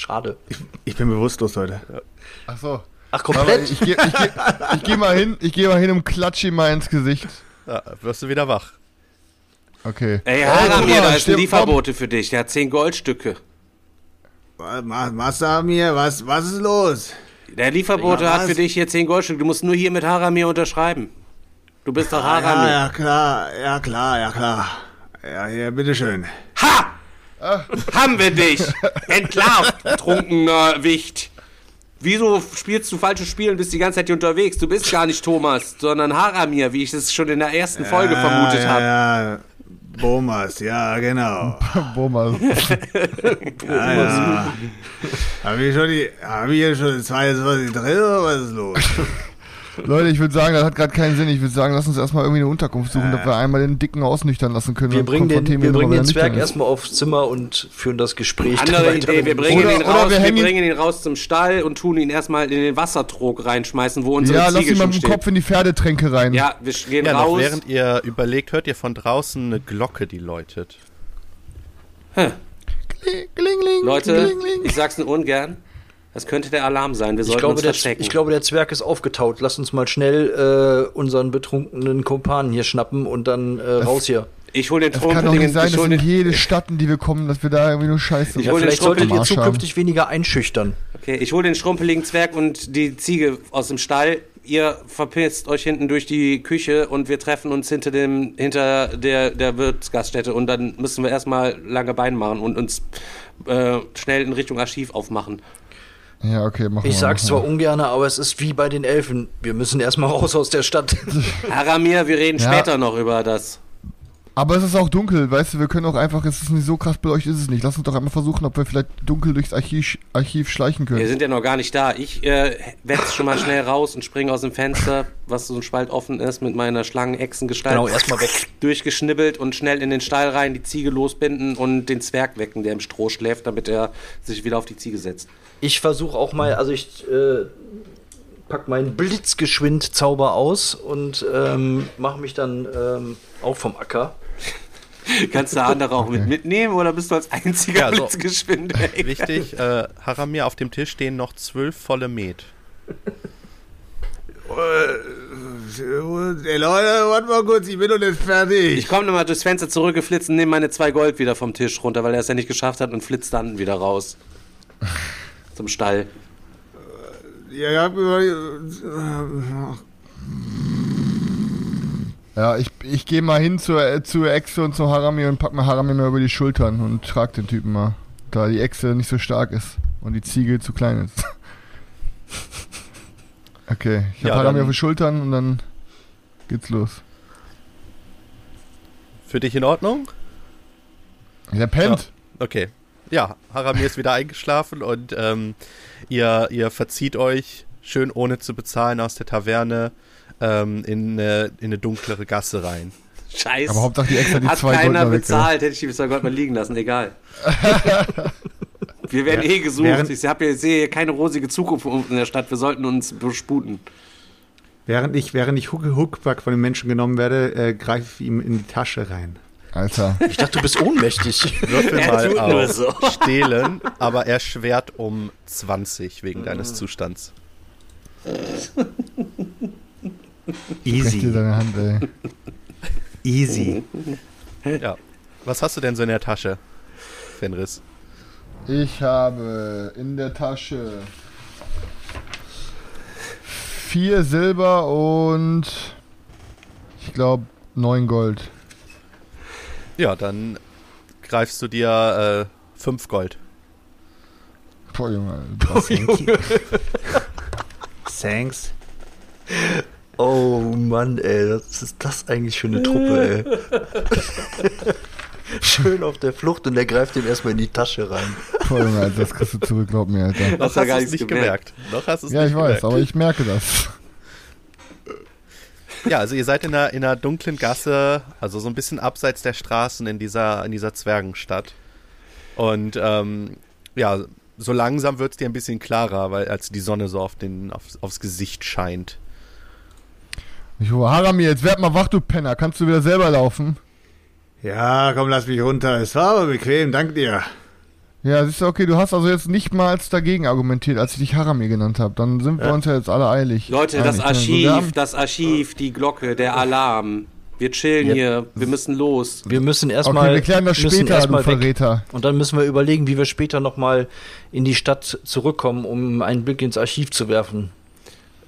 Schade. 0.00 0.36
Ich 0.84 0.96
bin 0.96 1.08
bewusstlos 1.10 1.56
heute. 1.56 1.80
Ach 2.46 2.56
so. 2.58 2.82
Ach, 3.10 3.22
Aber 3.24 3.34
komplett? 3.34 3.70
ich 3.70 3.80
gehe 3.80 3.96
ich 3.96 4.12
geh, 4.12 4.28
ich 4.76 4.82
geh 4.84 4.96
mal 4.96 5.16
hin, 5.16 5.36
ich 5.40 5.52
gehe 5.52 5.68
mal 5.68 5.78
hin 5.78 5.90
und 5.90 6.04
klatsche 6.04 6.48
ihm 6.48 6.54
mal 6.54 6.72
ins 6.72 6.88
Gesicht. 6.88 7.28
Ja, 7.66 7.82
wirst 8.00 8.22
du 8.22 8.28
wieder 8.28 8.48
wach. 8.48 8.72
Okay. 9.84 10.20
Ey, 10.24 10.40
Hey, 10.40 10.44
Haramir, 10.44 11.02
da 11.02 11.14
ist 11.14 11.28
ein 11.28 11.36
Lieferbote 11.36 11.92
für 11.94 12.08
dich. 12.08 12.30
Der 12.30 12.40
hat 12.40 12.50
10 12.50 12.70
Goldstücke. 12.70 13.36
Was, 14.56 14.82
was 15.16 15.38
da 15.38 15.62
mir? 15.62 15.94
Was, 15.94 16.26
was 16.26 16.44
ist 16.46 16.60
los? 16.60 17.12
Der 17.48 17.70
Lieferbote 17.70 18.24
Ja, 18.24 18.34
hat 18.34 18.42
für 18.48 18.54
dich 18.54 18.74
hier 18.74 18.86
10 18.86 19.06
Goldstücke. 19.06 19.38
Du 19.40 19.44
musst 19.44 19.64
nur 19.64 19.74
hier 19.74 19.90
mit 19.90 20.04
Haramir 20.04 20.48
unterschreiben. 20.48 21.10
Du 21.84 21.92
bist 21.92 22.12
doch 22.12 22.22
Ja, 22.22 22.42
Haramir. 22.42 22.70
ja, 22.70 22.88
klar, 22.90 23.48
ja, 23.58 23.80
klar, 23.80 24.18
ja, 24.20 24.30
klar. 24.30 24.66
Ja, 25.22 25.48
ja, 25.48 25.70
bitteschön. 25.70 26.26
Ha! 26.62 26.86
Haben 27.40 28.18
wir 28.18 28.30
dich! 28.30 28.62
Entlarvt, 29.08 29.74
trunkener 29.98 30.82
Wicht! 30.82 31.30
Wieso 32.02 32.40
spielst 32.56 32.90
du 32.92 32.98
falsches 32.98 33.28
Spiel 33.28 33.50
und 33.50 33.58
bist 33.58 33.72
die 33.74 33.78
ganze 33.78 33.96
Zeit 33.96 34.06
hier 34.06 34.14
unterwegs? 34.14 34.56
Du 34.56 34.66
bist 34.66 34.90
gar 34.90 35.04
nicht 35.04 35.22
Thomas, 35.22 35.76
sondern 35.78 36.16
Haramir, 36.16 36.72
wie 36.72 36.82
ich 36.82 36.94
es 36.94 37.12
schon 37.12 37.28
in 37.28 37.40
der 37.40 37.52
ersten 37.52 37.84
Folge 37.84 38.14
ja, 38.14 38.20
vermutet 38.20 38.62
ja, 38.62 38.68
habe. 38.68 38.82
Ja, 38.82 39.38
Bomas, 40.00 40.60
ja, 40.60 40.98
genau. 40.98 41.58
Bomas. 41.94 42.36
Ja, 43.66 43.92
ja. 43.92 44.52
Hab 45.44 45.58
ich 45.58 45.74
schon 45.74 45.88
die, 45.88 46.08
hab 46.22 46.48
ich 46.48 46.54
hier 46.54 46.74
schon 46.74 46.96
die 46.96 47.02
zweite 47.02 47.36
Sorte 47.36 47.66
drin 47.66 47.98
oder 47.98 48.22
was 48.22 48.40
ist 48.40 48.52
los? 48.52 48.78
Leute, 49.86 50.08
ich 50.08 50.18
würde 50.18 50.32
sagen, 50.34 50.54
das 50.54 50.64
hat 50.64 50.74
gerade 50.74 50.92
keinen 50.92 51.16
Sinn. 51.16 51.28
Ich 51.28 51.40
würde 51.40 51.52
sagen, 51.54 51.74
lass 51.74 51.86
uns 51.86 51.96
erstmal 51.98 52.24
irgendwie 52.24 52.40
eine 52.40 52.48
Unterkunft 52.48 52.92
suchen, 52.92 53.12
dass 53.12 53.24
wir 53.24 53.36
einmal 53.36 53.60
den 53.60 53.78
Dicken 53.78 54.02
ausnüchtern 54.02 54.52
lassen 54.52 54.74
können. 54.74 54.92
Wir 54.92 55.04
bringen 55.04 55.28
den, 55.28 55.46
wir 55.62 55.72
bringen 55.72 55.90
den 55.90 56.00
er 56.00 56.04
Zwerg 56.04 56.36
erstmal 56.36 56.66
aufs 56.68 56.92
Zimmer 56.94 57.28
und 57.28 57.68
führen 57.72 57.98
das 57.98 58.16
Gespräch. 58.16 58.60
Andere. 58.60 58.96
Idee, 58.96 59.24
wir 59.24 59.36
bringen 59.36 59.62
Oder- 59.62 59.74
ihn 59.74 59.82
oder 59.82 59.88
raus, 59.90 60.10
wir 60.10 60.22
wir, 60.34 60.42
bringen 60.42 60.64
ihn 60.64 60.72
raus 60.72 61.02
zum 61.02 61.16
Stall 61.16 61.62
und 61.62 61.78
tun 61.78 61.96
ihn 61.98 62.10
erstmal 62.10 62.44
in 62.44 62.60
den 62.60 62.76
Wassertrog 62.76 63.44
reinschmeißen, 63.44 64.04
wo 64.04 64.16
unsere 64.16 64.38
Ja, 64.38 64.48
lass 64.48 64.60
Ziege 64.60 64.72
ihn 64.72 64.78
mal 64.78 64.86
mit 64.88 65.02
dem. 65.02 65.10
Kopf 65.10 65.26
in 65.26 65.34
die 65.34 65.42
Pferdetränke 65.42 66.12
rein. 66.12 66.34
Ja, 66.34 66.54
wir 66.60 66.72
gehen 66.72 67.06
Ja, 67.06 67.20
raus. 67.20 67.38
während 67.40 67.66
ihr 67.68 68.00
überlegt, 68.04 68.52
hört 68.52 68.66
ihr 68.66 68.74
von 68.74 68.94
draußen 68.94 69.44
eine 69.46 69.60
Glocke, 69.60 70.06
die 70.06 70.18
läutet. 70.18 70.76
Kling, 72.14 72.28
kling, 73.34 73.84
Leute, 73.84 74.26
kling, 74.26 74.38
kling. 74.40 74.60
ich 74.64 74.74
sag's 74.74 74.98
nur 74.98 75.08
ungern. 75.08 75.56
Das 76.12 76.26
könnte 76.26 76.50
der 76.50 76.64
Alarm 76.64 76.94
sein. 76.94 77.16
Wir 77.16 77.22
Ich 77.22 77.26
sollten 77.28 77.38
glaube, 77.40 77.52
uns 77.54 77.62
der, 77.62 77.72
verstecken. 77.72 78.02
ich 78.02 78.10
glaube, 78.10 78.30
der 78.32 78.42
Zwerg 78.42 78.72
ist 78.72 78.82
aufgetaut. 78.82 79.40
Lass 79.40 79.58
uns 79.58 79.72
mal 79.72 79.86
schnell 79.86 80.88
äh, 80.92 80.98
unseren 80.98 81.30
betrunkenen 81.30 82.02
Kumpanen 82.04 82.52
hier 82.52 82.64
schnappen 82.64 83.06
und 83.06 83.28
dann 83.28 83.58
äh, 83.60 83.62
raus 83.84 84.06
hier. 84.06 84.26
ich 84.52 84.70
hol 84.72 84.80
den 84.80 84.90
Das 84.90 85.02
kann 85.02 85.24
doch 85.24 85.32
nicht 85.32 85.52
sein, 85.52 85.70
dass 85.70 85.84
in 85.84 85.92
jede 86.00 86.32
Stadt, 86.32 86.68
in 86.68 86.78
die 86.78 86.88
wir 86.88 86.96
kommen, 86.96 87.28
dass 87.28 87.42
wir 87.44 87.50
da 87.50 87.68
irgendwie 87.70 87.88
nur 87.88 88.00
Scheiße 88.00 88.40
Ich 88.40 88.46
Ja, 88.46 88.54
vielleicht 88.54 88.82
solltet 88.82 89.10
ihr 89.10 89.22
zukünftig 89.22 89.76
weniger 89.76 90.08
einschüchtern. 90.08 90.72
Okay, 91.00 91.14
ich 91.16 91.32
hol 91.32 91.44
den 91.44 91.54
schrumpeligen 91.54 92.02
Zwerg 92.04 92.34
und 92.34 92.74
die 92.74 92.96
Ziege 92.96 93.38
aus 93.52 93.68
dem 93.68 93.78
Stall. 93.78 94.18
Ihr 94.42 94.78
verpisst 94.88 95.46
euch 95.46 95.62
hinten 95.62 95.86
durch 95.86 96.06
die 96.06 96.42
Küche 96.42 96.88
und 96.88 97.08
wir 97.08 97.20
treffen 97.20 97.52
uns 97.52 97.68
hinter 97.68 97.90
dem 97.92 98.34
hinter 98.36 98.88
der 98.96 99.30
der 99.30 99.56
Wirtsgaststätte 99.58 100.34
und 100.34 100.46
dann 100.48 100.74
müssen 100.78 101.04
wir 101.04 101.10
erstmal 101.10 101.56
lange 101.64 101.94
Beine 101.94 102.16
machen 102.16 102.40
und 102.40 102.56
uns 102.58 102.82
äh, 103.46 103.78
schnell 103.94 104.22
in 104.22 104.32
Richtung 104.32 104.58
Archiv 104.58 104.90
aufmachen. 104.92 105.40
Ja, 106.22 106.44
okay, 106.44 106.68
wir. 106.68 106.84
Ich 106.84 106.98
sag's 106.98 107.24
zwar 107.26 107.42
wir. 107.42 107.48
ungern, 107.48 107.80
aber 107.80 108.06
es 108.06 108.18
ist 108.18 108.38
wie 108.40 108.52
bei 108.52 108.68
den 108.68 108.84
Elfen. 108.84 109.28
Wir 109.42 109.54
müssen 109.54 109.80
erstmal 109.80 110.10
raus 110.10 110.34
aus 110.36 110.50
der 110.50 110.62
Stadt. 110.62 110.94
Aramir, 111.50 112.06
wir 112.06 112.18
reden 112.18 112.38
Ja. 112.38 112.52
später 112.52 112.76
noch 112.78 112.96
über 112.96 113.22
das. 113.22 113.58
Aber 114.36 114.56
es 114.56 114.62
ist 114.62 114.76
auch 114.76 114.88
dunkel, 114.88 115.30
weißt 115.30 115.54
du, 115.54 115.58
wir 115.58 115.66
können 115.66 115.84
auch 115.86 115.96
einfach, 115.96 116.24
es 116.24 116.40
ist 116.40 116.50
nicht 116.50 116.64
so 116.64 116.76
krass 116.76 116.96
beleuchtet, 116.96 117.34
ist 117.34 117.40
es 117.42 117.50
nicht. 117.50 117.62
Lass 117.64 117.76
uns 117.76 117.84
doch 117.84 117.94
einmal 117.94 118.10
versuchen, 118.12 118.44
ob 118.46 118.56
wir 118.56 118.64
vielleicht 118.64 118.86
dunkel 119.04 119.34
durchs 119.34 119.52
Archiv, 119.52 119.98
Archiv 120.12 120.48
schleichen 120.48 120.88
Wir 120.88 120.96
können. 120.96 121.08
sind 121.08 121.20
ja 121.20 121.28
noch 121.28 121.42
gar 121.42 121.56
nicht 121.56 121.74
da. 121.74 121.92
Ich 121.94 122.22
äh, 122.24 122.56
wetz 122.84 123.12
schon 123.12 123.26
mal 123.26 123.36
schnell 123.38 123.62
raus 123.62 123.94
und 123.96 124.04
springe 124.04 124.32
aus 124.32 124.42
dem 124.42 124.52
Fenster, 124.52 125.06
was 125.26 125.48
so 125.48 125.56
ein 125.56 125.62
Spalt 125.62 125.90
offen 125.90 126.20
ist, 126.20 126.42
mit 126.42 126.54
meiner 126.54 126.84
Schlangenechsengestalt. 126.84 127.74
genau, 127.76 127.88
erstmal 127.88 128.20
weg. 128.20 128.48
durchgeschnibbelt 128.60 129.36
und 129.36 129.54
schnell 129.56 129.82
in 129.82 129.90
den 129.90 130.00
Stall 130.00 130.28
rein, 130.30 130.54
die 130.54 130.62
Ziege 130.62 130.90
losbinden 130.90 131.56
und 131.56 131.86
den 131.86 132.00
Zwerg 132.00 132.38
wecken, 132.38 132.62
der 132.62 132.72
im 132.72 132.80
Stroh 132.80 133.08
schläft, 133.08 133.46
damit 133.46 133.68
er 133.68 133.90
sich 134.22 134.44
wieder 134.44 134.58
auf 134.58 134.64
die 134.64 134.76
Ziege 134.76 134.96
setzt. 134.98 135.28
Ich 135.60 135.80
versuche 135.80 136.16
auch 136.16 136.32
mal, 136.32 136.54
also 136.54 136.72
ich 136.72 137.06
äh, 137.08 137.44
pack 138.48 138.68
meinen 138.68 138.96
Blitzgeschwind-Zauber 138.96 140.34
aus 140.34 140.74
und 140.74 141.24
ähm, 141.32 141.88
mache 141.98 142.20
mich 142.20 142.34
dann 142.34 142.66
ähm, 142.74 143.16
auch 143.42 143.56
vom 143.56 143.76
Acker. 143.76 144.14
Kannst 145.32 145.56
du 145.56 145.62
andere 145.62 145.94
auch 145.94 146.08
mit 146.08 146.26
mitnehmen 146.28 146.74
oder 146.74 146.92
bist 146.92 147.10
du 147.10 147.14
als 147.16 147.30
einziger 147.32 147.80
Ja, 147.80 147.88
so. 147.90 148.06
Blitzgeschwind? 148.06 148.74
ey? 148.94 149.06
Wichtig, 149.06 149.58
äh, 149.58 149.88
Haramir, 150.00 150.46
auf 150.46 150.56
dem 150.56 150.70
Tisch 150.70 150.90
stehen 150.90 151.16
noch 151.16 151.32
zwölf 151.34 151.76
volle 151.76 152.08
Met. 152.08 152.44
Ey, 155.78 156.56
Leute, 156.56 157.08
warte 157.08 157.28
mal 157.28 157.44
kurz, 157.44 157.68
ich 157.68 157.78
bin 157.78 157.88
noch 157.88 157.98
nicht 157.98 158.20
fertig. 158.20 158.78
Ich 158.78 158.88
komme 158.88 159.06
nochmal 159.06 159.24
durchs 159.24 159.42
Fenster 159.42 159.68
zurückgeflitzt 159.68 160.28
und 160.28 160.36
nehme 160.36 160.50
meine 160.50 160.70
zwei 160.70 160.90
Gold 160.90 161.18
wieder 161.18 161.34
vom 161.36 161.54
Tisch 161.54 161.82
runter, 161.84 162.02
weil 162.02 162.14
er 162.14 162.20
es 162.20 162.28
ja 162.28 162.34
nicht 162.34 162.48
geschafft 162.48 162.80
hat 162.80 162.92
und 162.92 163.02
flitzt 163.02 163.32
dann 163.32 163.58
wieder 163.58 163.74
raus. 163.74 164.16
Zum 165.60 165.68
Stall. 165.68 166.06
Ja, 167.50 167.70
ja, 167.70 167.92
Ja, 172.34 172.56
ich, 172.56 172.70
ich 172.82 173.04
gehe 173.04 173.20
mal 173.20 173.38
hin 173.38 173.58
zur, 173.58 173.84
äh, 173.86 174.02
zur 174.02 174.32
Echse 174.32 174.64
und 174.64 174.74
zum 174.74 174.88
Harami 174.88 175.26
und 175.26 175.36
pack 175.38 175.52
mir 175.52 175.66
Harami 175.66 175.92
mal 175.92 176.08
über 176.08 176.18
die 176.18 176.30
Schultern 176.30 176.80
und 176.80 177.04
trag 177.04 177.34
den 177.34 177.46
Typen 177.46 177.72
mal. 177.72 177.94
Da 178.30 178.48
die 178.48 178.58
Echse 178.58 178.94
nicht 178.94 179.10
so 179.10 179.18
stark 179.18 179.52
ist 179.52 179.76
und 180.00 180.14
die 180.14 180.22
Ziege 180.22 180.60
zu 180.60 180.72
klein 180.72 181.04
ist. 181.04 181.24
okay, 183.70 184.06
ich 184.16 184.24
hab 184.24 184.30
Ja, 184.30 184.36
Harami 184.36 184.60
auf 184.62 184.68
die 184.68 184.72
Schultern 184.72 185.20
und 185.20 185.30
dann 185.30 185.60
geht's 186.48 186.70
los. 186.70 187.02
Für 189.26 189.40
dich 189.40 189.54
in 189.54 189.64
Ordnung? 189.64 190.08
Der 191.52 191.66
pennt. 191.66 192.12
Okay. 192.38 192.70
Ja, 193.10 193.36
Haramir 193.52 193.86
ist 193.86 193.96
wieder 193.96 194.12
eingeschlafen 194.12 194.82
und 194.82 195.14
ähm, 195.18 195.54
ihr, 196.08 196.48
ihr 196.50 196.70
verzieht 196.70 197.16
euch 197.16 197.66
schön 197.82 198.10
ohne 198.10 198.38
zu 198.38 198.54
bezahlen 198.54 199.00
aus 199.00 199.16
der 199.16 199.26
Taverne 199.26 199.90
ähm, 200.40 200.84
in, 200.84 201.12
eine, 201.18 201.46
in 201.58 201.66
eine 201.66 201.78
dunklere 201.78 202.24
Gasse 202.26 202.62
rein. 202.62 202.92
Scheiße. 203.34 203.70
Aber 203.70 203.82
Hauptsache 203.82 204.08
die 204.08 204.18
hat 204.18 204.42
die 204.42 204.48
Hat 204.48 204.58
zwei 204.58 204.72
keiner 204.74 205.00
Goldner 205.00 205.06
bezahlt, 205.18 205.62
hätte 205.62 205.72
ich 205.72 205.80
die 205.80 205.88
zwei 205.90 206.06
Gold 206.08 206.22
mal 206.22 206.32
liegen 206.32 206.54
lassen, 206.54 206.76
egal. 206.76 207.12
Wir 209.08 209.24
werden 209.24 209.42
eh 209.48 209.58
gesucht. 209.58 209.86
Während- 209.86 210.10
ich 210.10 210.24
hab 210.26 210.38
hier, 210.38 210.56
sehe 210.56 210.78
hier 210.78 210.90
keine 210.90 211.10
rosige 211.10 211.48
Zukunft 211.48 211.84
in 211.86 212.16
der 212.16 212.26
Stadt. 212.26 212.48
Wir 212.50 212.56
sollten 212.56 212.84
uns 212.84 213.12
besputen. 213.12 213.80
Während 214.86 215.14
ich, 215.16 215.34
während 215.34 215.58
ich 215.58 215.72
Huck, 215.72 215.84
Huckback 215.84 216.42
von 216.42 216.52
den 216.52 216.60
Menschen 216.60 216.88
genommen 216.88 217.18
werde, 217.18 217.54
äh, 217.54 217.74
greife 217.74 218.06
ich 218.22 218.26
ihm 218.26 218.40
in 218.40 218.58
die 218.58 218.64
Tasche 218.64 219.10
rein. 219.10 219.36
Alter. 219.72 220.16
Ich 220.28 220.36
dachte, 220.36 220.58
du 220.58 220.62
bist 220.62 220.80
ohnmächtig. 220.80 221.60
Würfel 221.68 221.98
Er 221.98 222.12
mal 222.12 222.28
tut 222.28 222.36
nur 222.36 222.64
auf 222.64 222.72
so. 222.72 222.94
Stehlen, 223.10 223.80
aber 223.98 224.26
er 224.26 224.40
schwert 224.40 224.98
um 224.98 225.30
20 225.46 226.22
wegen 226.22 226.44
deines 226.44 226.74
Zustands. 226.74 227.32
Dir 228.24 228.86
Easy. 230.84 231.32
deine 231.32 231.56
Hand, 231.56 231.76
ey. 231.76 232.08
Easy. 233.22 233.84
Ja. 234.64 234.96
Was 235.44 235.62
hast 235.62 235.76
du 235.76 235.80
denn 235.80 235.94
so 235.96 236.02
in 236.02 236.08
der 236.08 236.20
Tasche, 236.20 236.58
Fenris? 237.38 237.80
Ich 238.66 239.02
habe 239.02 239.92
in 239.96 240.16
der 240.16 240.34
Tasche 240.34 240.98
vier 243.42 244.22
Silber 244.22 244.86
und 244.86 245.94
ich 247.00 247.12
glaube 247.14 247.46
neun 247.74 248.06
Gold. 248.06 248.50
Ja, 250.00 250.16
dann 250.16 250.58
greifst 251.22 251.60
du 251.60 251.68
dir 251.68 252.46
äh, 252.48 252.80
fünf 252.80 253.06
Gold. 253.06 253.36
Boah, 254.94 255.10
Junge. 255.10 255.42
Was 255.68 255.88
Thanks. 258.22 258.72
Oh 260.16 260.60
Mann, 260.74 261.18
ey, 261.18 261.50
was 261.50 261.82
ist 261.82 261.96
das 261.98 262.26
eigentlich 262.28 262.58
für 262.58 262.68
eine 262.68 262.82
Truppe, 262.82 263.44
ey? 263.44 264.94
Schön 265.60 266.02
auf 266.02 266.16
der 266.16 266.32
Flucht 266.32 266.66
und 266.66 266.76
der 266.76 266.86
greift 266.86 267.16
ihm 267.16 267.26
erstmal 267.26 267.50
in 267.52 267.58
die 267.58 267.68
Tasche 267.68 268.10
rein. 268.10 268.34
Boah, 268.70 268.78
Junge, 268.78 269.00
Alter, 269.00 269.20
das 269.20 269.34
kriegst 269.34 269.52
du 269.52 269.58
zurück, 269.58 269.88
glaub 269.90 270.08
mir, 270.08 270.24
Alter. 270.24 270.48
Noch 270.56 270.60
Hast 270.60 270.76
du 270.76 270.80
hast 270.80 270.86
gar 270.86 270.98
du 270.98 271.04
es 271.04 271.10
nichts 271.10 271.12
nicht 271.12 271.28
gemerkt. 271.28 271.74
Noch 271.92 272.06
hast 272.06 272.22
du 272.22 272.28
es 272.28 272.32
Ja, 272.32 272.40
nicht 272.44 272.52
ich 272.52 272.56
weiß, 272.56 272.66
gemerkt. 272.80 272.84
aber 272.84 272.98
ich 273.00 273.14
merke 273.14 273.44
das. 273.44 273.90
Ja, 276.08 276.18
also 276.18 276.34
ihr 276.34 276.44
seid 276.44 276.64
in 276.64 276.74
einer, 276.74 276.92
in 276.92 277.04
einer 277.04 277.16
dunklen 277.16 277.56
Gasse, 277.56 278.22
also 278.40 278.58
so 278.58 278.68
ein 278.68 278.74
bisschen 278.74 278.98
abseits 278.98 279.42
der 279.42 279.52
Straßen 279.52 280.06
in 280.06 280.18
dieser, 280.18 280.64
in 280.64 280.72
dieser 280.72 280.94
Zwergenstadt. 280.94 281.74
Und 282.56 282.98
ähm, 283.00 283.56
ja, 283.94 284.18
so 284.56 284.72
langsam 284.72 285.18
wird 285.18 285.32
es 285.32 285.36
dir 285.36 285.48
ein 285.48 285.52
bisschen 285.52 285.78
klarer, 285.78 286.30
weil 286.30 286.48
als 286.48 286.68
die 286.68 286.80
Sonne 286.80 287.08
so 287.08 287.20
auf 287.20 287.34
den, 287.34 287.72
auf, 287.72 287.82
aufs 288.00 288.20
Gesicht 288.20 288.64
scheint. 288.64 289.18
Ich 290.78 290.92
rufe, 290.92 291.10
Haramir, 291.10 291.50
jetzt 291.50 291.62
werd 291.64 291.78
mal 291.78 291.92
wach, 291.94 292.08
du 292.08 292.20
Penner. 292.20 292.56
Kannst 292.56 292.80
du 292.80 292.86
wieder 292.86 293.02
selber 293.02 293.30
laufen? 293.30 293.76
Ja, 294.62 295.12
komm, 295.14 295.28
lass 295.28 295.46
mich 295.46 295.60
runter. 295.60 296.00
Es 296.00 296.14
war 296.14 296.36
aber 296.36 296.46
bequem, 296.46 296.92
dank 296.92 297.14
dir. 297.14 297.42
Ja, 298.22 298.44
siehst 298.44 298.60
du, 298.60 298.66
okay, 298.66 298.84
du 298.84 298.96
hast 298.96 299.14
also 299.14 299.28
jetzt 299.28 299.48
nicht 299.48 299.72
mal 299.72 299.98
dagegen 300.10 300.46
argumentiert, 300.46 300.98
als 300.98 301.12
ich 301.14 301.18
dich 301.20 301.34
Haramir 301.36 301.68
genannt 301.68 301.98
habe. 301.98 302.12
Dann 302.16 302.40
sind 302.40 302.58
wir 302.58 302.66
Ja. 302.66 302.74
uns 302.74 302.84
ja 302.84 302.94
jetzt 302.96 303.08
alle 303.08 303.28
eilig. 303.28 303.68
Leute, 303.70 303.98
das 303.98 304.20
einig, 304.20 304.20
ne? 304.20 304.22
So, 304.22 304.28
Archiv, 304.28 304.62
wir 304.62 304.72
haben- 304.74 304.92
das 304.94 305.14
Archiv, 305.14 305.74
die 305.74 305.92
Glocke, 305.92 306.36
der 306.36 306.56
Alarm. 306.56 307.26
Wir 307.58 307.70
chillen 307.72 308.08
Ja. 308.08 308.14
hier, 308.14 308.46
wir 308.54 308.66
müssen 308.66 308.94
los. 308.94 309.42
Wir 309.46 309.60
müssen 309.60 309.90
erstmal. 309.90 310.24
Okay, 310.24 310.34
wir 310.34 310.40
klären 310.42 310.64
das 310.64 310.78
später, 310.78 311.26
du 311.26 311.32
weg. 311.34 311.44
Verräter. 311.44 312.04
Und 312.12 312.24
dann 312.24 312.36
müssen 312.38 312.58
wir 312.58 312.64
überlegen, 312.64 313.06
wie 313.06 313.18
wir 313.18 313.26
später 313.26 313.60
nochmal 313.60 314.06
in 314.50 314.64
die 314.64 314.74
Stadt 314.74 315.18
zurückkommen, 315.24 315.84
um 315.84 316.22
einen 316.22 316.44
Blick 316.44 316.62
ins 316.62 316.78
Archiv 316.78 317.10
zu 317.10 317.28
werfen. 317.28 317.70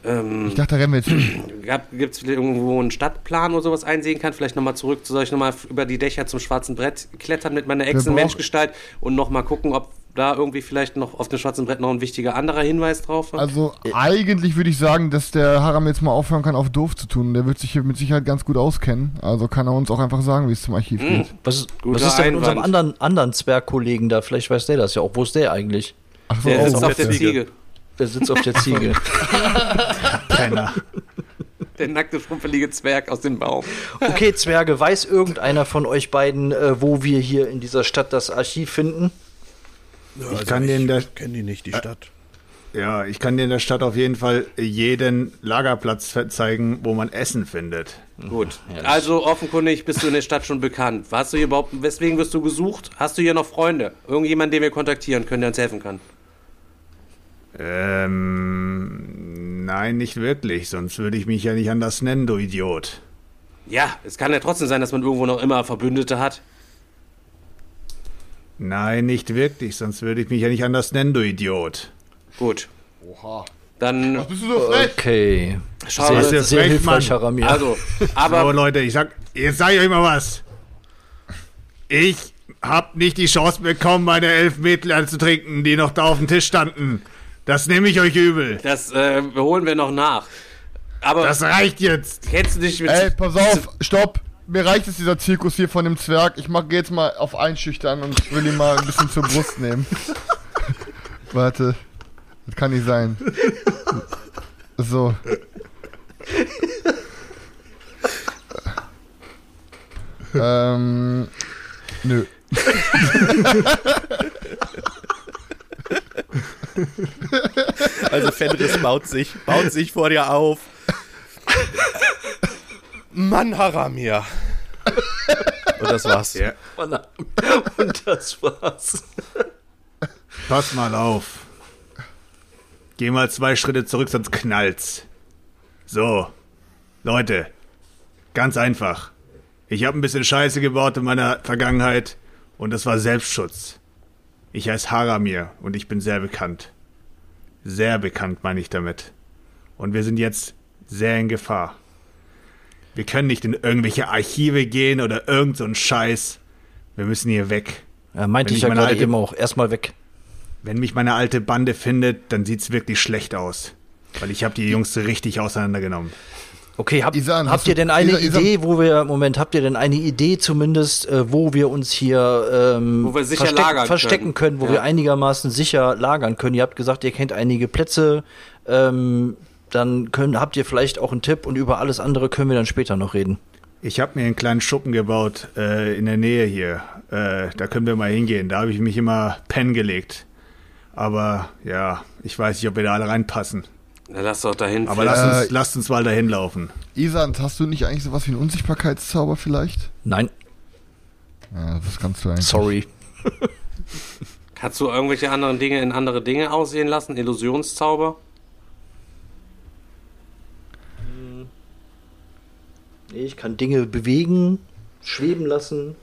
Ähm, 0.04 0.48
Ich 0.48 0.54
dachte, 0.54 0.74
da 0.74 0.76
rennen 0.80 0.92
wir 0.92 0.98
jetzt 0.98 1.08
hin. 1.08 1.42
Gibt 1.92 2.14
es 2.14 2.18
vielleicht 2.20 2.38
irgendwo 2.38 2.80
einen 2.80 2.90
Stadtplan 2.90 3.52
oder 3.52 3.62
sowas 3.62 3.84
einsehen 3.84 4.18
kann? 4.18 4.32
Vielleicht 4.32 4.56
nochmal 4.56 4.74
zurück, 4.74 5.00
soll 5.04 5.22
ich 5.22 5.32
nochmal 5.32 5.54
über 5.70 5.84
die 5.86 5.98
Dächer 5.98 6.26
zum 6.26 6.40
schwarzen 6.40 6.74
Brett 6.74 7.08
klettern 7.18 7.54
mit 7.54 7.66
meiner 7.66 7.86
Echsen-Menschgestalt 7.86 8.70
und 9.00 9.14
nochmal 9.14 9.44
gucken, 9.44 9.72
ob 9.72 9.90
da 10.14 10.34
irgendwie 10.34 10.60
vielleicht 10.60 10.96
noch 10.98 11.18
auf 11.18 11.28
dem 11.28 11.38
schwarzen 11.38 11.64
Brett 11.64 11.80
noch 11.80 11.88
ein 11.88 12.02
wichtiger 12.02 12.34
anderer 12.34 12.60
Hinweis 12.60 13.00
drauf 13.00 13.32
war? 13.32 13.40
Also, 13.40 13.72
eigentlich 13.94 14.56
würde 14.56 14.68
ich 14.68 14.76
sagen, 14.76 15.10
dass 15.10 15.30
der 15.30 15.62
Haram 15.62 15.86
jetzt 15.86 16.02
mal 16.02 16.10
aufhören 16.10 16.42
kann, 16.42 16.54
auf 16.54 16.68
doof 16.68 16.94
zu 16.96 17.06
tun. 17.06 17.32
Der 17.32 17.46
wird 17.46 17.58
sich 17.58 17.70
hier 17.70 17.82
mit 17.82 17.96
Sicherheit 17.96 18.26
ganz 18.26 18.44
gut 18.44 18.58
auskennen. 18.58 19.12
Also 19.22 19.48
kann 19.48 19.66
er 19.66 19.72
uns 19.72 19.90
auch 19.90 20.00
einfach 20.00 20.20
sagen, 20.20 20.48
wie 20.48 20.52
es 20.52 20.60
zum 20.62 20.74
Archiv 20.74 21.00
Hm. 21.00 21.08
geht. 21.22 21.34
Was 21.44 21.66
was 21.84 22.02
ist 22.02 22.16
denn 22.18 22.26
mit 22.26 22.36
unserem 22.36 22.58
anderen, 22.58 23.00
anderen 23.00 23.32
Zwergkollegen 23.32 24.10
da? 24.10 24.20
Vielleicht 24.20 24.50
weiß 24.50 24.66
der 24.66 24.76
das 24.76 24.94
ja 24.94 25.00
auch. 25.00 25.12
Wo 25.14 25.22
ist 25.22 25.34
der 25.34 25.50
eigentlich? 25.50 25.94
Ach 26.28 26.42
so, 26.42 26.48
der 26.50 26.68
sitzt 26.70 26.84
auf 26.84 26.94
der 26.94 27.06
der 27.06 27.14
Ziege. 27.14 27.28
Ziege. 27.28 27.46
Der 27.98 28.06
sitzt 28.06 28.30
auf 28.30 28.40
der 28.42 28.54
Ziege. 28.54 28.92
Penner. 30.28 30.74
Der 31.78 31.88
nackte, 31.88 32.20
schrumpelige 32.20 32.68
Zwerg 32.70 33.08
aus 33.08 33.22
dem 33.22 33.38
Baum. 33.38 33.64
Okay, 34.00 34.34
Zwerge, 34.34 34.78
weiß 34.78 35.06
irgendeiner 35.06 35.64
von 35.64 35.86
euch 35.86 36.10
beiden, 36.10 36.52
äh, 36.52 36.80
wo 36.80 37.02
wir 37.02 37.18
hier 37.18 37.48
in 37.48 37.60
dieser 37.60 37.82
Stadt 37.82 38.12
das 38.12 38.30
Archiv 38.30 38.70
finden? 38.70 39.10
Ich 40.32 40.46
kann 40.46 40.66
dir 40.66 40.76
in 40.76 40.86
der, 40.86 41.02
kenne 41.02 41.32
die 41.32 41.42
nicht, 41.42 41.64
die 41.64 41.72
Stadt. 41.72 42.10
ja, 42.74 43.06
ich 43.06 43.18
kann 43.18 43.38
dir 43.38 43.44
in 43.44 43.50
der 43.50 43.58
Stadt 43.58 43.82
auf 43.82 43.96
jeden 43.96 44.16
Fall 44.16 44.46
jeden 44.58 45.32
Lagerplatz 45.40 46.14
zeigen, 46.28 46.80
wo 46.82 46.92
man 46.92 47.10
Essen 47.10 47.46
findet. 47.46 47.98
Gut. 48.28 48.60
Ja, 48.76 48.82
also 48.82 49.24
offenkundig 49.24 49.86
bist 49.86 50.02
du 50.02 50.08
in 50.08 50.12
der 50.14 50.22
Stadt 50.22 50.44
schon 50.44 50.60
bekannt. 50.60 51.06
Hast 51.10 51.32
du 51.32 51.38
hier 51.38 51.46
überhaupt, 51.46 51.70
weswegen 51.82 52.18
wirst 52.18 52.34
du 52.34 52.42
gesucht? 52.42 52.90
Hast 52.96 53.16
du 53.16 53.22
hier 53.22 53.34
noch 53.34 53.46
Freunde? 53.46 53.92
Irgendjemand, 54.06 54.52
den 54.52 54.60
wir 54.62 54.70
kontaktieren 54.70 55.24
können, 55.24 55.40
der 55.40 55.48
uns 55.48 55.58
helfen 55.58 55.82
kann? 55.82 56.00
Ähm, 57.58 59.04
nein, 59.64 59.96
nicht 59.98 60.16
wirklich, 60.16 60.68
sonst 60.68 60.98
würde 60.98 61.16
ich 61.16 61.26
mich 61.26 61.42
ja 61.44 61.52
nicht 61.52 61.70
anders 61.70 62.02
nennen, 62.02 62.26
du 62.26 62.38
Idiot. 62.38 63.00
Ja, 63.66 63.96
es 64.04 64.18
kann 64.18 64.32
ja 64.32 64.40
trotzdem 64.40 64.68
sein, 64.68 64.80
dass 64.80 64.92
man 64.92 65.02
irgendwo 65.02 65.26
noch 65.26 65.42
immer 65.42 65.62
Verbündete 65.64 66.18
hat. 66.18 66.40
Nein, 68.58 69.06
nicht 69.06 69.34
wirklich, 69.34 69.76
sonst 69.76 70.02
würde 70.02 70.22
ich 70.22 70.30
mich 70.30 70.40
ja 70.40 70.48
nicht 70.48 70.64
anders 70.64 70.92
nennen, 70.92 71.12
du 71.12 71.20
Idiot. 71.20 71.92
Gut. 72.38 72.68
Oha. 73.06 73.44
Dann 73.78 74.24
Bist 74.28 74.42
du 74.42 74.46
so 74.46 74.60
frech? 74.70 74.90
Okay. 74.96 75.58
schauen 75.88 76.06
Sehr, 76.06 76.16
Was 76.16 76.32
ist 76.32 76.48
sehr 76.50 76.60
frech, 76.60 76.70
hilfreich, 76.70 77.10
Mann? 77.10 77.42
Also, 77.42 77.76
so, 77.98 78.06
aber 78.14 78.52
Leute, 78.52 78.78
ich 78.78 78.92
sag, 78.92 79.10
jetzt 79.34 79.58
sag 79.58 79.72
ich 79.72 79.80
euch 79.80 79.88
mal 79.88 80.02
was. 80.02 80.44
Ich 81.88 82.32
hab 82.62 82.94
nicht 82.94 83.16
die 83.16 83.26
Chance 83.26 83.60
bekommen, 83.60 84.04
meine 84.04 84.26
elf 84.26 84.58
Mädchen 84.58 85.08
zu 85.08 85.18
trinken, 85.18 85.64
die 85.64 85.76
noch 85.76 85.90
da 85.90 86.04
auf 86.04 86.18
dem 86.18 86.28
Tisch 86.28 86.46
standen. 86.46 87.02
Das 87.44 87.66
nehme 87.66 87.88
ich 87.88 88.00
euch 88.00 88.14
übel. 88.14 88.58
das 88.62 88.92
äh, 88.92 89.20
holen 89.34 89.66
wir 89.66 89.74
noch 89.74 89.90
nach. 89.90 90.26
Aber 91.00 91.26
Das 91.26 91.42
reicht 91.42 91.80
jetzt. 91.80 92.28
kennst 92.30 92.56
du 92.56 92.60
dich 92.60 92.80
mit. 92.80 92.90
Ey, 92.90 93.10
pass 93.10 93.36
auf, 93.36 93.68
stopp. 93.80 94.20
Mir 94.46 94.64
reicht 94.64 94.86
es 94.86 94.96
dieser 94.96 95.18
Zirkus 95.18 95.56
hier 95.56 95.68
von 95.68 95.84
dem 95.84 95.96
Zwerg. 95.96 96.34
Ich 96.36 96.48
mach 96.48 96.64
jetzt 96.70 96.90
mal 96.90 97.12
auf 97.16 97.34
einschüchtern 97.34 98.02
und 98.02 98.32
will 98.32 98.46
ihn 98.46 98.56
mal 98.56 98.78
ein 98.78 98.86
bisschen 98.86 99.10
zur 99.10 99.22
Brust 99.24 99.58
nehmen. 99.58 99.86
Warte. 101.32 101.74
Das 102.46 102.54
kann 102.56 102.72
nicht 102.72 102.86
sein. 102.86 103.16
So. 104.76 105.14
ähm. 110.34 111.28
Nö. 112.04 112.24
Also 118.10 118.30
Fenris 118.30 118.76
baut 118.78 119.06
sich, 119.06 119.32
baut 119.46 119.72
sich 119.72 119.92
vor 119.92 120.10
dir 120.10 120.30
auf. 120.30 120.58
Mann, 123.10 123.56
Haramir. 123.56 124.24
Und 125.80 125.90
das 125.90 126.04
war's. 126.04 126.34
Ja. 126.34 126.52
Und 126.76 128.06
das 128.06 128.42
war's. 128.42 129.04
Pass 130.48 130.74
mal 130.74 130.94
auf. 130.94 131.40
Geh 132.96 133.10
mal 133.10 133.30
zwei 133.30 133.56
Schritte 133.56 133.84
zurück, 133.84 134.08
sonst 134.08 134.30
knallt's. 134.32 135.02
So. 135.86 136.30
Leute. 137.02 137.48
Ganz 138.34 138.56
einfach. 138.56 139.10
Ich 139.68 139.84
habe 139.84 139.98
ein 139.98 140.02
bisschen 140.02 140.24
Scheiße 140.24 140.60
gebaut 140.60 140.96
in 140.96 141.04
meiner 141.04 141.40
Vergangenheit 141.42 142.16
und 142.58 142.70
das 142.70 142.86
war 142.86 142.98
Selbstschutz. 142.98 143.80
Ich 144.52 144.68
heiße 144.68 144.90
Haramir 144.90 145.50
und 145.62 145.76
ich 145.76 145.88
bin 145.88 146.00
sehr 146.00 146.20
bekannt. 146.20 146.72
Sehr 147.64 147.98
bekannt 147.98 148.40
meine 148.42 148.60
ich 148.60 148.68
damit. 148.70 149.12
Und 149.78 149.94
wir 149.94 150.02
sind 150.02 150.18
jetzt 150.18 150.54
sehr 150.86 151.18
in 151.18 151.28
Gefahr. 151.28 151.76
Wir 152.94 153.04
können 153.04 153.28
nicht 153.28 153.44
in 153.44 153.54
irgendwelche 153.54 154.08
Archive 154.08 154.66
gehen 154.66 155.00
oder 155.00 155.26
irgend 155.28 155.56
so 155.56 155.64
ein 155.64 155.74
Scheiß. 155.74 156.38
Wir 156.96 157.06
müssen 157.06 157.30
hier 157.30 157.48
weg. 157.48 157.84
Ja, 158.12 158.26
meinte 158.26 158.50
Wenn 158.50 158.56
ich 158.56 158.62
ja 158.62 158.68
meine 158.68 158.80
gerade 158.80 158.90
alte- 158.92 159.02
eben 159.04 159.14
auch. 159.14 159.32
Erstmal 159.34 159.70
weg. 159.70 159.94
Wenn 160.62 160.78
mich 160.78 160.94
meine 160.94 161.14
alte 161.14 161.40
Bande 161.40 161.72
findet, 161.74 162.30
dann 162.30 162.44
sieht's 162.44 162.70
wirklich 162.70 163.00
schlecht 163.00 163.34
aus. 163.34 163.74
Weil 164.20 164.30
ich 164.30 164.44
habe 164.44 164.54
die 164.54 164.68
Jungs 164.68 164.94
richtig 164.96 165.40
auseinandergenommen. 165.40 166.12
Okay, 166.78 167.04
hab, 167.04 167.14
Isan, 167.14 167.50
habt 167.50 167.68
ihr 167.68 167.74
denn 167.74 167.90
eine 167.90 168.12
Isan- 168.12 168.22
Isan- 168.22 168.40
Idee, 168.42 168.62
wo 168.62 168.78
wir, 168.80 169.04
Moment, 169.04 169.38
habt 169.38 169.54
ihr 169.54 169.60
denn 169.60 169.76
eine 169.76 169.94
Idee 169.94 170.38
zumindest, 170.38 171.06
äh, 171.08 171.30
wo 171.30 171.52
wir 171.52 171.68
uns 171.68 171.92
hier 171.92 172.48
ähm, 172.76 173.04
Wo 173.04 173.14
wir 173.14 173.24
sicher 173.24 173.44
verstecken, 173.44 173.62
lagern 173.68 173.86
verstecken 173.86 174.34
können, 174.34 174.58
können. 174.58 174.60
wo 174.60 174.66
Ja. 174.66 174.72
wir 174.72 174.82
einigermaßen 174.82 175.50
sicher 175.50 175.94
lagern 175.96 176.36
können? 176.38 176.54
Ihr 176.54 176.62
habt 176.62 176.76
gesagt, 176.76 177.04
ihr 177.04 177.10
kennt 177.10 177.32
einige 177.32 177.68
Plätze, 177.68 178.24
ähm, 178.66 179.36
dann 179.70 180.12
können, 180.12 180.40
habt 180.40 180.56
ihr 180.56 180.64
vielleicht 180.64 180.98
auch 180.98 181.12
einen 181.12 181.20
Tipp 181.22 181.46
und 181.46 181.56
über 181.56 181.78
alles 181.78 182.00
andere 182.00 182.28
können 182.30 182.48
wir 182.50 182.56
dann 182.56 182.66
später 182.66 182.96
noch 182.96 183.12
reden. 183.14 183.38
Ich 183.82 184.00
habe 184.00 184.12
mir 184.14 184.24
einen 184.24 184.36
kleinen 184.36 184.60
Schuppen 184.60 184.92
gebaut 184.92 185.48
äh, 185.56 185.96
in 185.98 186.06
der 186.06 186.16
Nähe 186.16 186.46
hier. 186.46 186.82
Äh, 187.10 187.50
da 187.56 187.66
können 187.66 187.86
wir 187.86 187.96
mal 187.96 188.10
hingehen. 188.12 188.48
Da 188.48 188.60
habe 188.60 188.70
ich 188.70 188.78
mich 188.78 188.96
immer 188.96 189.38
pennen 189.48 189.74
gelegt. 189.74 190.24
Aber 190.94 191.48
ja, 191.64 192.02
ich 192.22 192.38
weiß 192.38 192.56
nicht, 192.58 192.68
ob 192.68 192.76
wir 192.76 192.82
da 192.84 192.94
alle 192.94 193.08
reinpassen. 193.08 193.64
Na, 194.12 194.20
lass 194.20 194.42
doch 194.42 194.54
dahin. 194.54 194.88
Aber 194.88 195.04
lasst 195.04 195.24
uns, 195.24 195.34
Äh, 195.50 195.52
lasst 195.52 195.76
uns 195.76 195.88
mal 195.88 196.04
dahin 196.04 196.28
laufen. 196.28 196.70
Isand, 196.94 197.38
hast 197.40 197.58
du 197.60 197.66
nicht 197.66 197.86
eigentlich 197.86 198.02
sowas 198.04 198.26
wie 198.26 198.32
einen 198.32 198.40
Unsichtbarkeitszauber 198.40 199.36
vielleicht? 199.36 199.90
Nein, 200.04 200.28
Ja, 201.54 201.78
das 201.80 201.98
kannst 201.98 202.24
du 202.24 202.28
eigentlich. 202.30 202.46
sorry. 202.46 202.86
Kannst 204.54 204.80
du 204.80 204.88
irgendwelche 204.88 205.30
anderen 205.32 205.58
Dinge 205.58 205.80
in 205.82 205.90
andere 205.90 206.22
Dinge 206.22 206.52
aussehen 206.52 206.86
lassen? 206.86 207.16
Illusionszauber? 207.16 208.16
Nee, 213.12 213.24
Ich 213.24 213.36
kann 213.36 213.56
Dinge 213.56 213.86
bewegen, 213.86 214.58
schweben 215.02 215.46
lassen. 215.46 215.96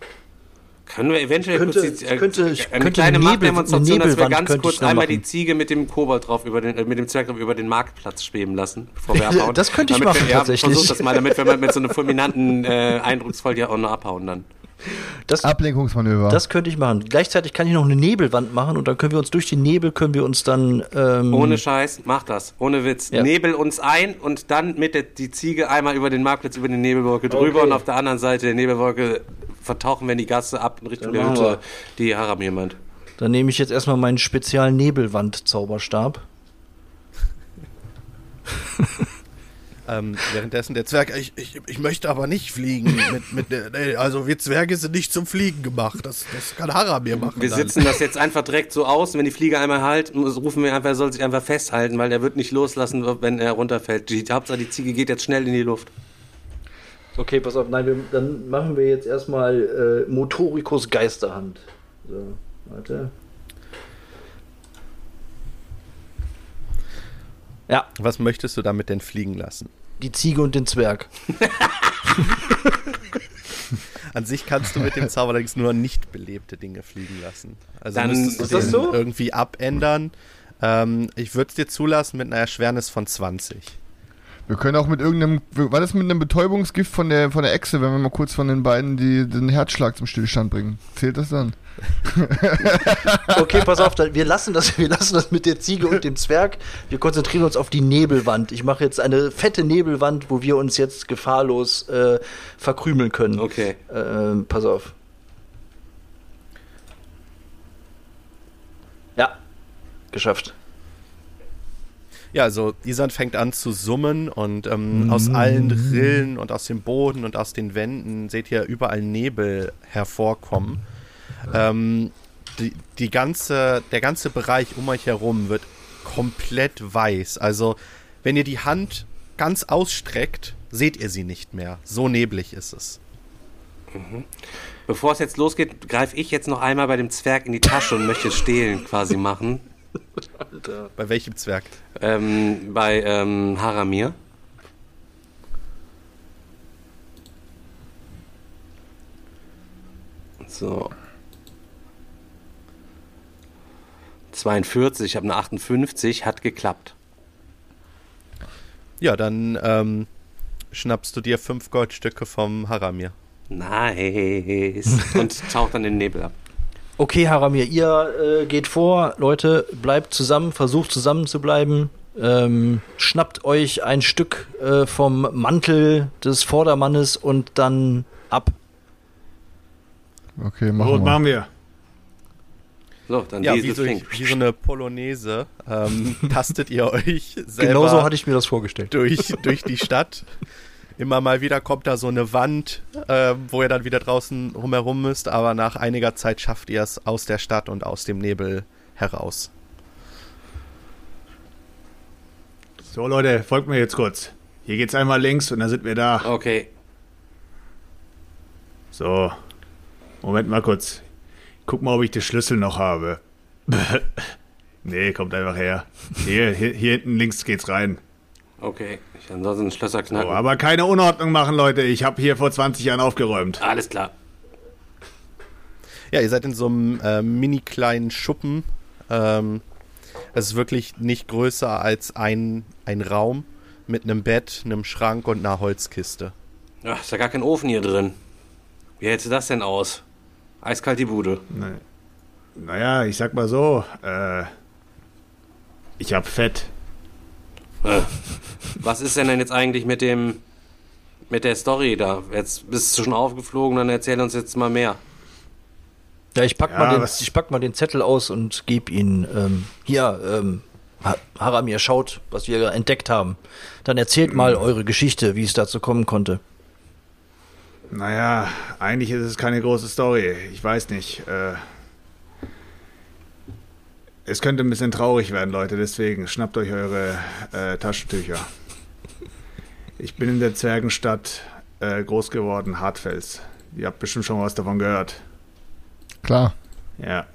Können 0.93 1.11
wir 1.11 1.21
eventuell 1.21 1.59
Könnte- 1.59 1.79
kurz 1.81 1.99
die, 1.99 2.05
äh, 2.05 2.17
könnte- 2.17 2.45
eine 2.45 2.55
könnte 2.71 2.91
kleine 2.91 3.19
Machtdemonstration, 3.19 4.01
eine 4.01 4.09
dass 4.09 4.17
wir 4.17 4.27
ganz 4.29 4.57
kurz 4.57 4.75
ich 4.75 4.81
einmal 4.83 5.05
die 5.07 5.17
machen. 5.17 5.23
Ziege 5.23 5.53
mit 5.55 5.69
dem 5.69 5.87
Kobold 5.87 6.27
drauf 6.27 6.45
über 6.45 6.61
den, 6.61 6.77
äh, 6.77 6.83
mit 6.83 6.97
dem 6.97 7.07
Zwerg 7.07 7.27
drauf 7.27 7.37
über 7.37 7.53
den 7.55 7.67
Marktplatz 7.67 8.23
schweben 8.23 8.55
lassen, 8.55 8.89
bevor 8.95 9.15
wir 9.15 9.29
abhauen. 9.29 9.53
Das 9.53 9.71
könnte 9.71 9.93
ich 9.93 9.99
Damit 9.99 10.15
machen, 10.15 10.25
wir, 10.27 10.31
ja, 10.31 10.37
tatsächlich. 10.39 10.73
Versuch 10.73 10.87
das 10.89 11.01
mal, 11.03 11.13
damit 11.13 11.37
wir 11.37 11.45
mal 11.45 11.57
mit 11.57 11.71
so 11.73 11.79
einem 11.79 11.91
fulminanten, 11.91 12.65
äh, 12.65 12.99
eindrucksvoll 13.03 13.57
ja 13.57 13.69
auch 13.69 13.77
noch 13.77 13.91
abhauen 13.91 14.25
dann. 14.27 14.45
Das, 15.27 15.43
Ablenkungsmanöver. 15.43 16.29
das 16.29 16.47
könnte 16.47 16.69
ich 16.69 16.77
machen. 16.77 17.03
Gleichzeitig 17.07 17.51
kann 17.53 17.67
ich 17.67 17.73
noch 17.73 17.83
eine 17.83 17.97
Nebelwand 17.97 18.53
machen 18.53 18.77
und 18.77 18.87
dann 18.87 18.97
können 18.97 19.11
wir 19.11 19.19
uns 19.19 19.29
durch 19.29 19.47
den 19.49 19.61
Nebel 19.61 19.91
können 19.91 20.13
wir 20.13 20.23
uns 20.23 20.43
dann 20.43 20.83
ähm, 20.95 21.33
Ohne 21.33 21.57
Scheiß, 21.57 22.01
mach 22.05 22.23
das. 22.23 22.53
Ohne 22.59 22.85
Witz. 22.85 23.09
Ja. 23.11 23.21
Nebel 23.21 23.53
uns 23.53 23.79
ein 23.81 24.15
und 24.15 24.49
dann 24.51 24.79
mit 24.79 24.95
der 24.95 25.03
die 25.03 25.29
Ziege 25.31 25.69
einmal 25.69 25.95
über 25.95 26.09
den 26.09 26.23
Marktplatz, 26.23 26.55
über 26.55 26.69
die 26.69 26.77
Nebelwolke 26.77 27.27
drüber 27.27 27.59
Okay. 27.59 27.67
und 27.67 27.73
auf 27.73 27.83
der 27.83 27.95
anderen 27.97 28.19
Seite 28.19 28.45
der 28.47 28.55
Nebelwolke 28.55 29.19
vertauchen 29.69 30.07
wir 30.07 30.13
in 30.13 30.17
die 30.17 30.25
Gasse 30.25 30.59
ab 30.59 30.79
in 30.81 30.87
Richtung 30.87 31.13
Dann 31.13 31.35
der 31.35 31.51
Hütte, 31.51 31.59
die 31.99 32.15
Haramir 32.15 32.51
meint. 32.51 32.75
Dann 33.17 33.29
nehme 33.29 33.51
ich 33.51 33.59
jetzt 33.59 33.71
erstmal 33.71 33.97
meinen 33.97 34.17
speziellen 34.17 34.75
Nebelwand-Zauberstab. 34.77 36.21
Ähm, 39.89 40.17
währenddessen 40.33 40.75
der 40.75 40.85
Zwerg, 40.85 41.11
ich, 41.17 41.33
ich, 41.35 41.59
ich 41.65 41.79
möchte 41.79 42.09
aber 42.11 42.27
nicht 42.27 42.51
fliegen. 42.51 42.95
Mit, 43.11 43.33
mit, 43.33 43.51
der- 43.51 43.71
nee, 43.71 43.95
also 43.95 44.27
wir 44.27 44.37
Zwerge 44.37 44.77
sind 44.77 44.93
nicht 44.93 45.11
zum 45.11 45.25
Fliegen 45.25 45.63
gemacht. 45.63 45.97
Das, 46.03 46.25
das 46.31 46.55
kann 46.55 46.71
Haramir 46.71 47.17
machen. 47.17 47.41
Wir 47.41 47.49
dann. 47.49 47.57
sitzen 47.57 47.83
das 47.83 47.97
jetzt 47.97 48.15
einfach 48.15 48.43
direkt 48.43 48.71
so 48.71 48.85
aus. 48.85 49.15
Wenn 49.15 49.25
die 49.25 49.31
Fliege 49.31 49.57
einmal 49.57 49.81
halt, 49.81 50.13
rufen 50.13 50.61
wir 50.63 50.75
einfach, 50.75 50.89
er 50.89 50.95
soll 50.95 51.11
sich 51.11 51.23
einfach 51.23 51.41
festhalten, 51.41 51.97
weil 51.97 52.09
der 52.09 52.21
wird 52.21 52.35
nicht 52.35 52.51
loslassen, 52.51 53.03
wenn 53.21 53.39
er 53.39 53.53
runterfällt. 53.53 54.11
Die 54.11 54.23
Hauptsache, 54.29 54.59
die 54.59 54.69
Ziege 54.69 54.93
geht 54.93 55.09
jetzt 55.09 55.23
schnell 55.23 55.47
in 55.47 55.53
die 55.53 55.63
Luft. 55.63 55.87
Okay, 57.17 57.39
pass 57.39 57.55
auf, 57.55 57.67
nein, 57.69 57.85
wir, 57.85 57.95
dann 58.11 58.49
machen 58.49 58.77
wir 58.77 58.87
jetzt 58.87 59.05
erstmal 59.05 60.05
äh, 60.07 60.11
Motoricus 60.11 60.89
Geisterhand. 60.89 61.59
So, 62.07 62.33
warte. 62.65 63.11
Ja, 67.67 67.85
Was 67.99 68.17
möchtest 68.19 68.57
du 68.57 68.61
damit 68.61 68.89
denn 68.89 68.99
fliegen 69.01 69.33
lassen? 69.35 69.69
die 70.01 70.11
Ziege 70.13 70.41
und 70.41 70.55
den 70.55 70.65
Zwerg. 70.65 71.09
An 74.13 74.25
sich 74.25 74.45
kannst 74.45 74.75
du 74.75 74.79
mit 74.79 74.95
dem 74.95 75.09
Zauber 75.09 75.31
allerdings 75.31 75.55
nur 75.57 75.73
nicht 75.73 76.11
belebte 76.13 76.55
Dinge 76.57 76.83
fliegen 76.83 77.19
lassen. 77.21 77.57
Also 77.81 77.99
Dann 77.99 78.09
müsstest 78.09 78.39
du 78.39 78.43
ist 78.45 78.53
das 78.53 78.69
so? 78.71 78.93
irgendwie 78.93 79.33
abändern. 79.33 80.11
Ähm, 80.61 81.09
ich 81.15 81.35
würde 81.35 81.49
es 81.49 81.55
dir 81.55 81.67
zulassen 81.67 82.15
mit 82.17 82.27
einer 82.27 82.37
Erschwernis 82.37 82.89
von 82.89 83.05
20. 83.07 83.57
Wir 84.49 84.55
können 84.55 84.77
auch 84.77 84.87
mit 84.87 84.99
irgendeinem, 84.99 85.41
war 85.51 85.79
das 85.79 85.93
mit 85.93 86.05
einem 86.05 86.17
Betäubungsgift 86.17 86.91
von 86.91 87.07
der, 87.09 87.29
von 87.29 87.43
der 87.43 87.53
Echse, 87.53 87.81
wenn 87.81 87.91
wir 87.91 87.99
mal 87.99 88.09
kurz 88.09 88.33
von 88.33 88.47
den 88.47 88.63
beiden 88.63 88.97
die, 88.97 89.29
den 89.29 89.47
Herzschlag 89.47 89.95
zum 89.95 90.07
Stillstand 90.07 90.49
bringen? 90.49 90.79
Zählt 90.95 91.17
das 91.17 91.29
dann? 91.29 91.53
Okay, 93.37 93.61
pass 93.63 93.79
auf, 93.79 93.93
wir, 93.97 94.25
lassen 94.25 94.53
das, 94.55 94.79
wir 94.79 94.89
lassen 94.89 95.13
das 95.13 95.29
mit 95.29 95.45
der 95.45 95.59
Ziege 95.59 95.87
und 95.87 96.03
dem 96.03 96.15
Zwerg. 96.15 96.57
Wir 96.89 96.97
konzentrieren 96.97 97.43
uns 97.43 97.55
auf 97.55 97.69
die 97.69 97.81
Nebelwand. 97.81 98.51
Ich 98.51 98.63
mache 98.63 98.83
jetzt 98.83 98.99
eine 98.99 99.29
fette 99.29 99.63
Nebelwand, 99.63 100.31
wo 100.31 100.41
wir 100.41 100.57
uns 100.57 100.77
jetzt 100.77 101.07
gefahrlos 101.07 101.87
äh, 101.87 102.19
verkrümeln 102.57 103.11
können. 103.11 103.39
Okay. 103.39 103.75
Ähm, 103.93 104.47
pass 104.49 104.65
auf. 104.65 104.93
Ja, 109.15 109.37
geschafft. 110.11 110.55
Ja, 112.31 112.43
also 112.43 112.73
Isan 112.83 113.09
fängt 113.09 113.35
an 113.35 113.53
zu 113.53 113.71
summen 113.71 114.29
und 114.29 114.67
ähm, 114.67 115.09
aus 115.09 115.29
allen 115.29 115.71
Rillen 115.71 116.37
und 116.37 116.51
aus 116.51 116.65
dem 116.65 116.81
Boden 116.81 117.25
und 117.25 117.35
aus 117.35 117.53
den 117.53 117.73
Wänden 117.73 118.29
seht 118.29 118.51
ihr 118.51 118.63
überall 118.63 119.01
Nebel 119.01 119.73
hervorkommen. 119.81 120.79
Ähm, 121.53 122.11
die, 122.59 122.73
die 122.99 123.09
ganze, 123.09 123.81
der 123.91 124.01
ganze 124.01 124.29
Bereich 124.29 124.77
um 124.77 124.87
euch 124.89 125.07
herum 125.07 125.49
wird 125.49 125.63
komplett 126.03 126.93
weiß. 126.93 127.37
Also 127.39 127.75
wenn 128.23 128.35
ihr 128.35 128.43
die 128.43 128.59
Hand 128.59 129.05
ganz 129.37 129.63
ausstreckt, 129.63 130.55
seht 130.69 130.97
ihr 130.97 131.09
sie 131.09 131.23
nicht 131.23 131.53
mehr. 131.53 131.79
So 131.83 132.09
neblig 132.09 132.53
ist 132.53 132.73
es. 132.73 132.99
Bevor 134.85 135.13
es 135.13 135.19
jetzt 135.19 135.37
losgeht, 135.37 135.87
greife 135.89 136.15
ich 136.15 136.29
jetzt 136.29 136.47
noch 136.47 136.61
einmal 136.61 136.87
bei 136.87 136.97
dem 136.97 137.09
Zwerg 137.09 137.45
in 137.45 137.53
die 137.53 137.61
Tasche 137.61 137.95
und 137.95 138.05
möchte 138.05 138.29
Stehlen 138.29 138.85
quasi 138.85 139.17
machen. 139.17 139.61
Bei 140.95 141.09
welchem 141.09 141.35
Zwerg? 141.35 141.63
Ähm, 142.01 142.73
bei 142.73 143.01
ähm, 143.01 143.61
Haramir. 143.61 144.13
So. 150.47 150.89
42, 154.31 155.05
ich 155.05 155.15
habe 155.15 155.25
eine 155.25 155.35
58, 155.35 156.25
hat 156.25 156.41
geklappt. 156.41 156.95
Ja, 158.99 159.15
dann 159.15 159.57
ähm, 159.61 160.07
schnappst 160.71 161.15
du 161.15 161.21
dir 161.21 161.37
fünf 161.37 161.71
Goldstücke 161.71 162.25
vom 162.25 162.69
Haramir. 162.69 163.11
Nice. 163.49 165.15
Und 165.15 165.41
taucht 165.51 165.73
dann 165.73 165.83
den 165.83 165.97
Nebel 165.97 166.23
ab. 166.23 166.33
Okay, 166.99 167.29
Haramir, 167.29 167.63
ihr 167.63 168.41
äh, 168.41 168.45
geht 168.45 168.67
vor. 168.67 169.15
Leute, 169.19 169.65
bleibt 169.81 170.13
zusammen, 170.13 170.51
versucht 170.51 170.91
zusammen 170.91 171.27
zu 171.27 171.39
bleiben. 171.39 171.89
Ähm, 172.19 172.81
schnappt 172.97 173.45
euch 173.45 173.85
ein 173.85 174.01
Stück 174.01 174.47
äh, 174.61 174.85
vom 174.85 175.25
Mantel 175.31 176.11
des 176.21 176.43
Vordermannes 176.43 177.15
und 177.15 177.51
dann 177.53 178.03
ab. 178.29 178.51
Okay, 180.43 180.73
machen 180.73 180.89
Rot 180.89 180.99
wir. 180.99 181.05
machen 181.05 181.25
wir. 181.25 181.47
So, 183.07 183.25
dann 183.29 183.43
Ja, 183.43 183.53
diese 183.53 183.67
wie 183.67 183.99
so, 183.99 184.05
wie 184.11 184.25
so 184.25 184.35
eine 184.35 184.51
Polonaise 184.51 185.45
ähm, 185.69 186.17
tastet 186.33 186.69
ihr 186.69 186.91
euch 186.91 187.37
selber 187.47 187.79
Genauso 187.79 188.03
hatte 188.03 188.15
ich 188.15 188.27
mir 188.27 188.33
das 188.33 188.45
vorgestellt. 188.45 188.93
durch, 188.93 189.33
durch 189.41 189.63
die 189.63 189.77
Stadt. 189.77 190.25
Immer 190.99 191.21
mal 191.21 191.39
wieder 191.39 191.61
kommt 191.61 191.87
da 191.87 191.95
so 191.95 192.09
eine 192.09 192.33
Wand, 192.33 192.83
ähm, 193.07 193.45
wo 193.47 193.61
ihr 193.61 193.69
dann 193.69 193.85
wieder 193.85 193.99
draußen 193.99 194.53
rumherum 194.53 195.01
müsst, 195.01 195.29
aber 195.29 195.53
nach 195.53 195.77
einiger 195.77 196.13
Zeit 196.15 196.41
schafft 196.41 196.69
ihr 196.69 196.83
es 196.83 197.07
aus 197.07 197.25
der 197.25 197.37
Stadt 197.37 197.69
und 197.69 197.85
aus 197.85 198.03
dem 198.03 198.17
Nebel 198.17 198.65
heraus. 198.95 199.49
So, 202.91 203.07
Leute, 203.07 203.43
folgt 203.43 203.69
mir 203.69 203.77
jetzt 203.79 203.95
kurz. 203.95 204.33
Hier 204.65 204.75
geht's 204.75 204.93
einmal 204.93 205.21
links 205.21 205.53
und 205.53 205.61
dann 205.61 205.69
sind 205.69 205.85
wir 205.85 205.95
da. 205.95 206.21
Okay. 206.25 206.67
So. 208.91 209.31
Moment 210.21 210.49
mal 210.49 210.61
kurz. 210.61 211.01
Guck 211.65 211.81
mal, 211.81 211.95
ob 211.95 212.03
ich 212.03 212.11
den 212.11 212.21
Schlüssel 212.21 212.57
noch 212.57 212.77
habe. 212.77 213.21
nee, 214.83 215.13
kommt 215.13 215.33
einfach 215.33 215.55
her. 215.55 215.85
Hier, 216.25 216.51
hier, 216.51 216.73
hier 216.73 216.91
hinten 216.91 217.15
links 217.15 217.45
geht's 217.45 217.69
rein. 217.69 217.99
Okay. 218.61 218.99
Ich 219.19 219.31
ansonsten 219.31 219.71
Schlösser 219.71 220.03
knacken. 220.03 220.29
aber 220.29 220.57
keine 220.57 220.85
Unordnung 220.85 221.31
machen, 221.31 221.55
Leute. 221.55 221.81
Ich 221.81 222.03
habe 222.03 222.21
hier 222.21 222.35
vor 222.37 222.51
20 222.51 222.83
Jahren 222.85 222.99
aufgeräumt. 222.99 223.61
Alles 223.61 223.89
klar. 223.89 224.11
Ja, 226.11 226.21
ihr 226.21 226.29
seid 226.29 226.43
in 226.45 226.53
so 226.53 226.65
einem 226.65 226.99
äh, 227.01 227.21
mini 227.21 227.59
kleinen 227.59 228.11
Schuppen. 228.11 228.63
Ähm, 229.09 229.61
es 230.33 230.47
ist 230.47 230.55
wirklich 230.55 230.97
nicht 230.97 231.27
größer 231.27 231.81
als 231.81 232.15
ein, 232.15 232.65
ein 232.85 233.01
Raum 233.01 233.45
mit 233.87 234.03
einem 234.03 234.23
Bett, 234.23 234.63
einem 234.65 234.83
Schrank 234.83 235.27
und 235.27 235.39
einer 235.39 235.59
Holzkiste. 235.59 236.33
Ach, 236.83 236.99
ist 237.01 237.11
ja 237.11 237.17
gar 237.17 237.29
kein 237.29 237.43
Ofen 237.43 237.69
hier 237.69 237.81
drin. 237.81 238.13
Wie 238.99 239.07
hältst 239.07 239.25
du 239.25 239.29
das 239.29 239.47
denn 239.47 239.61
aus? 239.61 240.03
Eiskalt 240.61 240.99
die 240.99 241.05
Bude. 241.05 241.39
Ne. 241.49 241.79
Naja, 242.55 243.05
ich 243.05 243.15
sag 243.17 243.33
mal 243.33 243.47
so. 243.47 243.83
Äh, 244.01 244.43
ich 245.97 246.13
hab 246.13 246.27
Fett. 246.27 246.65
Was 248.75 249.01
ist 249.01 249.17
denn 249.17 249.27
denn 249.27 249.39
jetzt 249.39 249.51
eigentlich 249.51 249.85
mit 249.85 250.01
dem 250.01 250.37
mit 251.29 251.43
der 251.43 251.55
Story 251.55 251.95
da? 251.95 252.23
Jetzt 252.33 252.69
bist 252.69 252.97
du 252.97 253.03
schon 253.03 253.13
aufgeflogen, 253.13 253.77
dann 253.77 253.89
erzähl 253.89 254.19
uns 254.19 254.33
jetzt 254.33 254.55
mal 254.57 254.69
mehr. 254.69 254.95
Ja, 256.35 256.43
ich 256.43 256.57
pack, 256.57 256.71
Ja, 256.71 256.79
mal, 256.79 256.89
den, 256.99 257.03
ich 257.19 257.33
pack 257.33 257.51
mal 257.51 257.59
den 257.59 257.73
Zettel 257.73 258.01
aus 258.01 258.29
und 258.29 258.63
gebe 258.65 258.91
ihn. 258.91 259.27
Ähm, 259.35 259.65
hier, 259.83 260.19
ähm, 260.23 260.61
Ha- 261.03 261.15
Haramir, 261.39 261.79
schaut, 261.79 262.19
was 262.29 262.47
wir 262.47 262.71
entdeckt 262.73 263.09
haben. 263.09 263.37
Dann 263.85 263.97
erzählt 263.97 264.33
mal 264.33 264.55
eure 264.55 264.83
Geschichte, 264.83 265.35
wie 265.35 265.43
es 265.43 265.53
dazu 265.53 265.79
kommen 265.79 266.05
konnte. 266.05 266.39
Naja, 267.91 268.49
eigentlich 268.79 269.09
ist 269.09 269.23
es 269.25 269.37
keine 269.37 269.61
große 269.61 269.87
Story. 269.87 270.35
Ich 270.53 270.63
weiß 270.63 270.89
nicht. 270.89 271.25
Äh, 271.27 271.53
es 274.29 274.41
könnte 274.41 274.63
ein 274.63 274.69
bisschen 274.69 274.91
traurig 274.91 275.31
werden, 275.31 275.51
Leute. 275.51 275.75
Deswegen 275.75 276.27
schnappt 276.27 276.57
euch 276.57 276.71
eure 276.71 277.17
äh, 277.51 277.77
Taschentücher. 277.77 278.37
Ich 279.97 280.15
bin 280.15 280.29
in 280.29 280.39
der 280.39 280.53
Zwergenstadt 280.53 281.41
äh, 281.79 282.03
groß 282.03 282.31
geworden, 282.31 282.79
Hartfels. 282.79 283.41
Ihr 283.75 283.87
habt 283.87 283.99
bestimmt 283.99 284.25
schon 284.25 284.39
was 284.39 284.55
davon 284.55 284.79
gehört. 284.79 285.19
Klar. 286.23 286.53
Ja. 286.97 287.25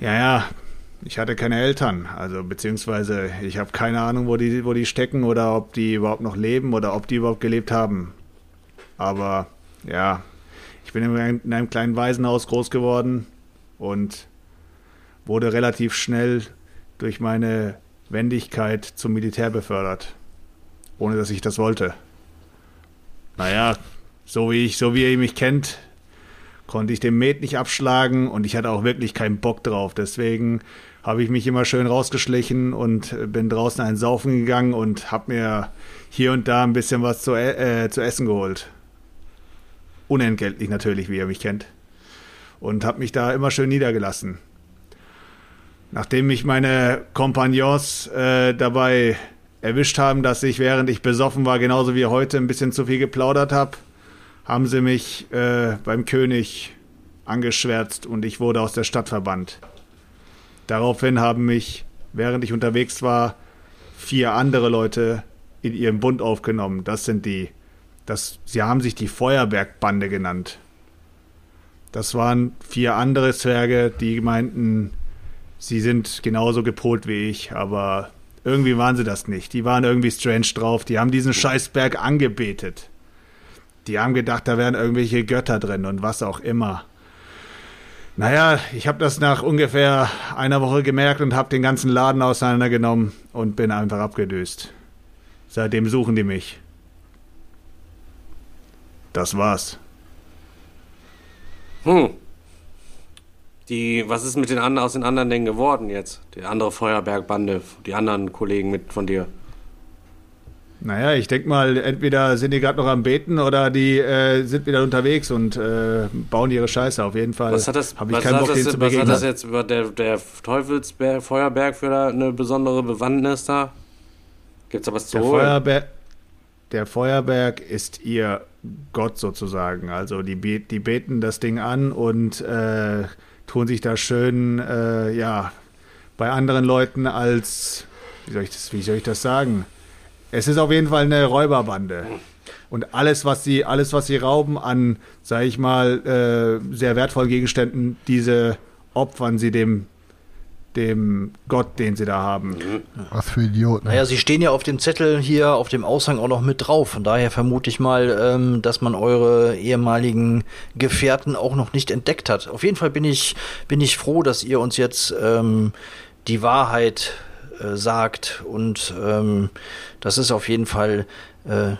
Ja, 0.00 0.14
ja. 0.14 0.44
Ich 1.02 1.18
hatte 1.18 1.34
keine 1.34 1.58
Eltern, 1.58 2.06
also 2.14 2.44
beziehungsweise 2.44 3.30
ich 3.42 3.56
habe 3.56 3.70
keine 3.72 4.02
Ahnung, 4.02 4.26
wo 4.26 4.36
die, 4.36 4.66
wo 4.66 4.74
die 4.74 4.84
stecken 4.84 5.24
oder 5.24 5.56
ob 5.56 5.72
die 5.72 5.94
überhaupt 5.94 6.20
noch 6.20 6.36
leben 6.36 6.74
oder 6.74 6.94
ob 6.94 7.06
die 7.06 7.16
überhaupt 7.16 7.40
gelebt 7.40 7.70
haben. 7.70 8.12
Aber 8.98 9.46
ja, 9.86 10.22
Ich 10.84 10.92
bin 10.92 11.02
in 11.02 11.16
einem, 11.16 11.40
in 11.42 11.52
einem 11.54 11.70
kleinen 11.70 11.96
Waisenhaus 11.96 12.46
groß 12.46 12.70
geworden 12.70 13.26
und 13.78 14.26
wurde 15.30 15.52
relativ 15.52 15.94
schnell 15.94 16.42
durch 16.98 17.20
meine 17.20 17.76
Wendigkeit 18.08 18.84
zum 18.84 19.12
Militär 19.12 19.48
befördert. 19.48 20.16
Ohne 20.98 21.14
dass 21.14 21.30
ich 21.30 21.40
das 21.40 21.56
wollte. 21.56 21.94
Naja, 23.36 23.76
so 24.24 24.50
wie 24.50 24.66
ich, 24.66 24.76
so 24.76 24.92
wie 24.92 25.08
ihr 25.08 25.16
mich 25.16 25.36
kennt, 25.36 25.78
konnte 26.66 26.92
ich 26.92 26.98
den 26.98 27.16
Met 27.16 27.42
nicht 27.42 27.56
abschlagen 27.58 28.26
und 28.26 28.44
ich 28.44 28.56
hatte 28.56 28.70
auch 28.70 28.82
wirklich 28.82 29.14
keinen 29.14 29.38
Bock 29.38 29.62
drauf. 29.62 29.94
Deswegen 29.94 30.62
habe 31.04 31.22
ich 31.22 31.30
mich 31.30 31.46
immer 31.46 31.64
schön 31.64 31.86
rausgeschlichen 31.86 32.72
und 32.72 33.14
bin 33.32 33.48
draußen 33.48 33.84
ein 33.84 33.96
Saufen 33.96 34.32
gegangen 34.32 34.74
und 34.74 35.12
habe 35.12 35.32
mir 35.32 35.68
hier 36.08 36.32
und 36.32 36.48
da 36.48 36.64
ein 36.64 36.72
bisschen 36.72 37.02
was 37.02 37.22
zu, 37.22 37.36
äh, 37.36 37.88
zu 37.88 38.00
essen 38.00 38.26
geholt. 38.26 38.68
Unentgeltlich 40.08 40.68
natürlich, 40.68 41.08
wie 41.08 41.18
ihr 41.18 41.26
mich 41.26 41.38
kennt. 41.38 41.66
Und 42.58 42.84
habe 42.84 42.98
mich 42.98 43.12
da 43.12 43.32
immer 43.32 43.52
schön 43.52 43.68
niedergelassen. 43.68 44.40
Nachdem 45.92 46.28
mich 46.28 46.44
meine 46.44 47.02
Kompagnons 47.14 48.06
äh, 48.08 48.54
dabei 48.54 49.16
erwischt 49.60 49.98
haben, 49.98 50.22
dass 50.22 50.42
ich, 50.42 50.58
während 50.58 50.88
ich 50.88 51.02
besoffen 51.02 51.44
war, 51.44 51.58
genauso 51.58 51.94
wie 51.94 52.06
heute, 52.06 52.36
ein 52.36 52.46
bisschen 52.46 52.72
zu 52.72 52.86
viel 52.86 52.98
geplaudert 52.98 53.52
habe, 53.52 53.72
haben 54.44 54.66
sie 54.66 54.80
mich 54.80 55.30
äh, 55.32 55.76
beim 55.84 56.04
König 56.04 56.72
angeschwärzt 57.24 58.06
und 58.06 58.24
ich 58.24 58.40
wurde 58.40 58.60
aus 58.60 58.72
der 58.72 58.84
Stadt 58.84 59.08
verbannt. 59.08 59.58
Daraufhin 60.66 61.20
haben 61.20 61.44
mich, 61.44 61.84
während 62.12 62.44
ich 62.44 62.52
unterwegs 62.52 63.02
war, 63.02 63.34
vier 63.96 64.32
andere 64.32 64.68
Leute 64.68 65.24
in 65.62 65.74
ihren 65.74 66.00
Bund 66.00 66.22
aufgenommen. 66.22 66.84
Das 66.84 67.04
sind 67.04 67.26
die, 67.26 67.50
das, 68.06 68.38
sie 68.44 68.62
haben 68.62 68.80
sich 68.80 68.94
die 68.94 69.08
Feuerbergbande 69.08 70.08
genannt. 70.08 70.58
Das 71.92 72.14
waren 72.14 72.54
vier 72.60 72.94
andere 72.94 73.32
Zwerge, 73.32 73.90
die 73.90 74.20
meinten, 74.20 74.92
sie 75.60 75.80
sind 75.80 76.24
genauso 76.24 76.64
gepolt 76.64 77.06
wie 77.06 77.28
ich, 77.28 77.52
aber 77.52 78.10
irgendwie 78.42 78.76
waren 78.76 78.96
sie 78.96 79.04
das 79.04 79.28
nicht. 79.28 79.52
Die 79.52 79.64
waren 79.64 79.84
irgendwie 79.84 80.10
strange 80.10 80.48
drauf. 80.54 80.84
Die 80.84 80.98
haben 80.98 81.12
diesen 81.12 81.34
Scheißberg 81.34 82.02
angebetet. 82.02 82.88
Die 83.86 83.98
haben 83.98 84.14
gedacht, 84.14 84.48
da 84.48 84.58
wären 84.58 84.74
irgendwelche 84.74 85.24
Götter 85.24 85.60
drin 85.60 85.84
und 85.84 86.02
was 86.02 86.22
auch 86.22 86.40
immer. 86.40 86.84
Naja, 88.16 88.58
ich 88.74 88.88
habe 88.88 88.98
das 88.98 89.20
nach 89.20 89.42
ungefähr 89.42 90.10
einer 90.36 90.60
Woche 90.60 90.82
gemerkt 90.82 91.20
und 91.20 91.34
habe 91.34 91.48
den 91.48 91.62
ganzen 91.62 91.90
Laden 91.90 92.22
auseinandergenommen 92.22 93.12
und 93.32 93.56
bin 93.56 93.70
einfach 93.70 93.98
abgedöst. 93.98 94.72
Seitdem 95.48 95.88
suchen 95.88 96.16
die 96.16 96.24
mich. 96.24 96.58
Das 99.12 99.36
war's. 99.36 99.78
Hm. 101.84 102.10
Die, 103.70 104.04
was 104.08 104.24
ist 104.24 104.36
mit 104.36 104.50
den 104.50 104.58
anderen 104.58 104.84
aus 104.84 104.94
den 104.94 105.04
anderen 105.04 105.30
denn 105.30 105.44
geworden 105.44 105.90
jetzt? 105.90 106.20
Die 106.34 106.42
andere 106.42 106.72
Feuerbergbande, 106.72 107.60
die 107.86 107.94
anderen 107.94 108.32
Kollegen 108.32 108.70
mit 108.72 108.92
von 108.92 109.06
dir. 109.06 109.26
Naja, 110.80 111.12
ich 111.12 111.28
denke 111.28 111.48
mal, 111.48 111.76
entweder 111.76 112.36
sind 112.36 112.52
die 112.52 112.58
gerade 112.58 112.78
noch 112.78 112.86
am 112.86 113.04
Beten 113.04 113.38
oder 113.38 113.70
die 113.70 113.98
äh, 113.98 114.42
sind 114.44 114.66
wieder 114.66 114.82
unterwegs 114.82 115.30
und 115.30 115.56
äh, 115.56 116.08
bauen 116.30 116.50
ihre 116.50 116.66
Scheiße. 116.66 117.04
Auf 117.04 117.14
jeden 117.14 117.32
Fall 117.32 117.52
Was 117.52 117.68
hat 117.68 117.76
das, 117.76 117.94
habe 117.96 118.10
ich 118.10 118.16
was 118.16 118.24
keinen 118.24 118.34
hat 118.34 118.40
Bock, 118.40 118.48
das, 118.48 118.56
denen 118.56 118.70
zu 118.70 118.80
was 118.80 118.86
hat 118.86 118.90
begegnen. 118.90 119.08
das 119.08 119.22
jetzt 119.22 119.44
über 119.44 119.62
der, 119.62 119.84
der 119.90 120.20
Teufelsberg, 120.42 121.22
Feuerberg 121.22 121.76
für 121.76 121.90
da 121.90 122.08
eine 122.08 122.32
besondere 122.32 122.82
Bewandtnis 122.82 123.44
da? 123.44 123.72
Gibt's 124.70 124.86
da 124.86 124.92
was 124.92 125.06
zu 125.06 125.18
Der, 125.18 125.26
holen? 125.26 125.40
Feuerberg, 125.42 125.88
der 126.72 126.86
Feuerberg 126.86 127.60
ist 127.60 128.00
ihr 128.02 128.40
Gott 128.92 129.18
sozusagen. 129.18 129.90
Also 129.90 130.22
die, 130.22 130.64
die 130.64 130.78
beten 130.80 131.20
das 131.20 131.38
Ding 131.38 131.58
an 131.58 131.92
und 131.92 132.40
äh, 132.40 133.04
tun 133.50 133.66
sich 133.66 133.80
da 133.80 133.96
schön, 133.96 134.60
äh, 134.60 135.10
ja, 135.10 135.50
bei 136.16 136.30
anderen 136.30 136.64
Leuten 136.64 137.08
als, 137.08 137.84
wie 138.26 138.32
soll, 138.32 138.44
ich 138.44 138.50
das, 138.50 138.72
wie 138.72 138.80
soll 138.80 138.96
ich 138.96 139.02
das 139.02 139.22
sagen? 139.22 139.66
Es 140.30 140.46
ist 140.46 140.56
auf 140.56 140.70
jeden 140.70 140.86
Fall 140.86 141.02
eine 141.02 141.24
Räuberbande. 141.24 142.06
Und 142.70 142.94
alles, 142.94 143.24
was 143.24 143.42
sie, 143.42 143.64
alles, 143.64 143.92
was 143.92 144.06
sie 144.06 144.18
rauben 144.18 144.56
an, 144.56 144.98
sage 145.24 145.46
ich 145.46 145.58
mal, 145.58 145.98
äh, 146.06 146.74
sehr 146.76 146.94
wertvollen 146.94 147.28
Gegenständen, 147.28 147.96
diese 148.06 148.56
opfern 148.94 149.38
sie 149.38 149.50
dem, 149.50 149.86
dem 150.76 151.32
Gott, 151.48 151.78
den 151.78 151.96
sie 151.96 152.04
da 152.04 152.18
haben. 152.18 152.56
Was 153.10 153.30
für 153.30 153.42
Idioten. 153.42 153.88
Naja, 153.88 154.04
sie 154.04 154.18
stehen 154.18 154.40
ja 154.40 154.50
auf 154.50 154.62
dem 154.62 154.78
Zettel 154.78 155.20
hier 155.20 155.54
auf 155.54 155.68
dem 155.68 155.84
Aushang 155.84 156.18
auch 156.18 156.28
noch 156.28 156.40
mit 156.40 156.66
drauf. 156.66 156.90
Von 156.90 157.02
daher 157.02 157.30
vermute 157.30 157.70
ich 157.70 157.80
mal, 157.80 158.16
ähm, 158.20 158.62
dass 158.62 158.80
man 158.80 158.94
eure 158.94 159.56
ehemaligen 159.56 160.44
Gefährten 160.76 161.34
auch 161.34 161.56
noch 161.56 161.72
nicht 161.72 161.90
entdeckt 161.90 162.30
hat. 162.30 162.48
Auf 162.48 162.62
jeden 162.62 162.76
Fall 162.76 162.90
bin 162.90 163.04
ich, 163.04 163.34
bin 163.66 163.80
ich 163.80 163.96
froh, 163.96 164.22
dass 164.22 164.44
ihr 164.44 164.60
uns 164.60 164.76
jetzt 164.76 165.12
ähm, 165.20 165.72
die 166.28 166.42
Wahrheit 166.42 167.14
äh, 167.60 167.76
sagt. 167.76 168.42
Und 168.46 168.94
ähm, 169.02 169.50
das 169.98 170.18
ist 170.18 170.30
auf 170.30 170.48
jeden 170.48 170.66
Fall 170.66 171.06
äh, 171.48 171.72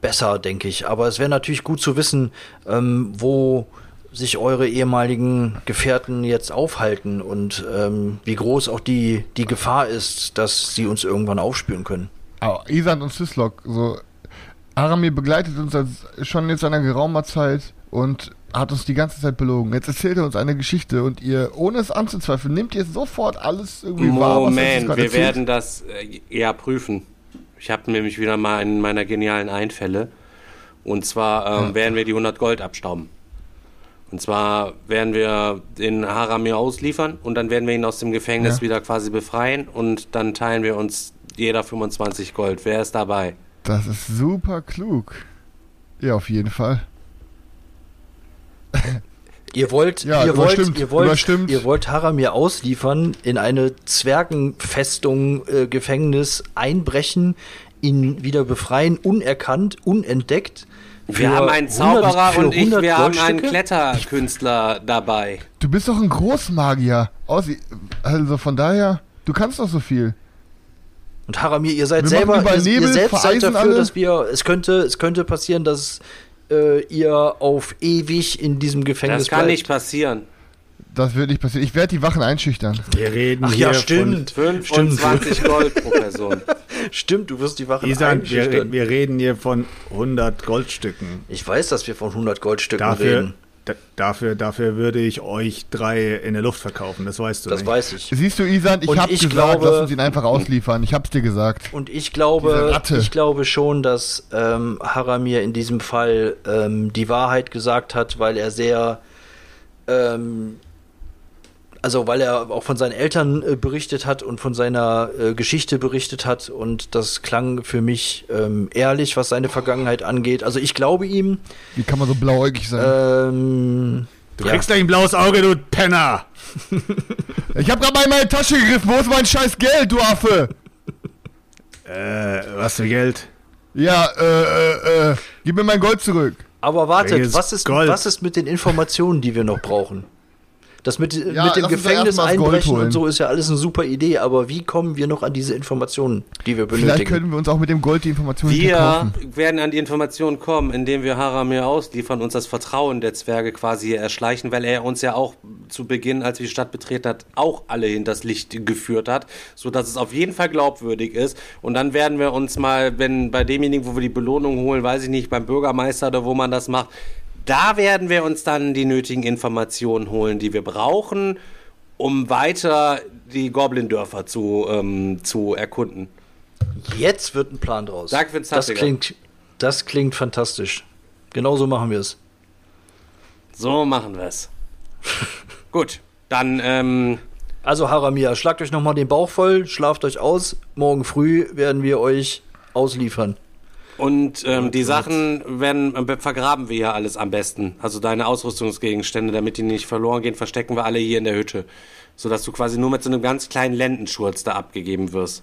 besser, 0.00 0.38
denke 0.38 0.68
ich. 0.68 0.88
Aber 0.88 1.06
es 1.06 1.18
wäre 1.18 1.28
natürlich 1.28 1.64
gut 1.64 1.80
zu 1.80 1.96
wissen, 1.96 2.32
ähm, 2.66 3.12
wo 3.16 3.66
sich 4.12 4.38
eure 4.38 4.68
ehemaligen 4.68 5.62
Gefährten 5.66 6.24
jetzt 6.24 6.50
aufhalten 6.50 7.20
und 7.22 7.64
ähm, 7.72 8.18
wie 8.24 8.34
groß 8.34 8.68
auch 8.68 8.80
die, 8.80 9.24
die 9.36 9.44
Gefahr 9.44 9.86
ist, 9.86 10.36
dass 10.38 10.74
sie 10.74 10.86
uns 10.86 11.04
irgendwann 11.04 11.38
aufspüren 11.38 11.84
können. 11.84 12.10
Aber 12.40 12.64
Isan 12.68 13.02
und 13.02 13.12
Syslok, 13.12 13.62
so 13.64 13.98
Aramir 14.74 15.14
begleitet 15.14 15.58
uns 15.58 15.74
als, 15.74 16.06
schon 16.22 16.48
jetzt 16.48 16.60
seit 16.60 16.72
einer 16.72 16.82
geraumer 16.82 17.22
Zeit 17.22 17.72
und 17.90 18.30
hat 18.52 18.72
uns 18.72 18.84
die 18.84 18.94
ganze 18.94 19.20
Zeit 19.20 19.36
belogen. 19.36 19.72
Jetzt 19.72 19.88
erzählt 19.88 20.16
er 20.16 20.24
uns 20.24 20.34
eine 20.34 20.56
Geschichte 20.56 21.04
und 21.04 21.20
ihr, 21.22 21.52
ohne 21.54 21.78
es 21.78 21.90
anzuzweifeln, 21.90 22.54
nehmt 22.54 22.74
ihr 22.74 22.84
sofort 22.84 23.36
alles 23.36 23.84
irgendwie 23.84 24.10
wahr, 24.10 24.18
was 24.18 24.26
er 24.36 24.40
uns 24.40 24.56
Moment, 24.56 24.88
wir 24.88 25.04
erzählt? 25.04 25.12
werden 25.12 25.46
das 25.46 25.82
äh, 25.82 26.20
eher 26.30 26.52
prüfen. 26.52 27.06
Ich 27.58 27.70
habe 27.70 27.90
nämlich 27.92 28.18
wieder 28.18 28.36
mal 28.36 28.58
einen 28.58 28.80
meiner 28.80 29.04
genialen 29.04 29.48
Einfälle. 29.48 30.08
Und 30.82 31.04
zwar 31.04 31.66
ähm, 31.66 31.74
werden 31.74 31.94
wir 31.94 32.06
die 32.06 32.12
100 32.12 32.38
Gold 32.38 32.62
abstauben. 32.62 33.10
Und 34.10 34.20
zwar 34.20 34.74
werden 34.88 35.14
wir 35.14 35.62
den 35.78 36.04
Haramir 36.06 36.56
ausliefern 36.56 37.18
und 37.22 37.36
dann 37.36 37.48
werden 37.50 37.66
wir 37.68 37.74
ihn 37.74 37.84
aus 37.84 37.98
dem 38.00 38.10
Gefängnis 38.12 38.56
Ja. 38.56 38.62
wieder 38.62 38.80
quasi 38.80 39.10
befreien 39.10 39.68
und 39.68 40.14
dann 40.14 40.34
teilen 40.34 40.62
wir 40.64 40.76
uns 40.76 41.12
jeder 41.36 41.62
25 41.62 42.34
Gold. 42.34 42.64
Wer 42.64 42.82
ist 42.82 42.94
dabei? 42.94 43.34
Das 43.62 43.86
ist 43.86 44.06
super 44.08 44.62
klug. 44.62 45.14
Ja, 46.00 46.14
auf 46.14 46.28
jeden 46.30 46.50
Fall. 46.50 46.82
Ihr 49.52 49.72
wollt, 49.72 50.04
Ja, 50.04 50.24
ihr 50.24 50.36
wollt, 50.36 50.78
ihr 50.78 50.90
wollt, 50.92 51.28
ihr 51.48 51.64
wollt 51.64 51.88
Haramir 51.88 52.34
ausliefern, 52.34 53.16
in 53.24 53.36
eine 53.36 53.74
Zwergenfestung, 53.84 55.44
äh, 55.48 55.66
Gefängnis 55.66 56.44
einbrechen, 56.54 57.34
ihn 57.80 58.22
wieder 58.22 58.44
befreien, 58.44 58.96
unerkannt, 58.96 59.76
unentdeckt. 59.84 60.68
Wir 61.18 61.30
haben 61.30 61.48
einen 61.48 61.68
100 61.68 61.72
Zauberer 61.72 62.32
für 62.32 62.40
und 62.46 62.52
ich, 62.54 62.58
100 62.60 62.82
wir 62.82 62.98
haben 62.98 63.18
einen? 63.18 63.42
Kletterkünstler 63.42 64.80
dabei. 64.80 65.40
Du 65.58 65.68
bist 65.68 65.88
doch 65.88 66.00
ein 66.00 66.08
Großmagier. 66.08 67.10
Also 68.02 68.36
von 68.38 68.56
daher, 68.56 69.00
du 69.24 69.32
kannst 69.32 69.58
doch 69.58 69.68
so 69.68 69.80
viel. 69.80 70.14
Und 71.26 71.40
Haramir, 71.42 71.72
ihr 71.72 71.86
seid 71.86 72.02
Wir 72.04 72.08
selber, 72.08 72.42
ihr, 72.42 72.54
ihr 72.54 72.62
Nebel, 72.80 72.92
selbst 72.92 73.22
seid 73.22 73.42
dafür, 73.42 73.60
alle. 73.60 73.74
dass 73.76 73.94
wir, 73.94 74.26
es 74.32 74.44
könnte, 74.44 74.78
es 74.80 74.98
könnte 74.98 75.24
passieren, 75.24 75.62
dass 75.62 76.00
äh, 76.50 76.80
ihr 76.86 77.36
auf 77.38 77.76
ewig 77.80 78.42
in 78.42 78.58
diesem 78.58 78.82
Gefängnis 78.82 79.24
Das 79.24 79.28
kann 79.28 79.40
bleibt. 79.40 79.50
nicht 79.52 79.68
passieren. 79.68 80.22
Das 80.94 81.14
wird 81.14 81.30
nicht 81.30 81.40
passieren. 81.40 81.64
Ich 81.64 81.74
werde 81.74 81.88
die 81.96 82.02
Wachen 82.02 82.20
einschüchtern. 82.22 82.78
Wir 82.96 83.12
reden 83.12 83.44
Ach 83.46 83.52
hier 83.52 83.68
ja, 83.68 83.74
stimmt. 83.74 84.30
25 84.32 85.44
Gold 85.44 85.74
pro 85.74 85.90
Person. 85.90 86.40
Stimmt, 86.90 87.30
du 87.30 87.38
wirst 87.40 87.58
die 87.58 87.68
Wachen 87.68 87.82
Von, 87.82 87.90
Isan, 87.90 88.22
wir, 88.28 88.40
einschüchtern. 88.42 88.72
wir 88.72 88.88
reden 88.88 89.18
hier 89.18 89.36
von 89.36 89.66
100 89.90 90.44
Goldstücken. 90.46 91.24
Ich 91.28 91.46
weiß, 91.46 91.68
dass 91.68 91.86
wir 91.86 91.94
von 91.94 92.08
100 92.10 92.40
Goldstücken 92.40 92.84
Dafür, 92.86 93.18
reden. 93.18 93.34
da, 93.66 93.74
dafür, 93.96 94.34
dafür 94.34 94.76
würde 94.76 94.98
ich 94.98 95.20
euch 95.20 95.66
drei 95.70 96.14
in 96.14 96.32
der 96.32 96.42
Luft 96.42 96.58
verkaufen, 96.58 97.04
das 97.04 97.18
weißt 97.18 97.44
du 97.46 97.50
Das 97.50 97.60
nicht. 97.60 97.66
weiß 97.68 97.92
ich. 97.92 98.10
Siehst 98.12 98.38
du, 98.38 98.44
Isan, 98.44 98.80
ich 98.82 98.88
Und 98.88 98.98
hab 98.98 99.10
ich 99.10 99.20
gesagt, 99.20 99.34
glaube- 99.34 99.66
lass 99.66 99.80
uns 99.82 99.90
ihn 99.90 100.00
einfach 100.00 100.24
ausliefern. 100.24 100.82
Ich 100.82 100.94
hab's 100.94 101.10
dir 101.10 101.20
gesagt. 101.20 101.68
Und 101.72 101.90
ich 101.90 102.12
glaube, 102.14 102.80
ich 102.98 103.10
glaube 103.10 103.44
schon, 103.44 103.82
dass 103.82 104.26
ähm, 104.32 104.78
Haramir 104.82 105.42
in 105.42 105.52
diesem 105.52 105.80
Fall 105.80 106.36
ähm, 106.46 106.92
die 106.94 107.08
Wahrheit 107.10 107.50
gesagt 107.50 107.94
hat, 107.94 108.18
weil 108.18 108.38
er 108.38 108.50
sehr, 108.50 109.00
ähm, 109.86 110.56
also 111.82 112.06
weil 112.06 112.20
er 112.20 112.50
auch 112.50 112.62
von 112.62 112.76
seinen 112.76 112.92
Eltern 112.92 113.42
äh, 113.42 113.56
berichtet 113.56 114.06
hat 114.06 114.22
und 114.22 114.40
von 114.40 114.54
seiner 114.54 115.10
äh, 115.18 115.34
Geschichte 115.34 115.78
berichtet 115.78 116.26
hat 116.26 116.48
und 116.50 116.94
das 116.94 117.22
klang 117.22 117.64
für 117.64 117.80
mich 117.80 118.26
ähm, 118.30 118.68
ehrlich, 118.74 119.16
was 119.16 119.28
seine 119.30 119.48
Vergangenheit 119.48 120.02
angeht. 120.02 120.42
Also 120.42 120.58
ich 120.58 120.74
glaube 120.74 121.06
ihm. 121.06 121.38
Wie 121.76 121.82
kann 121.82 121.98
man 121.98 122.08
so 122.08 122.14
blauäugig 122.14 122.68
sein? 122.68 122.84
Ähm, 123.34 124.06
Du 124.40 124.46
ja. 124.46 124.52
kriegst 124.52 124.68
gleich 124.68 124.80
ein 124.80 124.86
blaues 124.86 125.12
Auge, 125.12 125.42
du 125.42 125.54
Penner! 125.54 126.24
ich 127.54 127.70
hab 127.70 127.78
grad 127.78 127.92
mal 127.92 128.04
in 128.04 128.10
meine 128.10 128.26
Tasche 128.26 128.54
gegriffen. 128.54 128.88
Wo 128.90 128.94
ist 128.94 129.10
mein 129.10 129.26
scheiß 129.26 129.58
Geld, 129.58 129.92
du 129.92 129.98
Affe? 130.00 130.48
Äh, 131.84 132.42
was 132.56 132.76
für 132.76 132.88
Geld? 132.88 133.28
Ja, 133.74 134.08
äh, 134.18 134.24
äh, 134.24 135.10
äh, 135.10 135.16
gib 135.44 135.56
mir 135.56 135.64
mein 135.64 135.78
Gold 135.78 136.00
zurück. 136.00 136.36
Aber 136.62 136.88
wartet, 136.88 137.18
Welches 137.18 137.34
was 137.34 137.52
ist, 137.52 137.66
Gold? 137.66 137.88
was 137.90 138.06
ist 138.06 138.22
mit 138.22 138.34
den 138.34 138.46
Informationen, 138.46 139.20
die 139.20 139.34
wir 139.34 139.44
noch 139.44 139.60
brauchen? 139.60 140.04
Das 140.82 140.98
mit, 140.98 141.12
Ja, 141.14 141.44
mit 141.44 141.56
dem 141.56 141.68
Gefängnis 141.68 142.18
einbrechen 142.18 142.76
und 142.78 142.90
so 142.90 143.06
ist 143.06 143.18
ja 143.18 143.26
alles 143.26 143.48
eine 143.48 143.58
super 143.58 143.84
Idee, 143.84 144.18
aber 144.18 144.48
wie 144.48 144.62
kommen 144.62 144.96
wir 144.96 145.06
noch 145.06 145.22
an 145.22 145.32
diese 145.32 145.54
Informationen, 145.54 146.24
die 146.46 146.56
wir 146.56 146.66
Vielleicht 146.68 146.82
benötigen? 146.86 147.10
können 147.10 147.30
wir 147.30 147.36
uns 147.38 147.48
auch 147.48 147.58
mit 147.58 147.68
dem 147.68 147.82
Gold 147.82 148.04
die 148.04 148.10
Informationen 148.10 148.54
Wir 148.54 148.76
kaufen. 148.76 149.12
werden 149.36 149.60
an 149.60 149.70
die 149.70 149.78
Informationen 149.78 150.38
kommen, 150.38 150.70
indem 150.72 151.02
wir 151.02 151.16
Haramir 151.18 151.66
ausliefern, 151.66 152.22
uns 152.22 152.32
das 152.32 152.46
Vertrauen 152.46 153.00
der 153.02 153.12
Zwerge 153.14 153.52
quasi 153.52 153.92
erschleichen, 153.94 154.52
weil 154.52 154.64
er 154.64 154.84
uns 154.84 155.02
ja 155.02 155.14
auch 155.14 155.34
zu 155.68 155.86
Beginn, 155.86 156.22
als 156.22 156.38
wir 156.38 156.46
die 156.46 156.50
Stadt 156.52 156.72
betreten 156.72 157.08
hat, 157.08 157.26
auch 157.34 157.64
alle 157.68 157.86
hinters 157.86 158.24
Licht 158.24 158.64
geführt 158.66 159.08
hat, 159.08 159.26
so 159.54 159.70
dass 159.70 159.88
es 159.88 159.96
auf 159.98 160.12
jeden 160.14 160.32
Fall 160.32 160.48
glaubwürdig 160.48 161.14
ist. 161.14 161.36
Und 161.60 161.74
dann 161.74 161.92
werden 161.92 162.18
wir 162.18 162.32
uns 162.32 162.58
mal, 162.58 162.98
wenn 162.98 163.30
bei 163.30 163.44
demjenigen, 163.44 163.84
wo 163.84 163.94
wir 163.94 164.00
die 164.02 164.08
Belohnung 164.08 164.58
holen, 164.60 164.82
weiß 164.82 165.02
ich 165.04 165.08
nicht, 165.10 165.28
beim 165.30 165.44
Bürgermeister 165.46 166.06
oder 166.08 166.24
wo 166.24 166.34
man 166.34 166.50
das 166.50 166.68
macht, 166.68 166.88
da 167.50 167.76
werden 167.76 168.08
wir 168.08 168.22
uns 168.22 168.44
dann 168.44 168.74
die 168.74 168.84
nötigen 168.84 169.24
Informationen 169.24 170.08
holen, 170.08 170.38
die 170.38 170.52
wir 170.52 170.62
brauchen, 170.62 171.36
um 171.96 172.30
weiter 172.30 173.00
die 173.32 173.50
Goblin-Dörfer 173.50 174.24
zu, 174.24 174.66
ähm, 174.70 175.24
zu 175.24 175.56
erkunden. 175.56 176.06
Jetzt 176.96 177.34
wird 177.34 177.52
ein 177.52 177.58
Plan 177.58 177.86
draus. 177.86 178.12
Danke 178.12 178.30
für's 178.30 178.50
das 178.50 178.68
klingt, 178.68 179.16
das 179.58 179.84
klingt 179.84 180.14
fantastisch. 180.14 180.86
Genauso 181.32 181.66
machen 181.66 181.90
wir 181.90 181.98
es. 181.98 182.18
So 183.52 183.84
machen 183.84 184.16
wir 184.16 184.24
es. 184.24 184.48
Gut, 185.72 185.98
dann 186.28 186.60
ähm, 186.62 187.18
Also 187.64 187.90
Haramia, 187.90 188.36
schlagt 188.36 188.62
euch 188.62 188.70
nochmal 188.70 188.94
den 188.94 189.08
Bauch 189.08 189.28
voll, 189.28 189.66
schlaft 189.66 190.04
euch 190.04 190.18
aus. 190.18 190.56
Morgen 190.76 191.02
früh 191.02 191.48
werden 191.52 191.82
wir 191.82 191.98
euch 191.98 192.44
ausliefern. 192.74 193.36
Und 194.00 194.42
ähm, 194.46 194.70
die 194.70 194.82
Sachen 194.82 195.60
werden 195.60 195.94
äh, 195.94 196.16
vergraben 196.16 196.68
wir 196.68 196.76
ja 196.76 196.92
alles 196.92 197.16
am 197.16 197.30
besten. 197.30 197.76
Also 197.80 198.00
deine 198.00 198.26
Ausrüstungsgegenstände, 198.26 199.32
damit 199.32 199.56
die 199.56 199.62
nicht 199.62 199.86
verloren 199.86 200.22
gehen, 200.22 200.34
verstecken 200.34 200.76
wir 200.76 200.84
alle 200.84 200.98
hier 200.98 201.18
in 201.18 201.24
der 201.24 201.34
Hütte, 201.34 201.64
sodass 202.16 202.42
du 202.44 202.52
quasi 202.52 202.78
nur 202.78 202.90
mit 202.90 203.02
so 203.02 203.10
einem 203.10 203.22
ganz 203.22 203.48
kleinen 203.48 203.74
Lendenschurz 203.74 204.42
da 204.44 204.52
abgegeben 204.52 205.12
wirst. 205.12 205.42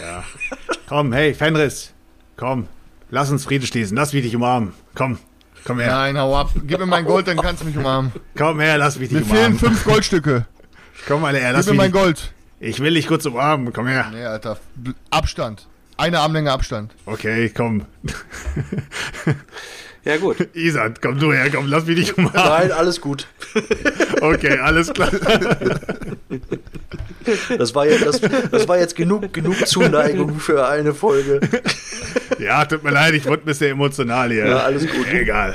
Ja. 0.00 0.24
Komm, 0.88 1.12
hey, 1.12 1.34
Fenris. 1.34 1.92
Komm. 2.36 2.66
Lass 3.10 3.30
uns 3.30 3.44
Frieden 3.44 3.66
schließen. 3.66 3.96
Lass 3.96 4.12
mich 4.12 4.22
dich 4.22 4.36
umarmen. 4.36 4.72
Komm. 4.94 5.18
Komm 5.64 5.78
her. 5.80 5.90
Nein, 5.92 6.18
hau 6.18 6.36
ab. 6.36 6.50
Gib 6.66 6.78
mir 6.78 6.86
mein 6.86 7.04
Gold, 7.04 7.26
dann 7.26 7.36
kannst 7.36 7.62
du 7.62 7.66
mich 7.66 7.76
umarmen. 7.76 8.12
Komm 8.36 8.60
her, 8.60 8.78
lass 8.78 8.98
mich 8.98 9.08
dich 9.08 9.18
Mir 9.20 9.24
fehlen 9.24 9.38
umarmen. 9.52 9.58
fünf 9.58 9.84
Goldstücke. 9.84 10.46
Komm 11.06 11.22
mal 11.22 11.36
her, 11.36 11.52
lass 11.52 11.66
Gib 11.66 11.74
mir 11.74 11.82
mein 11.82 11.92
Gold. 11.92 12.32
Ich 12.60 12.80
will 12.80 12.94
dich 12.94 13.06
kurz 13.06 13.26
umarmen. 13.26 13.72
Komm 13.72 13.86
her. 13.86 14.10
Nee, 14.12 14.24
Alter. 14.24 14.58
Abstand. 15.10 15.66
Eine 16.00 16.20
Armlänge 16.20 16.50
Abstand. 16.50 16.94
Okay, 17.04 17.50
komm. 17.54 17.84
Ja 20.02 20.16
gut. 20.16 20.48
Isan, 20.54 20.94
komm 21.02 21.18
du 21.18 21.30
her. 21.30 21.50
Komm, 21.54 21.66
lass 21.66 21.84
mich 21.84 21.96
dich 21.96 22.16
umarmen. 22.16 22.42
Nein, 22.42 22.72
alles 22.72 23.02
gut. 23.02 23.26
Okay, 24.22 24.58
alles 24.58 24.90
klar. 24.92 25.10
Das 27.58 27.74
war 27.74 27.86
jetzt, 27.86 28.06
das, 28.06 28.20
das 28.50 28.66
war 28.66 28.78
jetzt 28.78 28.96
genug, 28.96 29.30
genug 29.32 29.66
Zuneigung 29.66 30.38
für 30.38 30.66
eine 30.66 30.94
Folge. 30.94 31.40
Ja, 32.38 32.64
tut 32.64 32.82
mir 32.82 32.92
leid, 32.92 33.12
ich 33.12 33.26
wurde 33.26 33.42
ein 33.42 33.44
bisschen 33.44 33.72
emotional 33.72 34.30
hier. 34.30 34.46
Ja, 34.46 34.58
alles 34.60 34.86
gut. 34.86 35.06
Egal. 35.12 35.54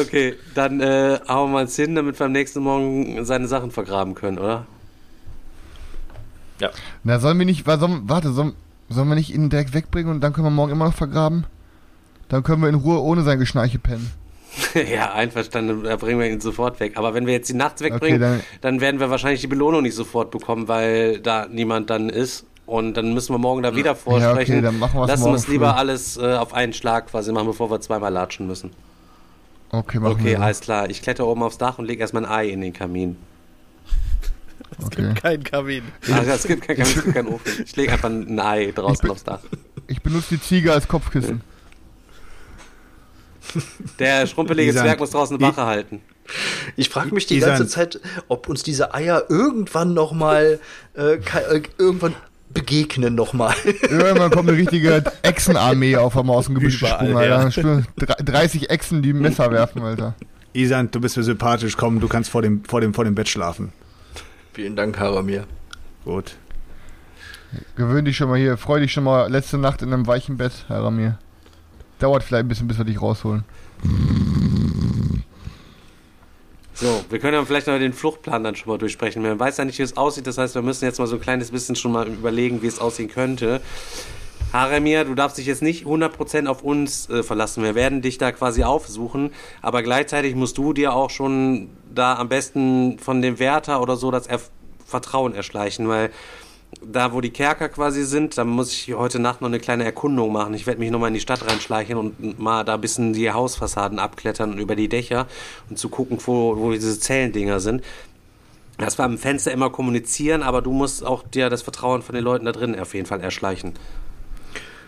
Okay, 0.00 0.34
dann 0.54 0.80
äh, 0.80 1.20
hauen 1.28 1.52
wir 1.52 1.60
uns 1.60 1.76
hin, 1.76 1.94
damit 1.94 2.18
wir 2.18 2.26
am 2.26 2.32
nächsten 2.32 2.60
Morgen 2.60 3.24
seine 3.24 3.46
Sachen 3.46 3.70
vergraben 3.70 4.16
können, 4.16 4.38
oder? 4.38 4.66
Ja. 6.60 6.70
Na, 7.04 7.18
sollen 7.18 7.38
wir 7.38 7.46
nicht, 7.46 7.66
warte, 7.66 8.32
sollen, 8.32 8.54
sollen 8.92 9.08
wir 9.08 9.14
nicht 9.14 9.34
ihn 9.34 9.50
direkt 9.50 9.74
wegbringen 9.74 10.12
und 10.12 10.20
dann 10.20 10.32
können 10.32 10.46
wir 10.46 10.50
morgen 10.50 10.72
immer 10.72 10.86
noch 10.86 10.94
vergraben? 10.94 11.44
Dann 12.28 12.42
können 12.42 12.62
wir 12.62 12.68
in 12.68 12.76
Ruhe 12.76 13.00
ohne 13.02 13.22
sein 13.22 13.38
Geschnarche 13.38 13.78
pennen. 13.78 14.10
ja, 14.74 15.12
einverstanden, 15.12 15.82
da 15.84 15.96
bringen 15.96 16.20
wir 16.20 16.28
ihn 16.30 16.40
sofort 16.40 16.78
weg. 16.80 16.96
Aber 16.96 17.14
wenn 17.14 17.26
wir 17.26 17.32
jetzt 17.32 17.48
die 17.48 17.54
nachts 17.54 17.80
wegbringen, 17.82 18.20
dann- 18.20 18.40
dann, 18.60 18.80
werden 18.80 19.00
wir 19.00 19.08
wahrscheinlich 19.10 19.40
die 19.40 19.46
Belohnung 19.46 19.82
nicht 19.82 19.94
sofort 19.94 20.30
bekommen, 20.30 20.68
weil 20.68 21.20
da 21.20 21.46
niemand 21.50 21.90
dann 21.90 22.08
ist. 22.10 22.44
Und 22.64 22.96
dann 22.96 23.12
müssen 23.12 23.34
wir 23.34 23.38
morgen 23.38 23.62
da 23.62 23.74
wieder 23.74 23.94
vorsprechen. 23.96 24.62
dann 24.62 24.78
machen 24.78 25.00
wir's 25.00 25.08
Lassen 25.08 25.24
wir 25.26 25.34
es 25.34 25.48
lieber 25.48 25.72
früh. 25.72 25.78
alles 25.78 26.16
äh, 26.16 26.34
auf 26.36 26.54
einen 26.54 26.72
Schlag 26.72 27.08
quasi 27.10 27.32
machen, 27.32 27.46
bevor 27.46 27.70
wir 27.70 27.80
zweimal 27.80 28.12
latschen 28.12 28.46
müssen. 28.46 28.70
Okay, 29.70 29.98
machen 29.98 30.12
Okay, 30.12 30.24
wir. 30.24 30.36
so. 30.36 30.42
alles 30.42 30.60
klar. 30.60 30.88
Ich 30.90 31.02
kletter 31.02 31.26
oben 31.26 31.42
aufs 31.42 31.58
Dach 31.58 31.78
und 31.78 31.86
lege 31.86 32.00
erstmal 32.02 32.24
ein 32.24 32.30
Ei 32.30 32.48
in 32.50 32.60
den 32.60 32.72
Kamin. 32.72 33.16
Okay. 34.84 35.14
Kein 35.20 35.42
Kamin. 35.44 35.82
Ach, 36.12 36.22
es 36.26 36.44
gibt 36.44 36.66
keinen 36.66 36.76
Kamin, 36.78 36.92
es 36.96 37.02
gibt 37.04 37.14
keinen 37.14 37.28
Ofen. 37.28 37.52
Ich 37.64 37.76
lege 37.76 37.92
einfach 37.92 38.08
ein 38.10 38.38
Ei 38.40 38.72
draußen 38.72 39.08
aufs 39.10 39.24
Dach. 39.24 39.40
Ich 39.88 40.00
benutze 40.02 40.36
die 40.36 40.40
Ziege 40.40 40.72
als 40.72 40.86
Kopfkissen. 40.88 41.42
Der 43.98 44.26
schrumpelige 44.26 44.72
Zwerg 44.72 44.98
muss 45.00 45.10
draußen 45.10 45.38
I- 45.38 45.42
Wache 45.42 45.66
halten. 45.66 46.00
Ich 46.76 46.88
frage 46.88 47.12
mich 47.12 47.26
die 47.26 47.36
Isan. 47.38 47.50
ganze 47.50 47.66
Zeit, 47.66 48.00
ob 48.28 48.48
uns 48.48 48.62
diese 48.62 48.94
Eier 48.94 49.24
irgendwann 49.28 49.92
noch 49.92 50.12
mal 50.12 50.60
äh, 50.96 51.14
äh, 51.14 51.62
irgendwann 51.78 52.14
begegnen 52.54 53.14
noch 53.14 53.32
mal. 53.32 53.54
Irgendwann 53.82 54.30
kommt 54.30 54.46
eine 54.50 54.58
richtige 54.58 55.02
Echsenarmee 55.22 55.96
auf 55.96 56.16
einmal 56.18 56.36
aus 56.36 56.46
dem 56.46 56.54
Gebüsch 56.56 56.80
gesprungen, 56.80 57.12
ja. 57.12 57.36
Alter. 57.38 57.82
Dre- 57.98 58.22
30 58.22 58.68
Echsen, 58.68 59.00
die 59.00 59.14
Messer 59.14 59.50
werfen, 59.50 59.80
Alter. 59.82 60.14
Isan, 60.52 60.90
du 60.90 61.00
bist 61.00 61.16
mir 61.16 61.22
sympathisch. 61.22 61.78
Komm, 61.78 61.98
du 61.98 62.08
kannst 62.08 62.28
vor 62.30 62.42
dem, 62.42 62.62
vor 62.64 62.82
dem, 62.82 62.92
vor 62.92 63.04
dem 63.04 63.14
Bett 63.14 63.30
schlafen. 63.30 63.72
Vielen 64.52 64.76
Dank, 64.76 64.98
Haramir. 64.98 65.46
Gut. 66.04 66.36
Gewöhn 67.76 68.04
dich 68.04 68.16
schon 68.16 68.28
mal 68.28 68.38
hier, 68.38 68.56
freu 68.56 68.80
dich 68.80 68.92
schon 68.92 69.04
mal 69.04 69.30
letzte 69.30 69.58
Nacht 69.58 69.82
in 69.82 69.92
einem 69.92 70.06
weichen 70.06 70.36
Bett, 70.36 70.64
Herr 70.68 70.82
Ramir. 70.84 71.18
Dauert 71.98 72.22
vielleicht 72.22 72.44
ein 72.44 72.48
bisschen, 72.48 72.68
bis 72.68 72.78
wir 72.78 72.84
dich 72.84 73.00
rausholen. 73.00 73.44
So, 76.74 77.04
wir 77.10 77.18
können 77.18 77.34
ja 77.34 77.44
vielleicht 77.44 77.66
noch 77.66 77.78
den 77.78 77.92
Fluchtplan 77.92 78.42
dann 78.42 78.56
schon 78.56 78.70
mal 78.72 78.78
durchsprechen. 78.78 79.22
Man 79.22 79.38
weiß 79.38 79.58
ja 79.58 79.64
nicht, 79.64 79.78
wie 79.78 79.82
es 79.82 79.96
aussieht. 79.96 80.26
Das 80.26 80.38
heißt, 80.38 80.54
wir 80.54 80.62
müssen 80.62 80.84
jetzt 80.84 80.98
mal 80.98 81.06
so 81.06 81.16
ein 81.16 81.20
kleines 81.20 81.50
bisschen 81.50 81.76
schon 81.76 81.92
mal 81.92 82.08
überlegen, 82.08 82.62
wie 82.62 82.66
es 82.66 82.78
aussehen 82.78 83.08
könnte. 83.08 83.60
Haremir, 84.52 85.04
du 85.04 85.14
darfst 85.14 85.38
dich 85.38 85.46
jetzt 85.46 85.62
nicht 85.62 85.86
100% 85.86 86.46
auf 86.46 86.62
uns 86.62 87.08
äh, 87.08 87.22
verlassen. 87.22 87.62
Wir 87.62 87.74
werden 87.74 88.02
dich 88.02 88.18
da 88.18 88.32
quasi 88.32 88.64
aufsuchen, 88.64 89.30
aber 89.62 89.82
gleichzeitig 89.82 90.34
musst 90.34 90.58
du 90.58 90.72
dir 90.72 90.94
auch 90.94 91.10
schon 91.10 91.70
da 91.94 92.16
am 92.16 92.28
besten 92.28 92.98
von 92.98 93.22
dem 93.22 93.38
Wärter 93.38 93.80
oder 93.80 93.96
so 93.96 94.10
das 94.10 94.26
Erf 94.26 94.50
Vertrauen 94.84 95.34
erschleichen, 95.34 95.88
weil 95.88 96.10
da, 96.80 97.12
wo 97.12 97.20
die 97.20 97.30
Kerker 97.30 97.68
quasi 97.68 98.04
sind, 98.04 98.36
da 98.36 98.44
muss 98.44 98.72
ich 98.72 98.94
heute 98.94 99.18
Nacht 99.18 99.40
noch 99.40 99.48
eine 99.48 99.58
kleine 99.58 99.84
Erkundung 99.84 100.32
machen. 100.32 100.54
Ich 100.54 100.66
werde 100.66 100.80
mich 100.80 100.90
nochmal 100.90 101.08
in 101.08 101.14
die 101.14 101.20
Stadt 101.20 101.46
reinschleichen 101.46 101.96
und 101.96 102.38
mal 102.38 102.64
da 102.64 102.74
ein 102.74 102.80
bisschen 102.80 103.12
die 103.12 103.30
Hausfassaden 103.30 103.98
abklettern 103.98 104.52
und 104.52 104.58
über 104.58 104.76
die 104.76 104.88
Dächer 104.88 105.26
und 105.68 105.78
zu 105.78 105.88
gucken, 105.88 106.18
wo, 106.24 106.56
wo 106.58 106.72
diese 106.72 106.98
Zellendinger 106.98 107.60
sind. 107.60 107.82
Dass 108.78 108.98
wir 108.98 109.04
am 109.04 109.18
Fenster 109.18 109.52
immer 109.52 109.70
kommunizieren, 109.70 110.42
aber 110.42 110.62
du 110.62 110.72
musst 110.72 111.04
auch 111.04 111.22
dir 111.22 111.50
das 111.50 111.62
Vertrauen 111.62 112.02
von 112.02 112.14
den 112.14 112.24
Leuten 112.24 112.46
da 112.46 112.52
drin 112.52 112.78
auf 112.78 112.94
jeden 112.94 113.06
Fall 113.06 113.20
erschleichen. 113.20 113.74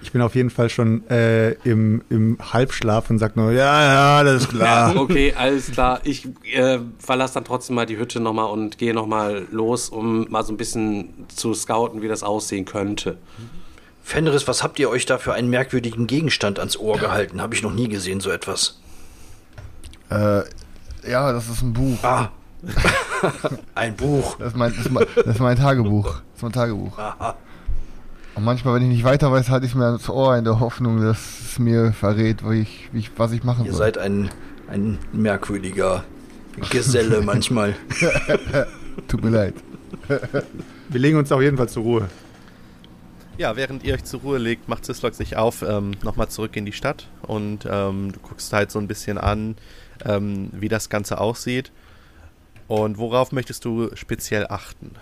Ich 0.04 0.12
bin 0.12 0.20
auf 0.20 0.34
jeden 0.34 0.50
Fall 0.50 0.68
schon 0.68 1.08
äh, 1.08 1.52
im, 1.64 2.04
im 2.10 2.36
Halbschlaf 2.52 3.08
und 3.08 3.18
sag 3.18 3.36
nur, 3.36 3.52
ja, 3.52 4.18
ja, 4.18 4.22
das 4.22 4.42
ist 4.42 4.50
klar. 4.50 4.94
Okay, 5.04 5.32
alles 5.34 5.70
klar. 5.70 6.00
Ich 6.04 6.28
äh, 6.52 6.78
verlasse 6.98 7.34
dann 7.34 7.44
trotzdem 7.44 7.74
mal 7.74 7.86
die 7.86 7.96
Hütte 7.96 8.20
nochmal 8.20 8.50
und 8.50 8.76
gehe 8.76 8.92
nochmal 8.92 9.46
los, 9.50 9.88
um 9.88 10.30
mal 10.30 10.44
so 10.44 10.52
ein 10.52 10.58
bisschen 10.58 11.26
zu 11.28 11.54
scouten, 11.54 12.02
wie 12.02 12.08
das 12.08 12.22
aussehen 12.22 12.66
könnte. 12.66 13.16
Fenris, 14.02 14.46
was 14.46 14.62
habt 14.62 14.78
ihr 14.78 14.90
euch 14.90 15.06
da 15.06 15.16
für 15.16 15.32
einen 15.32 15.48
merkwürdigen 15.48 16.06
Gegenstand 16.06 16.58
ans 16.58 16.76
Ohr 16.76 16.98
gehalten? 16.98 17.40
Habe 17.40 17.54
ich 17.54 17.62
noch 17.62 17.72
nie 17.72 17.88
gesehen, 17.88 18.20
so 18.20 18.30
etwas. 18.30 18.78
Äh, 20.10 20.42
ja, 21.10 21.32
das 21.32 21.48
ist 21.48 21.62
ein 21.62 21.72
Buch. 21.72 21.98
Ah. 22.02 22.30
Ein 23.74 23.96
Buch. 23.96 24.36
Das 24.38 24.48
ist 24.48 24.56
mein, 24.56 24.72
das 24.74 24.86
ist 24.86 24.92
mein, 24.92 25.06
das 25.16 25.26
ist 25.26 25.40
mein 25.40 25.56
Tagebuch. 25.56 26.06
Das 26.06 26.36
ist 26.36 26.42
mein 26.42 26.52
Tagebuch. 26.52 26.98
Aha. 26.98 27.36
Und 28.34 28.44
manchmal, 28.44 28.74
wenn 28.74 28.82
ich 28.82 28.88
nicht 28.88 29.04
weiter 29.04 29.30
weiß, 29.30 29.48
halte 29.48 29.66
ich 29.66 29.72
es 29.72 29.76
mir 29.76 29.84
ans 29.86 30.08
Ohr 30.08 30.36
in 30.36 30.44
der 30.44 30.58
Hoffnung, 30.58 31.00
dass 31.00 31.18
es 31.40 31.58
mir 31.58 31.92
verrät, 31.92 32.48
wie 32.48 32.62
ich, 32.62 32.88
wie 32.92 32.98
ich, 32.98 33.10
was 33.16 33.32
ich 33.32 33.44
machen 33.44 33.64
Ihr 33.64 33.72
soll. 33.72 33.78
seid 33.78 33.98
ein, 33.98 34.30
ein 34.68 34.98
merkwürdiger 35.12 36.04
Geselle 36.70 37.20
manchmal. 37.24 37.76
Tut 39.08 39.22
mir 39.22 39.30
leid. 39.30 39.54
Wir 40.88 41.00
legen 41.00 41.16
uns 41.16 41.32
auf 41.32 41.40
jeden 41.40 41.56
Fall 41.56 41.68
zur 41.68 41.82
Ruhe. 41.82 42.08
Ja, 43.38 43.56
während 43.56 43.82
ihr 43.82 43.94
euch 43.94 44.04
zur 44.04 44.20
Ruhe 44.20 44.38
legt, 44.38 44.68
macht 44.68 44.84
Sislok 44.84 45.14
sich 45.14 45.36
auf, 45.36 45.62
ähm, 45.62 45.92
nochmal 46.04 46.28
zurück 46.28 46.54
in 46.56 46.66
die 46.66 46.72
Stadt 46.72 47.08
und 47.22 47.66
ähm, 47.68 48.12
du 48.12 48.20
guckst 48.20 48.52
halt 48.52 48.70
so 48.70 48.78
ein 48.78 48.86
bisschen 48.86 49.18
an, 49.18 49.56
ähm, 50.04 50.50
wie 50.52 50.68
das 50.68 50.88
Ganze 50.88 51.18
aussieht. 51.18 51.72
Und 52.68 52.96
worauf 52.98 53.32
möchtest 53.32 53.64
du 53.64 53.90
speziell 53.94 54.46
achten? 54.48 54.92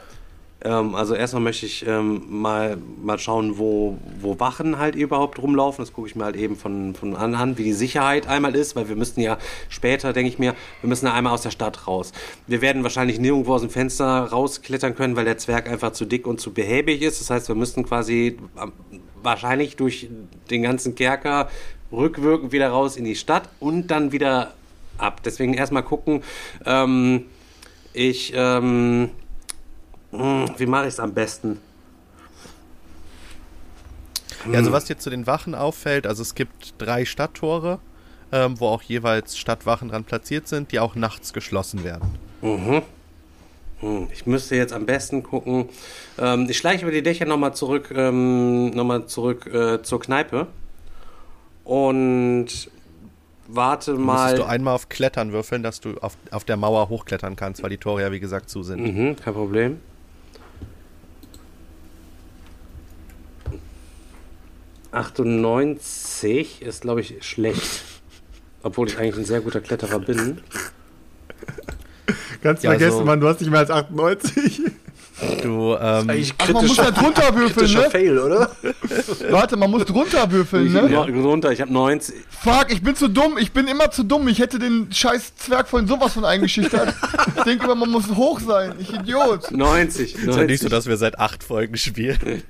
Ähm, 0.64 0.94
also 0.94 1.14
erstmal 1.14 1.42
möchte 1.42 1.66
ich 1.66 1.86
ähm, 1.86 2.22
mal, 2.28 2.78
mal 3.02 3.18
schauen, 3.18 3.58
wo, 3.58 3.98
wo 4.20 4.38
Wachen 4.38 4.78
halt 4.78 4.94
überhaupt 4.94 5.40
rumlaufen. 5.40 5.84
Das 5.84 5.92
gucke 5.92 6.08
ich 6.08 6.14
mir 6.14 6.24
halt 6.24 6.36
eben 6.36 6.56
von, 6.56 6.94
von 6.94 7.16
anhand, 7.16 7.58
wie 7.58 7.64
die 7.64 7.72
Sicherheit 7.72 8.28
einmal 8.28 8.54
ist, 8.54 8.76
weil 8.76 8.88
wir 8.88 8.96
müssten 8.96 9.20
ja 9.20 9.38
später, 9.68 10.12
denke 10.12 10.28
ich 10.28 10.38
mir, 10.38 10.54
wir 10.80 10.88
müssen 10.88 11.06
ja 11.06 11.14
einmal 11.14 11.32
aus 11.32 11.42
der 11.42 11.50
Stadt 11.50 11.86
raus. 11.86 12.12
Wir 12.46 12.60
werden 12.60 12.82
wahrscheinlich 12.82 13.18
nirgendwo 13.18 13.54
aus 13.54 13.62
dem 13.62 13.70
Fenster 13.70 14.24
rausklettern 14.24 14.94
können, 14.94 15.16
weil 15.16 15.24
der 15.24 15.38
Zwerg 15.38 15.68
einfach 15.68 15.92
zu 15.92 16.04
dick 16.04 16.26
und 16.26 16.40
zu 16.40 16.52
behäbig 16.52 17.02
ist. 17.02 17.20
Das 17.20 17.30
heißt, 17.30 17.48
wir 17.48 17.56
müssten 17.56 17.84
quasi 17.84 18.38
ähm, 18.60 18.72
wahrscheinlich 19.22 19.76
durch 19.76 20.08
den 20.50 20.62
ganzen 20.62 20.94
Kerker 20.94 21.48
rückwirkend 21.90 22.52
wieder 22.52 22.68
raus 22.68 22.96
in 22.96 23.04
die 23.04 23.16
Stadt 23.16 23.48
und 23.60 23.90
dann 23.90 24.12
wieder 24.12 24.54
ab. 24.98 25.20
Deswegen 25.24 25.54
erstmal 25.54 25.82
gucken, 25.82 26.22
ähm, 26.64 27.26
ich, 27.92 28.32
ähm, 28.34 28.62
hm, 28.62 29.10
wie 30.12 30.66
mache 30.66 30.82
ich 30.86 30.94
es 30.94 31.00
am 31.00 31.12
besten? 31.14 31.58
Ja, 34.50 34.58
also 34.58 34.72
was 34.72 34.84
dir 34.84 34.98
zu 34.98 35.08
den 35.10 35.26
Wachen 35.26 35.54
auffällt, 35.54 36.06
also 36.06 36.22
es 36.22 36.34
gibt 36.34 36.74
drei 36.78 37.04
Stadttore, 37.04 37.78
ähm, 38.32 38.58
wo 38.58 38.66
auch 38.68 38.82
jeweils 38.82 39.38
Stadtwachen 39.38 39.88
dran 39.88 40.04
platziert 40.04 40.48
sind, 40.48 40.72
die 40.72 40.80
auch 40.80 40.94
nachts 40.94 41.32
geschlossen 41.32 41.84
werden. 41.84 42.08
Mhm. 42.40 42.82
Hm, 43.80 44.08
Ich 44.12 44.26
müsste 44.26 44.56
jetzt 44.56 44.72
am 44.72 44.86
besten 44.86 45.22
gucken. 45.22 45.68
Ähm, 46.18 46.46
ich 46.48 46.58
schleiche 46.58 46.82
über 46.82 46.92
die 46.92 47.02
Dächer 47.02 47.24
nochmal 47.24 47.54
zurück, 47.54 47.92
ähm, 47.94 48.70
noch 48.70 48.84
mal 48.84 49.06
zurück 49.06 49.46
äh, 49.46 49.82
zur 49.82 50.00
Kneipe 50.00 50.46
und 51.64 52.46
warte 53.46 53.94
mal. 53.94 54.34
du 54.36 54.44
einmal 54.44 54.74
auf 54.74 54.88
Klettern 54.88 55.32
würfeln, 55.32 55.62
dass 55.62 55.80
du 55.80 55.94
auf, 56.00 56.16
auf 56.30 56.44
der 56.44 56.56
Mauer 56.56 56.88
hochklettern 56.88 57.36
kannst, 57.36 57.62
weil 57.62 57.70
die 57.70 57.78
Tore 57.78 58.02
ja 58.02 58.12
wie 58.12 58.20
gesagt 58.20 58.50
zu 58.50 58.62
sind. 58.62 58.80
Mhm, 58.80 59.16
kein 59.16 59.34
Problem. 59.34 59.80
...98 64.92 66.60
ist, 66.62 66.82
glaube 66.82 67.00
ich, 67.00 67.16
schlecht. 67.26 67.82
Obwohl 68.62 68.88
ich 68.88 68.98
eigentlich 68.98 69.16
ein 69.16 69.24
sehr 69.24 69.40
guter 69.40 69.60
Kletterer 69.60 69.98
bin. 69.98 70.38
Ganz 72.42 72.62
Ja, 72.62 72.70
vergessen, 72.70 72.98
so- 72.98 73.04
Mann, 73.04 73.20
du 73.20 73.28
hast 73.28 73.40
nicht 73.40 73.50
mehr 73.50 73.60
als 73.60 73.70
98. 73.70 74.60
Du, 75.42 75.74
ähm, 75.74 76.10
Eigentlich 76.10 76.34
Ach, 76.38 76.48
man 76.52 76.66
muss 76.66 76.76
da 76.76 76.90
drunter 76.90 77.34
würfeln, 77.36 77.52
kritischer 77.54 77.82
ne? 77.82 77.90
Fail, 77.90 78.18
oder? 78.18 78.50
Warte, 79.30 79.56
man 79.56 79.70
muss 79.70 79.84
drunter 79.84 80.28
würfeln, 80.32 80.66
Ich 80.66 80.72
ne? 80.72 80.82
bin 81.06 81.24
runter, 81.24 81.52
ich 81.52 81.60
habe 81.60 81.72
90. 81.72 82.14
Fuck, 82.42 82.66
ich 82.70 82.82
bin 82.82 82.96
zu 82.96 83.06
dumm. 83.06 83.38
Ich 83.38 83.52
bin 83.52 83.68
immer 83.68 83.90
zu 83.92 84.02
dumm. 84.02 84.26
Ich 84.26 84.40
hätte 84.40 84.58
den 84.58 84.90
scheiß 84.90 85.36
Zwerg 85.36 85.68
vorhin 85.68 85.86
sowas 85.88 86.14
von 86.14 86.24
eingeschüchtert. 86.24 86.92
ich 87.36 87.42
denke 87.44 87.64
immer, 87.66 87.76
man 87.76 87.90
muss 87.90 88.08
hoch 88.08 88.40
sein. 88.40 88.74
Ich 88.80 88.92
Idiot. 88.92 89.52
90. 89.52 90.16
ist 90.16 90.26
ja 90.36 90.44
nicht 90.44 90.62
so, 90.62 90.68
dass 90.68 90.86
wir 90.86 90.96
seit 90.96 91.18
acht 91.20 91.44
Folgen 91.44 91.76
spielen. 91.76 92.42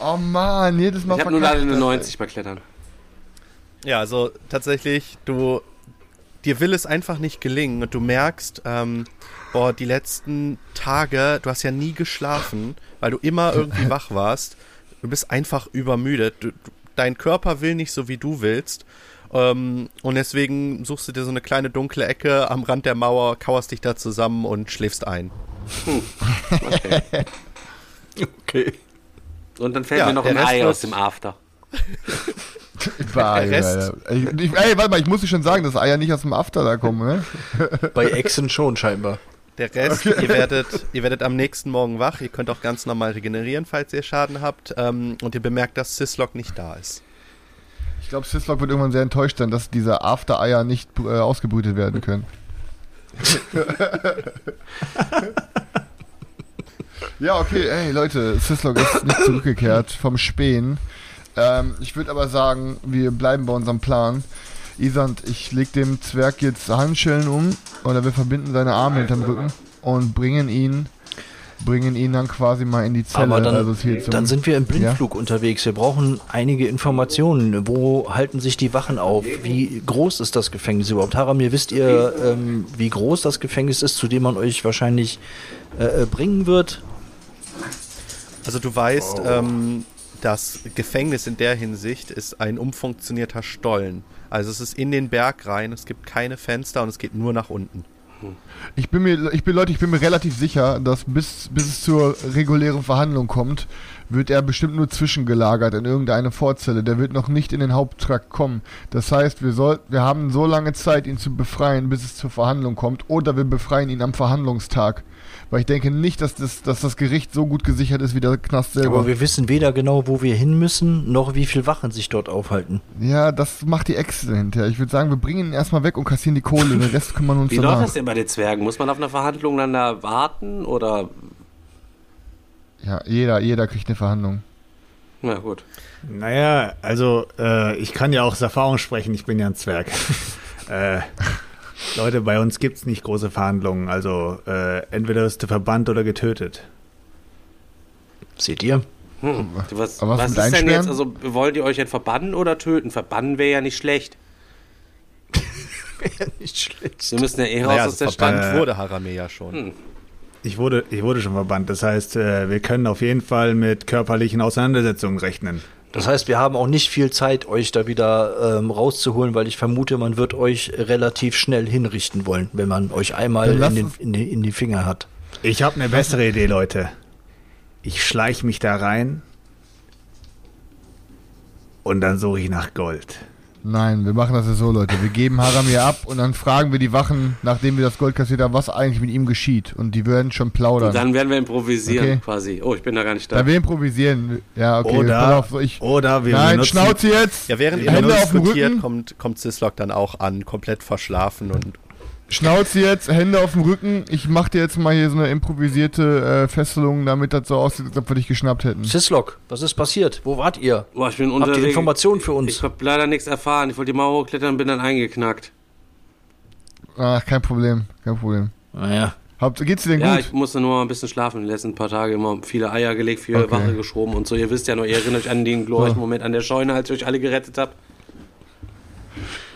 Oh 0.00 0.16
man, 0.16 0.78
jedes 0.78 1.04
Mal 1.04 1.16
ich 1.16 1.20
habe 1.20 1.30
nur 1.30 1.40
leider 1.40 1.62
eine 1.62 1.72
das, 1.72 1.80
90 1.80 2.18
bei 2.18 2.26
Klettern. 2.26 2.60
Ja, 3.84 4.00
also 4.00 4.30
tatsächlich, 4.48 5.18
du, 5.24 5.60
dir 6.44 6.60
will 6.60 6.72
es 6.72 6.86
einfach 6.86 7.18
nicht 7.18 7.40
gelingen 7.40 7.82
und 7.82 7.94
du 7.94 8.00
merkst, 8.00 8.62
ähm, 8.64 9.04
boah, 9.52 9.72
die 9.72 9.84
letzten 9.84 10.58
Tage, 10.74 11.40
du 11.42 11.50
hast 11.50 11.62
ja 11.62 11.70
nie 11.70 11.92
geschlafen, 11.92 12.76
weil 13.00 13.12
du 13.12 13.18
immer 13.18 13.54
irgendwie 13.54 13.88
wach 13.90 14.10
warst. 14.10 14.56
Du 15.02 15.08
bist 15.08 15.30
einfach 15.30 15.68
übermüdet. 15.72 16.34
Du, 16.40 16.52
dein 16.96 17.18
Körper 17.18 17.60
will 17.60 17.74
nicht 17.74 17.92
so, 17.92 18.08
wie 18.08 18.16
du 18.16 18.40
willst. 18.40 18.84
Ähm, 19.32 19.90
und 20.02 20.14
deswegen 20.14 20.84
suchst 20.84 21.08
du 21.08 21.12
dir 21.12 21.24
so 21.24 21.30
eine 21.30 21.40
kleine 21.40 21.68
dunkle 21.68 22.06
Ecke 22.06 22.50
am 22.50 22.62
Rand 22.62 22.86
der 22.86 22.94
Mauer, 22.94 23.38
kauerst 23.38 23.72
dich 23.72 23.80
da 23.80 23.96
zusammen 23.96 24.44
und 24.44 24.70
schläfst 24.70 25.06
ein. 25.06 25.30
Okay. 28.46 28.74
Und 29.58 29.74
dann 29.74 29.84
fällt 29.84 30.00
Ja, 30.00 30.06
mir 30.06 30.14
noch 30.14 30.24
ein 30.24 30.36
Rest 30.36 30.48
Ei 30.48 30.66
aus 30.66 30.80
dem 30.80 30.94
After. 30.94 31.36
Der 33.14 33.50
Rest-. 33.50 33.92
Ich, 34.10 34.24
ich, 34.24 34.56
ey, 34.56 34.76
warte 34.76 34.90
mal, 34.90 35.00
ich 35.00 35.06
muss 35.06 35.20
dir 35.20 35.26
schon 35.26 35.42
sagen, 35.42 35.64
dass 35.64 35.76
Eier 35.76 35.96
nicht 35.96 36.12
aus 36.12 36.22
dem 36.22 36.32
After 36.32 36.64
da 36.64 36.76
kommen, 36.76 37.06
ne? 37.06 37.24
Bei 37.94 38.06
Exen 38.06 38.48
schon 38.48 38.76
scheinbar. 38.76 39.18
Der 39.58 39.72
Rest, 39.74 40.04
ihr, 40.04 40.28
werdet, 40.28 40.66
ihr 40.92 41.02
werdet 41.04 41.22
am 41.22 41.36
nächsten 41.36 41.70
Morgen 41.70 42.00
wach. 42.00 42.20
Ihr 42.20 42.28
könnt 42.28 42.50
auch 42.50 42.60
ganz 42.60 42.86
normal 42.86 43.12
regenerieren, 43.12 43.66
falls 43.66 43.92
ihr 43.92 44.02
Schaden 44.02 44.40
habt. 44.40 44.74
Ähm, 44.76 45.16
und 45.22 45.34
ihr 45.36 45.40
bemerkt, 45.40 45.78
dass 45.78 45.96
Syslog 45.96 46.34
nicht 46.34 46.58
da 46.58 46.74
ist. 46.74 47.02
Ich 48.02 48.08
glaube, 48.08 48.26
Sislok 48.26 48.60
wird 48.60 48.70
irgendwann 48.70 48.92
sehr 48.92 49.02
enttäuscht 49.02 49.38
sein, 49.38 49.50
dass 49.50 49.70
diese 49.70 50.02
After-Eier 50.02 50.64
nicht 50.64 50.90
äh, 50.98 51.18
ausgebrütet 51.18 51.76
werden 51.76 52.00
können. 52.00 52.26
ja, 57.18 57.38
okay, 57.38 57.68
ey, 57.68 57.90
Leute, 57.92 58.38
Sislok 58.38 58.78
ist 58.78 59.04
nicht 59.04 59.24
zurückgekehrt 59.24 59.90
vom 59.90 60.18
Spähen. 60.18 60.78
Ähm, 61.36 61.74
ich 61.80 61.96
würde 61.96 62.10
aber 62.10 62.28
sagen, 62.28 62.76
wir 62.84 63.10
bleiben 63.10 63.46
bei 63.46 63.52
unserem 63.52 63.80
Plan. 63.80 64.22
Isand, 64.78 65.22
ich 65.26 65.52
leg 65.52 65.72
dem 65.72 66.00
Zwerg 66.02 66.42
jetzt 66.42 66.68
Handschellen 66.68 67.28
um 67.28 67.56
oder 67.84 68.04
wir 68.04 68.12
verbinden 68.12 68.52
seine 68.52 68.74
Arme 68.74 68.98
hinterm 68.98 69.22
Rücken 69.22 69.52
und 69.82 70.14
bringen 70.14 70.48
ihn, 70.48 70.86
bringen 71.64 71.94
ihn 71.94 72.12
dann 72.12 72.26
quasi 72.26 72.64
mal 72.64 72.84
in 72.84 72.94
die 72.94 73.04
Zelle. 73.04 73.24
Aber 73.24 73.40
dann, 73.40 73.54
also 73.54 73.74
dann 74.10 74.26
sind 74.26 74.46
wir 74.46 74.56
im 74.56 74.64
Blindflug 74.64 75.14
unterwegs. 75.14 75.64
Wir 75.64 75.72
brauchen 75.72 76.20
einige 76.28 76.66
Informationen. 76.66 77.68
Wo 77.68 78.12
halten 78.12 78.40
sich 78.40 78.56
die 78.56 78.74
Wachen 78.74 78.98
auf? 78.98 79.24
Wie 79.42 79.80
groß 79.86 80.18
ist 80.18 80.34
das 80.34 80.50
Gefängnis 80.50 80.90
überhaupt? 80.90 81.14
Haramir, 81.14 81.52
wisst 81.52 81.70
ihr, 81.70 82.12
ähm, 82.24 82.66
wie 82.76 82.90
groß 82.90 83.22
das 83.22 83.38
Gefängnis 83.38 83.82
ist, 83.82 83.96
zu 83.96 84.08
dem 84.08 84.24
man 84.24 84.36
euch 84.36 84.64
wahrscheinlich 84.64 85.20
äh, 85.78 86.02
äh, 86.02 86.06
bringen 86.06 86.46
wird? 86.46 86.82
Also 88.44 88.58
du 88.58 88.74
weißt, 88.74 89.22
ähm, 89.26 89.84
das 90.20 90.60
Gefängnis 90.74 91.26
in 91.26 91.36
der 91.36 91.54
Hinsicht 91.54 92.10
ist 92.10 92.40
ein 92.40 92.58
umfunktionierter 92.58 93.42
Stollen. 93.42 94.04
Also 94.30 94.50
es 94.50 94.60
ist 94.60 94.78
in 94.78 94.90
den 94.90 95.08
Berg 95.08 95.46
rein, 95.46 95.72
es 95.72 95.86
gibt 95.86 96.06
keine 96.06 96.36
Fenster 96.36 96.82
und 96.82 96.88
es 96.88 96.98
geht 96.98 97.14
nur 97.14 97.32
nach 97.32 97.50
unten. 97.50 97.84
Ich 98.76 98.88
bin 98.90 99.02
mir, 99.02 99.32
ich 99.32 99.44
bin, 99.44 99.54
Leute, 99.54 99.72
ich 99.72 99.78
bin 99.78 99.90
mir 99.90 100.00
relativ 100.00 100.36
sicher, 100.36 100.80
dass 100.80 101.04
bis, 101.06 101.50
bis 101.52 101.66
es 101.66 101.82
zur 101.82 102.16
regulären 102.34 102.82
Verhandlung 102.82 103.26
kommt, 103.26 103.66
wird 104.08 104.30
er 104.30 104.40
bestimmt 104.40 104.76
nur 104.76 104.88
zwischengelagert 104.88 105.74
in 105.74 105.84
irgendeine 105.84 106.30
Vorzelle. 106.30 106.82
Der 106.82 106.98
wird 106.98 107.12
noch 107.12 107.28
nicht 107.28 107.52
in 107.52 107.60
den 107.60 107.74
Haupttrakt 107.74 108.30
kommen. 108.30 108.62
Das 108.90 109.12
heißt, 109.12 109.42
wir 109.42 109.52
soll, 109.52 109.80
wir 109.88 110.00
haben 110.00 110.30
so 110.30 110.46
lange 110.46 110.72
Zeit, 110.72 111.06
ihn 111.06 111.18
zu 111.18 111.34
befreien, 111.36 111.88
bis 111.88 112.04
es 112.04 112.16
zur 112.16 112.30
Verhandlung 112.30 112.76
kommt, 112.76 113.04
oder 113.08 113.36
wir 113.36 113.44
befreien 113.44 113.90
ihn 113.90 114.02
am 114.02 114.14
Verhandlungstag. 114.14 115.04
Weil 115.54 115.60
ich 115.60 115.66
denke 115.66 115.92
nicht, 115.92 116.20
dass 116.20 116.34
das, 116.34 116.62
dass 116.62 116.80
das 116.80 116.96
Gericht 116.96 117.32
so 117.32 117.46
gut 117.46 117.62
gesichert 117.62 118.02
ist 118.02 118.16
wie 118.16 118.18
der 118.18 118.36
Knast 118.38 118.72
selber. 118.72 118.98
Aber 118.98 119.06
wir 119.06 119.20
wissen 119.20 119.48
weder 119.48 119.72
genau, 119.72 120.08
wo 120.08 120.20
wir 120.20 120.34
hin 120.34 120.58
müssen, 120.58 121.12
noch 121.12 121.36
wie 121.36 121.46
viele 121.46 121.64
Wachen 121.68 121.92
sich 121.92 122.08
dort 122.08 122.28
aufhalten. 122.28 122.80
ja, 122.98 123.30
das 123.30 123.64
macht 123.64 123.86
die 123.86 123.94
Exe 123.94 124.34
hinterher. 124.36 124.68
Ich 124.68 124.80
würde 124.80 124.90
sagen, 124.90 125.10
wir 125.10 125.16
bringen 125.16 125.46
ihn 125.46 125.52
erstmal 125.52 125.84
weg 125.84 125.96
und 125.96 126.06
kassieren 126.06 126.34
die 126.34 126.40
Kohle. 126.40 126.76
Den 126.76 126.90
Rest 126.90 127.14
kümmern 127.14 127.36
wir 127.36 127.42
uns 127.42 127.52
Wie 127.52 127.58
läuft 127.58 127.68
danach. 127.68 127.82
das 127.82 127.92
denn 127.92 128.04
bei 128.04 128.14
den 128.14 128.26
Zwergen? 128.26 128.64
Muss 128.64 128.80
man 128.80 128.90
auf 128.90 128.96
eine 128.96 129.08
Verhandlung 129.08 129.56
dann 129.56 129.72
da 129.72 130.02
warten 130.02 130.64
oder? 130.66 131.08
Ja, 132.82 133.00
jeder, 133.06 133.38
jeder 133.38 133.68
kriegt 133.68 133.86
eine 133.86 133.94
Verhandlung. 133.94 134.42
Na 135.22 135.34
gut. 135.34 135.62
Naja, 136.02 136.72
also 136.82 137.26
äh, 137.38 137.76
ich 137.76 137.92
kann 137.92 138.12
ja 138.12 138.24
auch 138.24 138.32
aus 138.32 138.42
Erfahrung 138.42 138.78
sprechen, 138.78 139.14
ich 139.14 139.24
bin 139.24 139.38
ja 139.38 139.46
ein 139.46 139.54
Zwerg. 139.54 139.86
äh, 140.68 140.98
Leute, 141.96 142.20
bei 142.22 142.40
uns 142.40 142.58
gibt's 142.58 142.86
nicht 142.86 143.02
große 143.04 143.30
Verhandlungen, 143.30 143.88
also 143.88 144.38
äh, 144.46 144.80
entweder 144.90 145.22
wirst 145.22 145.42
du 145.42 145.46
verbannt 145.46 145.88
oder 145.88 146.02
getötet. 146.04 146.64
Seht 148.36 148.62
ihr? 148.62 148.82
Hm. 149.20 149.48
Was, 149.70 150.00
Aber 150.02 150.18
was 150.18 150.36
was 150.36 150.46
ist 150.46 150.60
denn 150.60 150.68
jetzt? 150.68 150.88
Also 150.88 151.14
wollt 151.22 151.56
ihr 151.56 151.64
euch 151.64 151.76
jetzt 151.76 151.90
verbannen 151.90 152.34
oder 152.34 152.58
töten? 152.58 152.90
Verbannen 152.90 153.38
wäre 153.38 153.50
ja 153.52 153.60
nicht 153.60 153.76
schlecht. 153.76 154.16
Nicht 156.38 156.58
schlecht. 156.58 157.10
Wir 157.12 157.20
müssen 157.20 157.40
ja 157.40 157.46
eh 157.46 157.62
raus 157.62 157.68
Naja, 157.68 157.82
aus 157.86 157.92
also 157.92 158.04
der 158.04 158.10
Stadt. 158.12 158.28
verbannt 158.34 158.54
Äh, 158.54 158.58
wurde 158.58 158.76
Harame 158.76 159.10
ja 159.12 159.28
schon. 159.28 159.52
Hm. 159.54 159.72
Ich 160.42 160.58
wurde, 160.58 160.84
ich 160.90 161.02
wurde 161.02 161.22
schon 161.22 161.32
verbannt, 161.32 161.70
das 161.70 161.82
heißt, 161.82 162.16
äh, 162.16 162.50
wir 162.50 162.60
können 162.60 162.86
auf 162.86 163.00
jeden 163.00 163.22
Fall 163.22 163.54
mit 163.54 163.86
körperlichen 163.86 164.42
Auseinandersetzungen 164.42 165.18
rechnen. 165.18 165.62
Das 165.94 166.08
heißt, 166.08 166.26
wir 166.26 166.38
haben 166.38 166.56
auch 166.56 166.66
nicht 166.66 166.90
viel 166.90 167.10
Zeit, 167.10 167.46
euch 167.46 167.70
da 167.70 167.86
wieder 167.86 168.58
ähm, 168.58 168.72
rauszuholen, 168.72 169.32
weil 169.36 169.46
ich 169.46 169.56
vermute, 169.56 169.96
man 169.96 170.16
wird 170.16 170.34
euch 170.34 170.72
relativ 170.76 171.36
schnell 171.36 171.68
hinrichten 171.68 172.26
wollen, 172.26 172.50
wenn 172.52 172.66
man 172.66 172.90
euch 172.90 173.14
einmal 173.14 173.52
in, 173.52 173.74
den, 173.76 173.92
in, 174.00 174.12
die, 174.12 174.24
in 174.24 174.42
die 174.42 174.50
Finger 174.50 174.86
hat. 174.86 175.06
Ich 175.42 175.62
habe 175.62 175.76
eine 175.76 175.88
bessere 175.88 176.26
Idee, 176.28 176.46
Leute. 176.46 176.88
Ich 177.82 178.04
schleich 178.04 178.42
mich 178.42 178.58
da 178.58 178.74
rein 178.74 179.22
und 181.84 182.00
dann 182.00 182.18
suche 182.18 182.40
ich 182.40 182.50
nach 182.50 182.74
Gold. 182.74 183.20
Nein, 183.66 184.04
wir 184.04 184.12
machen 184.12 184.34
das 184.34 184.46
ja 184.46 184.52
so, 184.52 184.70
Leute. 184.70 184.94
Wir 185.00 185.08
geben 185.08 185.40
Haramir 185.40 185.84
ab 185.84 186.00
und 186.04 186.18
dann 186.18 186.34
fragen 186.34 186.70
wir 186.70 186.78
die 186.78 186.92
Wachen, 186.92 187.36
nachdem 187.42 187.78
wir 187.78 187.84
das 187.84 187.96
Gold 187.96 188.14
kassiert 188.14 188.42
haben, 188.42 188.52
was 188.52 188.68
eigentlich 188.68 189.00
mit 189.00 189.08
ihm 189.08 189.24
geschieht. 189.24 189.72
Und 189.74 189.92
die 189.94 190.04
werden 190.04 190.32
schon 190.32 190.50
plaudern. 190.50 190.88
Und 190.88 190.94
dann 190.94 191.14
werden 191.14 191.30
wir 191.30 191.38
improvisieren 191.38 192.04
Okay. 192.06 192.20
quasi. 192.22 192.60
Oh, 192.62 192.74
ich 192.74 192.82
bin 192.82 192.94
da 192.94 193.02
gar 193.04 193.14
nicht 193.14 193.32
da. 193.32 193.36
da 193.38 193.46
wir 193.46 193.56
improvisieren. 193.56 194.42
Ja, 194.54 194.80
okay. 194.80 194.98
Oder- 194.98 195.38
auf, 195.38 195.58
ich, 195.58 195.80
Oder 195.80 196.26
wir 196.26 196.34
nein, 196.34 196.56
benutzen- 196.58 196.72
Schnauze 196.72 197.08
jetzt! 197.08 197.48
Ja, 197.48 197.58
während 197.58 197.82
ihr 197.82 197.90
Hände 197.90 198.12
diskutiert, 198.12 198.80
kommt, 198.82 199.16
kommt 199.16 199.38
Syslog 199.38 199.76
dann 199.76 199.90
auch 199.90 200.20
an, 200.20 200.44
komplett 200.44 200.82
verschlafen 200.82 201.50
und 201.50 201.66
Schnauze 202.34 202.80
jetzt, 202.80 203.08
Hände 203.10 203.38
auf 203.40 203.52
dem 203.52 203.62
Rücken. 203.62 204.04
Ich 204.10 204.28
mach 204.28 204.48
dir 204.48 204.60
jetzt 204.60 204.76
mal 204.76 204.92
hier 204.94 205.08
so 205.08 205.16
eine 205.16 205.28
improvisierte 205.28 206.44
äh, 206.44 206.48
Fesselung, 206.48 207.06
damit 207.06 207.32
das 207.32 207.48
so 207.48 207.56
aussieht, 207.56 207.86
als 207.86 207.96
ob 207.96 208.08
wir 208.10 208.16
dich 208.16 208.26
geschnappt 208.26 208.64
hätten. 208.64 208.84
Sislok, 208.84 209.38
was 209.48 209.62
ist 209.62 209.74
passiert? 209.74 210.20
Wo 210.24 210.36
wart 210.36 210.58
ihr? 210.58 210.86
Boah, 210.94 211.08
ich 211.08 211.16
bin 211.16 211.32
Habt 211.32 211.56
ihr. 211.56 211.64
Informationen 211.68 212.20
für 212.20 212.32
uns? 212.32 212.50
Ich 212.50 212.62
habe 212.62 212.74
leider 212.84 213.06
nichts 213.06 213.26
erfahren. 213.26 213.70
Ich 213.70 213.76
wollte 213.78 213.92
die 213.92 213.96
Mauer 213.96 214.20
hochklettern 214.22 214.50
und 214.50 214.56
bin 214.56 214.68
dann 214.68 214.80
eingeknackt. 214.80 215.52
Ach, 216.98 217.24
kein 217.24 217.40
Problem, 217.42 217.84
kein 218.04 218.16
Problem. 218.16 218.50
Naja, 218.72 219.14
Haupt, 219.40 219.64
geht's 219.64 219.82
dir 219.84 219.90
denn 219.90 220.00
Ja, 220.00 220.12
gut? 220.16 220.20
ich 220.26 220.32
musste 220.32 220.60
nur 220.60 220.70
mal 220.70 220.82
ein 220.82 220.88
bisschen 220.88 221.08
schlafen 221.08 221.38
in 221.38 221.42
den 221.44 221.50
letzten 221.50 221.74
paar 221.74 221.88
Tagen. 221.88 222.14
Immer 222.14 222.38
viele 222.42 222.70
Eier 222.72 222.94
gelegt, 222.94 223.20
viele 223.20 223.44
Okay. 223.44 223.50
Wache 223.50 223.74
geschoben 223.74 224.14
und 224.14 224.26
so. 224.26 224.34
Ihr 224.36 224.50
wisst 224.50 224.68
ja 224.68 224.76
noch, 224.76 224.84
ihr 224.84 224.96
erinnert 224.96 225.22
euch 225.24 225.30
an 225.30 225.44
den 225.44 225.66
glorreichen 225.66 225.98
Moment 225.98 226.22
an 226.22 226.32
der 226.32 226.40
Scheune, 226.40 226.74
als 226.74 226.90
ich 226.90 227.02
euch 227.02 227.06
alle 227.06 227.20
gerettet 227.20 227.58
habt. 227.58 227.74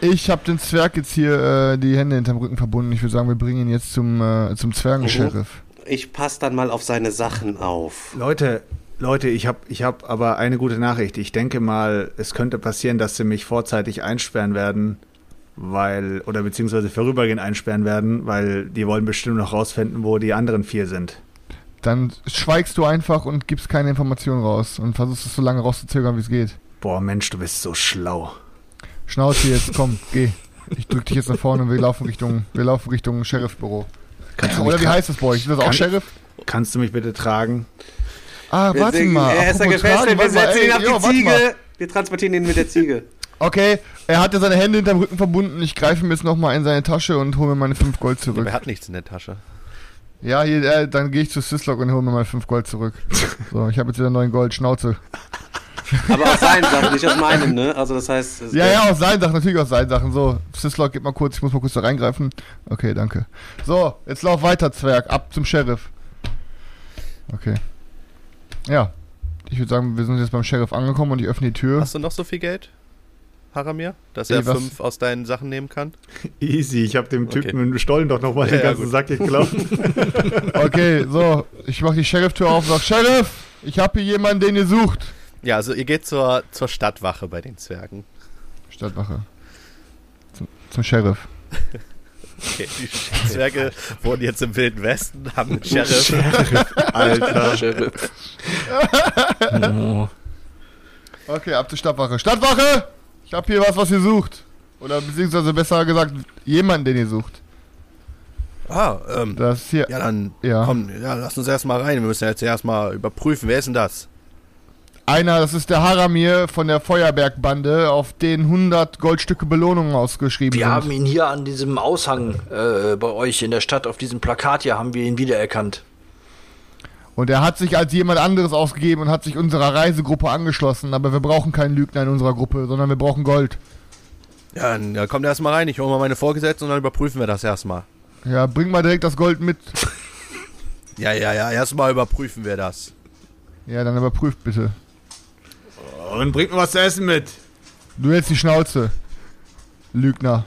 Ich 0.00 0.30
habe 0.30 0.44
den 0.44 0.58
Zwerg 0.58 0.96
jetzt 0.96 1.12
hier 1.12 1.72
äh, 1.72 1.78
die 1.78 1.96
Hände 1.96 2.16
hinterm 2.16 2.36
Rücken 2.36 2.56
verbunden. 2.56 2.92
Ich 2.92 3.02
würde 3.02 3.12
sagen, 3.12 3.28
wir 3.28 3.34
bringen 3.34 3.62
ihn 3.62 3.68
jetzt 3.68 3.92
zum, 3.92 4.20
äh, 4.20 4.54
zum 4.54 4.72
Zwergensheriff. 4.72 5.62
Ich 5.86 6.12
passe 6.12 6.38
dann 6.38 6.54
mal 6.54 6.70
auf 6.70 6.84
seine 6.84 7.10
Sachen 7.10 7.56
auf. 7.56 8.14
Leute, 8.16 8.62
Leute, 9.00 9.28
ich 9.28 9.46
habe 9.46 9.58
ich 9.68 9.82
hab 9.82 10.08
aber 10.08 10.38
eine 10.38 10.56
gute 10.56 10.78
Nachricht. 10.78 11.18
Ich 11.18 11.32
denke 11.32 11.58
mal, 11.58 12.12
es 12.16 12.34
könnte 12.34 12.58
passieren, 12.58 12.98
dass 12.98 13.16
sie 13.16 13.24
mich 13.24 13.44
vorzeitig 13.44 14.04
einsperren 14.04 14.54
werden, 14.54 14.98
weil, 15.56 16.20
oder 16.26 16.42
beziehungsweise 16.42 16.90
vorübergehend 16.90 17.40
einsperren 17.40 17.84
werden, 17.84 18.26
weil 18.26 18.66
die 18.66 18.86
wollen 18.86 19.04
bestimmt 19.04 19.36
noch 19.36 19.52
rausfinden, 19.52 20.04
wo 20.04 20.18
die 20.18 20.32
anderen 20.32 20.62
vier 20.62 20.86
sind. 20.86 21.20
Dann 21.82 22.12
schweigst 22.26 22.78
du 22.78 22.84
einfach 22.84 23.24
und 23.24 23.48
gibst 23.48 23.68
keine 23.68 23.90
Informationen 23.90 24.42
raus 24.42 24.78
und 24.78 24.94
versuchst 24.94 25.26
es 25.26 25.34
so 25.34 25.42
lange 25.42 25.60
rauszuzögern, 25.60 26.16
wie 26.16 26.20
es 26.20 26.28
geht. 26.28 26.56
Boah, 26.80 27.00
Mensch, 27.00 27.30
du 27.30 27.38
bist 27.38 27.62
so 27.62 27.74
schlau. 27.74 28.32
Schnauze 29.08 29.48
jetzt, 29.48 29.74
komm, 29.74 29.98
geh. 30.12 30.28
Ich 30.76 30.86
drück 30.86 31.04
dich 31.06 31.16
jetzt 31.16 31.28
nach 31.28 31.38
vorne 31.38 31.62
und 31.64 31.70
wir 31.70 31.78
laufen 31.80 32.06
Richtung, 32.06 32.44
wir 32.52 32.62
laufen 32.64 32.90
Richtung 32.90 33.24
Sheriffbüro. 33.24 33.86
Kannst 34.36 34.58
du 34.58 34.62
Oder 34.62 34.76
mich 34.76 34.82
wie 34.84 34.88
heißt 34.88 35.08
das 35.08 35.16
bei 35.16 35.26
euch? 35.28 35.40
Ist 35.40 35.48
das 35.50 35.58
auch 35.58 35.64
Kann- 35.64 35.72
Sheriff? 35.72 36.04
Kannst 36.46 36.74
du 36.74 36.78
mich 36.78 36.92
bitte 36.92 37.12
tragen? 37.12 37.66
Ah, 38.50 38.72
Wir 38.72 38.80
warte 38.82 39.02
mal. 39.04 39.34
Er 39.34 39.50
ist 39.50 39.60
da 39.60 39.66
gefesselt, 39.66 40.18
wir 40.18 40.30
setzen 40.30 40.62
ihn 40.64 40.72
auf 40.72 40.82
jo, 40.82 41.10
die 41.12 41.22
mal. 41.24 41.36
Ziege. 41.36 41.54
Wir 41.78 41.88
transportieren 41.88 42.34
ihn 42.34 42.46
mit 42.46 42.56
der 42.56 42.68
Ziege. 42.68 43.02
Okay, 43.40 43.78
er 44.06 44.20
hatte 44.20 44.40
seine 44.40 44.56
Hände 44.56 44.78
hinterm 44.78 44.98
Rücken 44.98 45.16
verbunden. 45.16 45.62
Ich 45.62 45.74
greife 45.74 46.04
ihm 46.04 46.10
jetzt 46.10 46.24
nochmal 46.24 46.56
in 46.56 46.64
seine 46.64 46.82
Tasche 46.82 47.18
und 47.18 47.36
hole 47.36 47.50
mir 47.50 47.54
meine 47.56 47.74
5 47.74 48.00
Gold 48.00 48.20
zurück. 48.20 48.38
Aber 48.40 48.48
er 48.48 48.52
hat 48.54 48.66
nichts 48.66 48.88
in 48.88 48.94
der 48.94 49.04
Tasche. 49.04 49.36
Ja, 50.22 50.42
hier, 50.42 50.64
äh, 50.64 50.88
dann 50.88 51.12
gehe 51.12 51.22
ich 51.22 51.30
zu 51.30 51.40
Syslock 51.40 51.78
und 51.78 51.92
hole 51.92 52.02
mir 52.02 52.10
mal 52.10 52.24
5 52.24 52.46
Gold 52.46 52.66
zurück. 52.66 52.94
So, 53.52 53.68
ich 53.68 53.78
habe 53.78 53.90
jetzt 53.90 53.98
wieder 53.98 54.10
9 54.10 54.30
Gold, 54.32 54.52
Schnauze. 54.54 54.96
Aber 56.08 56.24
aus 56.24 56.40
seinen 56.40 56.62
Sachen, 56.64 56.92
nicht 56.94 57.06
aus 57.06 57.16
meinen, 57.16 57.54
ne? 57.54 57.74
Also 57.74 57.94
das 57.94 58.08
heißt... 58.08 58.42
es- 58.42 58.52
Ja, 58.52 58.66
ja, 58.66 58.90
aus 58.90 58.98
seinen 58.98 59.20
Sachen, 59.20 59.32
natürlich 59.32 59.58
aus 59.58 59.68
seinen 59.68 59.88
Sachen. 59.88 60.12
So, 60.12 60.38
Syslock, 60.56 60.92
gib 60.92 61.02
mal 61.02 61.12
kurz, 61.12 61.36
ich 61.36 61.42
muss 61.42 61.52
mal 61.52 61.60
kurz 61.60 61.72
da 61.74 61.80
reingreifen. 61.80 62.30
Okay, 62.68 62.94
danke. 62.94 63.26
So, 63.64 63.94
jetzt 64.06 64.22
lauf 64.22 64.42
weiter, 64.42 64.70
Zwerg, 64.72 65.08
ab 65.10 65.32
zum 65.32 65.44
Sheriff. 65.44 65.88
Okay. 67.32 67.54
Ja, 68.68 68.92
ich 69.50 69.58
würde 69.58 69.68
sagen, 69.70 69.96
wir 69.96 70.04
sind 70.04 70.18
jetzt 70.18 70.30
beim 70.32 70.44
Sheriff 70.44 70.72
angekommen 70.72 71.12
und 71.12 71.20
ich 71.20 71.26
öffne 71.26 71.48
die 71.48 71.52
Tür. 71.58 71.80
Hast 71.80 71.94
du 71.94 71.98
noch 71.98 72.10
so 72.10 72.22
viel 72.24 72.38
Geld, 72.38 72.68
Haramir, 73.54 73.94
dass 74.14 74.28
Ey, 74.30 74.36
er 74.36 74.46
was? 74.46 74.58
fünf 74.58 74.80
aus 74.80 74.98
deinen 74.98 75.24
Sachen 75.24 75.48
nehmen 75.48 75.68
kann? 75.70 75.94
Easy, 76.40 76.82
ich 76.84 76.96
habe 76.96 77.08
dem 77.08 77.30
Typen 77.30 77.48
Okay. 77.60 77.62
im 77.62 77.78
Stollen 77.78 78.08
doch 78.08 78.20
nochmal 78.20 78.46
Ja, 78.46 78.52
den 78.52 78.60
ja, 78.60 78.64
ganzen 78.68 78.82
gut. 78.84 78.92
Sack 78.92 79.06
geklaut. 79.06 79.48
Okay, 80.54 81.06
so, 81.10 81.46
ich 81.66 81.80
mach 81.82 81.94
die 81.94 82.04
Sheriff-Tür 82.04 82.48
auf 82.50 82.64
und 82.68 82.72
sag, 82.78 82.82
Sheriff, 82.82 83.30
ich 83.62 83.78
habe 83.78 84.00
hier 84.00 84.12
jemanden, 84.12 84.40
den 84.40 84.56
ihr 84.56 84.66
sucht. 84.66 85.06
Ja, 85.42 85.56
also 85.56 85.72
ihr 85.72 85.84
geht 85.84 86.06
zur, 86.06 86.42
zur 86.50 86.68
Stadtwache 86.68 87.28
bei 87.28 87.40
den 87.40 87.56
Zwergen. 87.56 88.04
Stadtwache. 88.70 89.20
Zum, 90.32 90.48
zum 90.70 90.82
Sheriff. 90.84 91.28
Okay, 92.40 92.68
die 92.78 92.88
Zwerge 93.28 93.72
wohnen 94.04 94.22
jetzt 94.22 94.40
im 94.42 94.54
Wilden 94.54 94.80
Westen, 94.80 95.28
haben 95.34 95.54
einen 95.54 95.64
Sheriff. 95.64 96.14
Alter. 96.94 97.56
Sheriff. 97.56 98.10
Oh. 99.52 100.08
Okay, 101.26 101.52
ab 101.54 101.68
zur 101.68 101.76
Stadtwache. 101.76 102.16
Stadtwache! 102.18 102.84
Ich 103.26 103.34
habe 103.34 103.44
hier 103.52 103.60
was, 103.60 103.76
was 103.76 103.90
ihr 103.90 104.00
sucht. 104.00 104.44
Oder 104.80 105.00
beziehungsweise 105.00 105.52
besser 105.52 105.84
gesagt, 105.84 106.12
jemanden, 106.44 106.84
den 106.84 106.96
ihr 106.96 107.06
sucht. 107.08 107.42
Ah, 108.68 108.98
ähm, 109.16 109.34
Das 109.34 109.58
ist 109.62 109.70
hier. 109.70 109.86
ja 109.90 109.98
dann, 109.98 110.32
Ja. 110.42 110.64
komm, 110.64 110.88
ja, 111.02 111.14
lass 111.14 111.36
uns 111.36 111.48
erstmal 111.48 111.80
rein. 111.82 112.00
Wir 112.00 112.06
müssen 112.06 112.24
jetzt 112.28 112.42
erstmal 112.42 112.94
überprüfen, 112.94 113.48
wer 113.48 113.58
ist 113.58 113.64
denn 113.66 113.74
das? 113.74 114.06
Einer, 115.08 115.40
das 115.40 115.54
ist 115.54 115.70
der 115.70 115.82
Haramir 115.82 116.48
von 116.48 116.68
der 116.68 116.80
Feuerbergbande, 116.80 117.90
auf 117.90 118.12
den 118.12 118.42
100 118.42 118.98
Goldstücke 118.98 119.46
Belohnungen 119.46 119.94
ausgeschrieben 119.94 120.58
Wir 120.58 120.66
sind. 120.66 120.74
haben 120.74 120.90
ihn 120.90 121.06
hier 121.06 121.28
an 121.28 121.46
diesem 121.46 121.78
Aushang 121.78 122.34
äh, 122.50 122.94
bei 122.96 123.06
euch 123.06 123.40
in 123.40 123.50
der 123.50 123.62
Stadt, 123.62 123.86
auf 123.86 123.96
diesem 123.96 124.20
Plakat 124.20 124.64
hier, 124.64 124.78
haben 124.78 124.92
wir 124.92 125.04
ihn 125.04 125.16
wiedererkannt. 125.16 125.82
Und 127.14 127.30
er 127.30 127.40
hat 127.40 127.56
sich 127.56 127.78
als 127.78 127.94
jemand 127.94 128.18
anderes 128.20 128.52
ausgegeben 128.52 129.00
und 129.00 129.08
hat 129.08 129.24
sich 129.24 129.38
unserer 129.38 129.74
Reisegruppe 129.74 130.28
angeschlossen. 130.28 130.92
Aber 130.92 131.10
wir 131.10 131.20
brauchen 131.20 131.52
keinen 131.52 131.74
Lügner 131.74 132.02
in 132.02 132.08
unserer 132.08 132.34
Gruppe, 132.34 132.66
sondern 132.66 132.90
wir 132.90 132.96
brauchen 132.96 133.24
Gold. 133.24 133.56
Ja, 134.54 134.76
dann 134.76 135.08
kommt 135.08 135.24
erstmal 135.24 135.54
rein, 135.54 135.68
ich 135.68 135.80
hole 135.80 135.88
mal 135.88 135.98
meine 135.98 136.16
Vorgesetzten 136.16 136.64
und 136.64 136.70
dann 136.70 136.80
überprüfen 136.80 137.18
wir 137.18 137.26
das 137.26 137.42
erstmal. 137.44 137.84
Ja, 138.26 138.44
bring 138.44 138.70
mal 138.70 138.82
direkt 138.82 139.04
das 139.04 139.16
Gold 139.16 139.40
mit. 139.40 139.56
Ja, 140.98 141.12
ja, 141.12 141.32
ja, 141.32 141.52
erstmal 141.52 141.92
überprüfen 141.92 142.44
wir 142.44 142.56
das. 142.56 142.92
Ja, 143.68 143.84
dann 143.84 143.96
überprüft 143.96 144.42
bitte. 144.42 144.72
Und 146.12 146.32
bringt 146.32 146.50
mir 146.50 146.56
was 146.56 146.72
zu 146.72 146.80
essen 146.80 147.04
mit. 147.06 147.30
Du 147.96 148.10
hältst 148.12 148.30
die 148.30 148.36
Schnauze. 148.36 148.90
Lügner. 149.92 150.44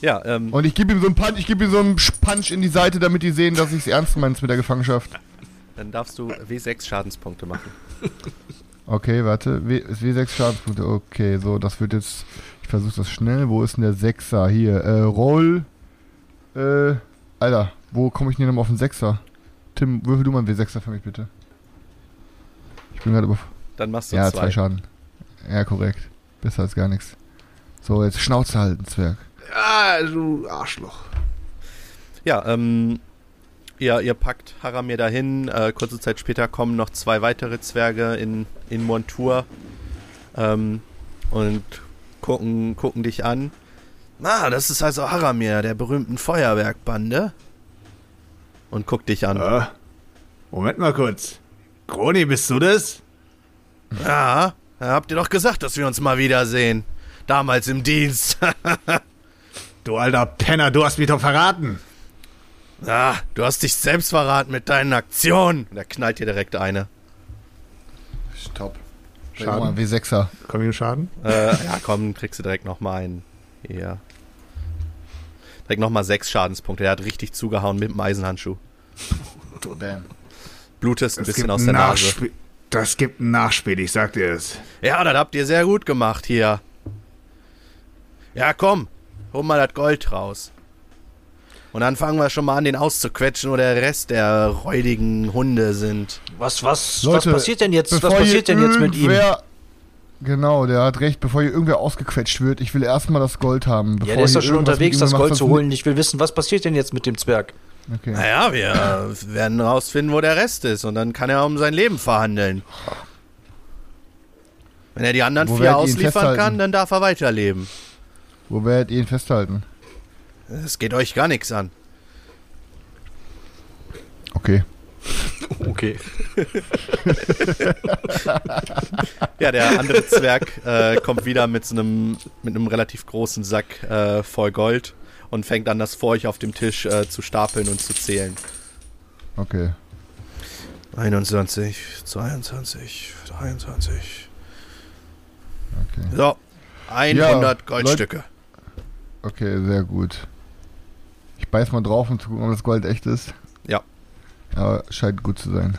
Ja, 0.00 0.24
ähm, 0.24 0.52
Und 0.52 0.64
ich 0.64 0.74
gebe 0.74 0.92
ihm 0.92 1.00
so 1.00 1.06
einen 1.06 1.14
Punch, 1.14 1.38
ich 1.38 1.46
gebe 1.46 1.64
ihm 1.64 1.70
so 1.70 1.78
einen 1.78 1.96
Punch 2.20 2.50
in 2.52 2.62
die 2.62 2.68
Seite, 2.68 2.98
damit 3.00 3.22
die 3.22 3.30
sehen, 3.32 3.54
dass 3.54 3.72
ich 3.72 3.80
es 3.80 3.86
ernst 3.88 4.16
meine 4.16 4.34
mit 4.40 4.48
der 4.48 4.56
Gefangenschaft. 4.56 5.10
dann 5.76 5.90
darfst 5.90 6.18
du 6.18 6.28
W6 6.30 6.86
Schadenspunkte 6.86 7.46
machen. 7.46 7.70
Okay, 8.86 9.24
warte. 9.24 9.66
W, 9.68 9.78
ist 9.78 10.02
W6 10.02 10.28
Schadenspunkte. 10.28 10.86
Okay, 10.86 11.38
so, 11.38 11.58
das 11.58 11.80
wird 11.80 11.92
jetzt. 11.92 12.24
Ich 12.62 12.68
versuche 12.68 12.94
das 12.96 13.10
schnell. 13.10 13.48
Wo 13.48 13.62
ist 13.62 13.76
denn 13.76 13.82
der 13.82 13.92
Sechser? 13.94 14.48
Hier. 14.48 14.76
Äh, 14.76 15.00
Roll. 15.02 15.64
Äh, 16.54 16.94
Alter, 17.40 17.72
wo 17.90 18.10
komme 18.10 18.30
ich 18.30 18.36
denn 18.36 18.44
hier 18.44 18.46
nochmal 18.48 18.62
auf 18.62 18.68
den 18.68 18.76
Sechser? 18.76 19.20
Tim, 19.74 20.04
würfel 20.06 20.24
du 20.24 20.32
mal 20.32 20.38
einen 20.40 20.48
W6er 20.48 20.80
für 20.80 20.90
mich 20.90 21.02
bitte. 21.02 21.28
Ich 22.94 23.00
bin 23.02 23.12
gerade 23.12 23.26
über. 23.26 23.38
Dann 23.78 23.90
machst 23.90 24.12
du 24.12 24.16
Ja, 24.16 24.30
zwei. 24.30 24.40
zwei 24.40 24.50
Schaden. 24.50 24.82
Ja, 25.50 25.64
korrekt. 25.64 26.00
Besser 26.42 26.62
als 26.62 26.74
gar 26.74 26.88
nichts. 26.88 27.16
So, 27.80 28.04
jetzt 28.04 28.20
Schnauze 28.20 28.58
halten, 28.58 28.84
Zwerg. 28.84 29.16
Ah, 29.54 30.02
du 30.02 30.46
Arschloch. 30.48 31.04
Ja, 32.24 32.44
ähm, 32.46 33.00
ihr, 33.78 34.00
ihr 34.00 34.14
packt 34.14 34.54
Haramir 34.62 34.96
dahin. 34.98 35.48
Äh, 35.48 35.72
kurze 35.72 35.98
Zeit 35.98 36.20
später 36.20 36.48
kommen 36.48 36.76
noch 36.76 36.90
zwei 36.90 37.22
weitere 37.22 37.60
Zwerge 37.60 38.14
in, 38.16 38.46
in 38.68 38.82
Montur 38.84 39.46
ähm, 40.36 40.82
und 41.30 41.62
gucken, 42.20 42.76
gucken 42.76 43.02
dich 43.02 43.24
an. 43.24 43.50
Ah, 44.22 44.50
das 44.50 44.68
ist 44.68 44.82
also 44.82 45.10
Haramir, 45.10 45.62
der 45.62 45.74
berühmten 45.74 46.18
Feuerwerkbande. 46.18 47.32
Und 48.70 48.86
guckt 48.86 49.08
dich 49.08 49.26
an. 49.26 49.38
Äh, 49.38 49.66
Moment 50.50 50.78
mal 50.78 50.92
kurz. 50.92 51.38
Kroni, 51.86 52.26
bist 52.26 52.50
du 52.50 52.58
das? 52.58 53.00
Ja, 54.04 54.54
habt 54.80 55.10
ihr 55.10 55.16
doch 55.16 55.28
gesagt, 55.28 55.62
dass 55.62 55.76
wir 55.76 55.86
uns 55.86 56.00
mal 56.00 56.18
wiedersehen. 56.18 56.84
Damals 57.26 57.68
im 57.68 57.82
Dienst. 57.82 58.38
Du 59.84 59.96
alter 59.96 60.26
Penner, 60.26 60.70
du 60.70 60.84
hast 60.84 60.98
mich 60.98 61.06
doch 61.06 61.20
verraten. 61.20 61.78
ah, 62.86 63.14
du 63.32 63.42
hast 63.42 63.62
dich 63.62 63.74
selbst 63.74 64.10
verraten 64.10 64.52
mit 64.52 64.68
deinen 64.68 64.92
Aktionen. 64.92 65.66
Da 65.74 65.82
knallt 65.82 66.18
dir 66.18 66.26
direkt 66.26 66.56
eine. 66.56 66.88
Stopp. 68.36 68.76
Schaden. 69.32 69.60
Mal 69.60 69.72
W6er. 69.82 70.26
Komm 70.46 70.60
ich 70.60 70.66
in 70.66 70.72
Schaden? 70.74 71.10
Äh, 71.24 71.52
ja, 71.64 71.78
komm, 71.82 72.12
kriegst 72.12 72.38
du 72.38 72.42
direkt 72.42 72.66
nochmal 72.66 73.02
einen. 73.02 73.22
Hier. 73.66 73.96
Direkt 75.64 75.80
nochmal 75.80 76.04
sechs 76.04 76.30
Schadenspunkte. 76.30 76.82
Der 76.82 76.90
hat 76.92 77.04
richtig 77.04 77.32
zugehauen 77.32 77.78
mit 77.78 77.90
dem 77.90 77.98
Eisenhandschuh. 78.00 78.56
Bam. 79.78 80.04
Blutest 80.80 81.16
ein 81.16 81.22
Es 81.22 81.28
bisschen 81.28 81.50
aus 81.50 81.64
der 81.64 81.72
Nase. 81.72 82.30
Das 82.70 82.96
gibt 82.96 83.20
ein 83.20 83.30
Nachspiel, 83.30 83.78
ich 83.80 83.92
sag 83.92 84.12
dir 84.12 84.32
es. 84.32 84.58
Ja, 84.82 85.02
das 85.02 85.14
habt 85.14 85.34
ihr 85.34 85.46
sehr 85.46 85.64
gut 85.64 85.86
gemacht 85.86 86.26
hier. 86.26 86.60
Ja, 88.34 88.52
komm, 88.52 88.88
hol 89.32 89.42
mal 89.42 89.58
das 89.58 89.74
Gold 89.74 90.12
raus. 90.12 90.52
Und 91.72 91.80
dann 91.80 91.96
fangen 91.96 92.18
wir 92.18 92.30
schon 92.30 92.44
mal 92.44 92.56
an, 92.56 92.64
den 92.64 92.76
auszuquetschen, 92.76 93.50
wo 93.50 93.56
der 93.56 93.76
Rest 93.76 94.10
der 94.10 94.46
räudigen 94.48 95.32
Hunde 95.32 95.74
sind. 95.74 96.20
Was, 96.38 96.62
was, 96.62 97.02
Leute, 97.02 97.26
was 97.26 97.40
passiert 97.40 97.60
denn 97.60 97.72
jetzt? 97.72 97.92
Was 98.02 98.14
passiert 98.14 98.48
denn 98.48 98.62
jetzt 98.62 98.80
mit 98.80 98.94
ihm? 98.94 99.12
Genau, 100.20 100.66
der 100.66 100.82
hat 100.82 101.00
recht. 101.00 101.20
Bevor 101.20 101.42
hier 101.42 101.52
irgendwer 101.52 101.78
ausgequetscht 101.78 102.40
wird, 102.40 102.60
ich 102.60 102.74
will 102.74 102.82
erstmal 102.82 103.20
das 103.20 103.38
Gold 103.38 103.66
haben. 103.66 103.96
Bevor 103.96 104.08
Ja, 104.08 104.16
der 104.16 104.24
ist 104.24 104.34
doch 104.34 104.42
schon 104.42 104.56
unterwegs, 104.56 104.98
das 104.98 105.12
Gold 105.12 105.36
zu 105.36 105.48
holen. 105.48 105.70
Ich 105.70 105.86
will 105.86 105.96
wissen, 105.96 106.18
was 106.18 106.34
passiert 106.34 106.64
denn 106.64 106.74
jetzt 106.74 106.92
mit 106.92 107.06
dem 107.06 107.16
Zwerg? 107.16 107.52
Okay. 107.94 108.12
Naja, 108.12 108.52
wir 108.52 109.14
werden 109.34 109.60
rausfinden, 109.60 110.14
wo 110.14 110.20
der 110.20 110.36
Rest 110.36 110.64
ist. 110.64 110.84
Und 110.84 110.94
dann 110.94 111.12
kann 111.12 111.30
er 111.30 111.44
um 111.44 111.56
sein 111.56 111.72
Leben 111.72 111.98
verhandeln. 111.98 112.62
Wenn 114.94 115.04
er 115.04 115.12
die 115.12 115.22
anderen 115.22 115.48
Wo 115.48 115.56
vier 115.56 115.76
ausliefern 115.76 116.36
kann, 116.36 116.58
dann 116.58 116.72
darf 116.72 116.90
er 116.90 117.00
weiterleben. 117.00 117.68
Wo 118.48 118.64
werdet 118.64 118.90
ihr 118.90 118.98
ihn 118.98 119.06
festhalten? 119.06 119.62
Es 120.48 120.78
geht 120.78 120.92
euch 120.92 121.14
gar 121.14 121.28
nichts 121.28 121.52
an. 121.52 121.70
Okay. 124.34 124.64
Okay. 125.66 125.96
Ja, 129.38 129.52
der 129.52 129.78
andere 129.78 130.04
Zwerg 130.06 130.60
äh, 130.66 130.96
kommt 130.96 131.24
wieder 131.24 131.46
mit 131.46 131.64
so 131.64 131.76
einem, 131.76 132.18
mit 132.42 132.54
einem 132.54 132.66
relativ 132.66 133.06
großen 133.06 133.44
Sack 133.44 133.82
äh, 133.84 134.22
voll 134.24 134.50
Gold 134.50 134.94
und 135.30 135.46
fängt 135.46 135.68
an, 135.68 135.78
das 135.78 135.94
vor 135.94 136.10
euch 136.10 136.26
auf 136.26 136.38
dem 136.38 136.54
Tisch 136.54 136.86
äh, 136.86 137.08
zu 137.08 137.22
stapeln 137.22 137.68
und 137.68 137.80
zu 137.80 137.94
zählen. 137.94 138.34
Okay. 139.36 139.70
21, 140.96 141.76
22, 142.04 143.14
23. 143.28 144.28
Okay. 145.92 146.16
So, 146.16 146.36
100 146.90 147.66
Goldstücke. 147.66 148.24
Okay, 149.22 149.64
sehr 149.64 149.84
gut. 149.84 150.26
Ich 151.38 151.48
beiß 151.48 151.72
mal 151.72 151.82
drauf, 151.82 152.10
um 152.10 152.18
zu 152.18 152.28
gucken, 152.28 152.44
ob 152.44 152.50
das 152.50 152.62
Gold 152.62 152.84
echt 152.84 153.06
ist. 153.06 153.34
Ja. 153.66 153.82
Aber 154.54 154.82
scheint 154.90 155.22
gut 155.22 155.38
zu 155.38 155.52
sein. 155.52 155.78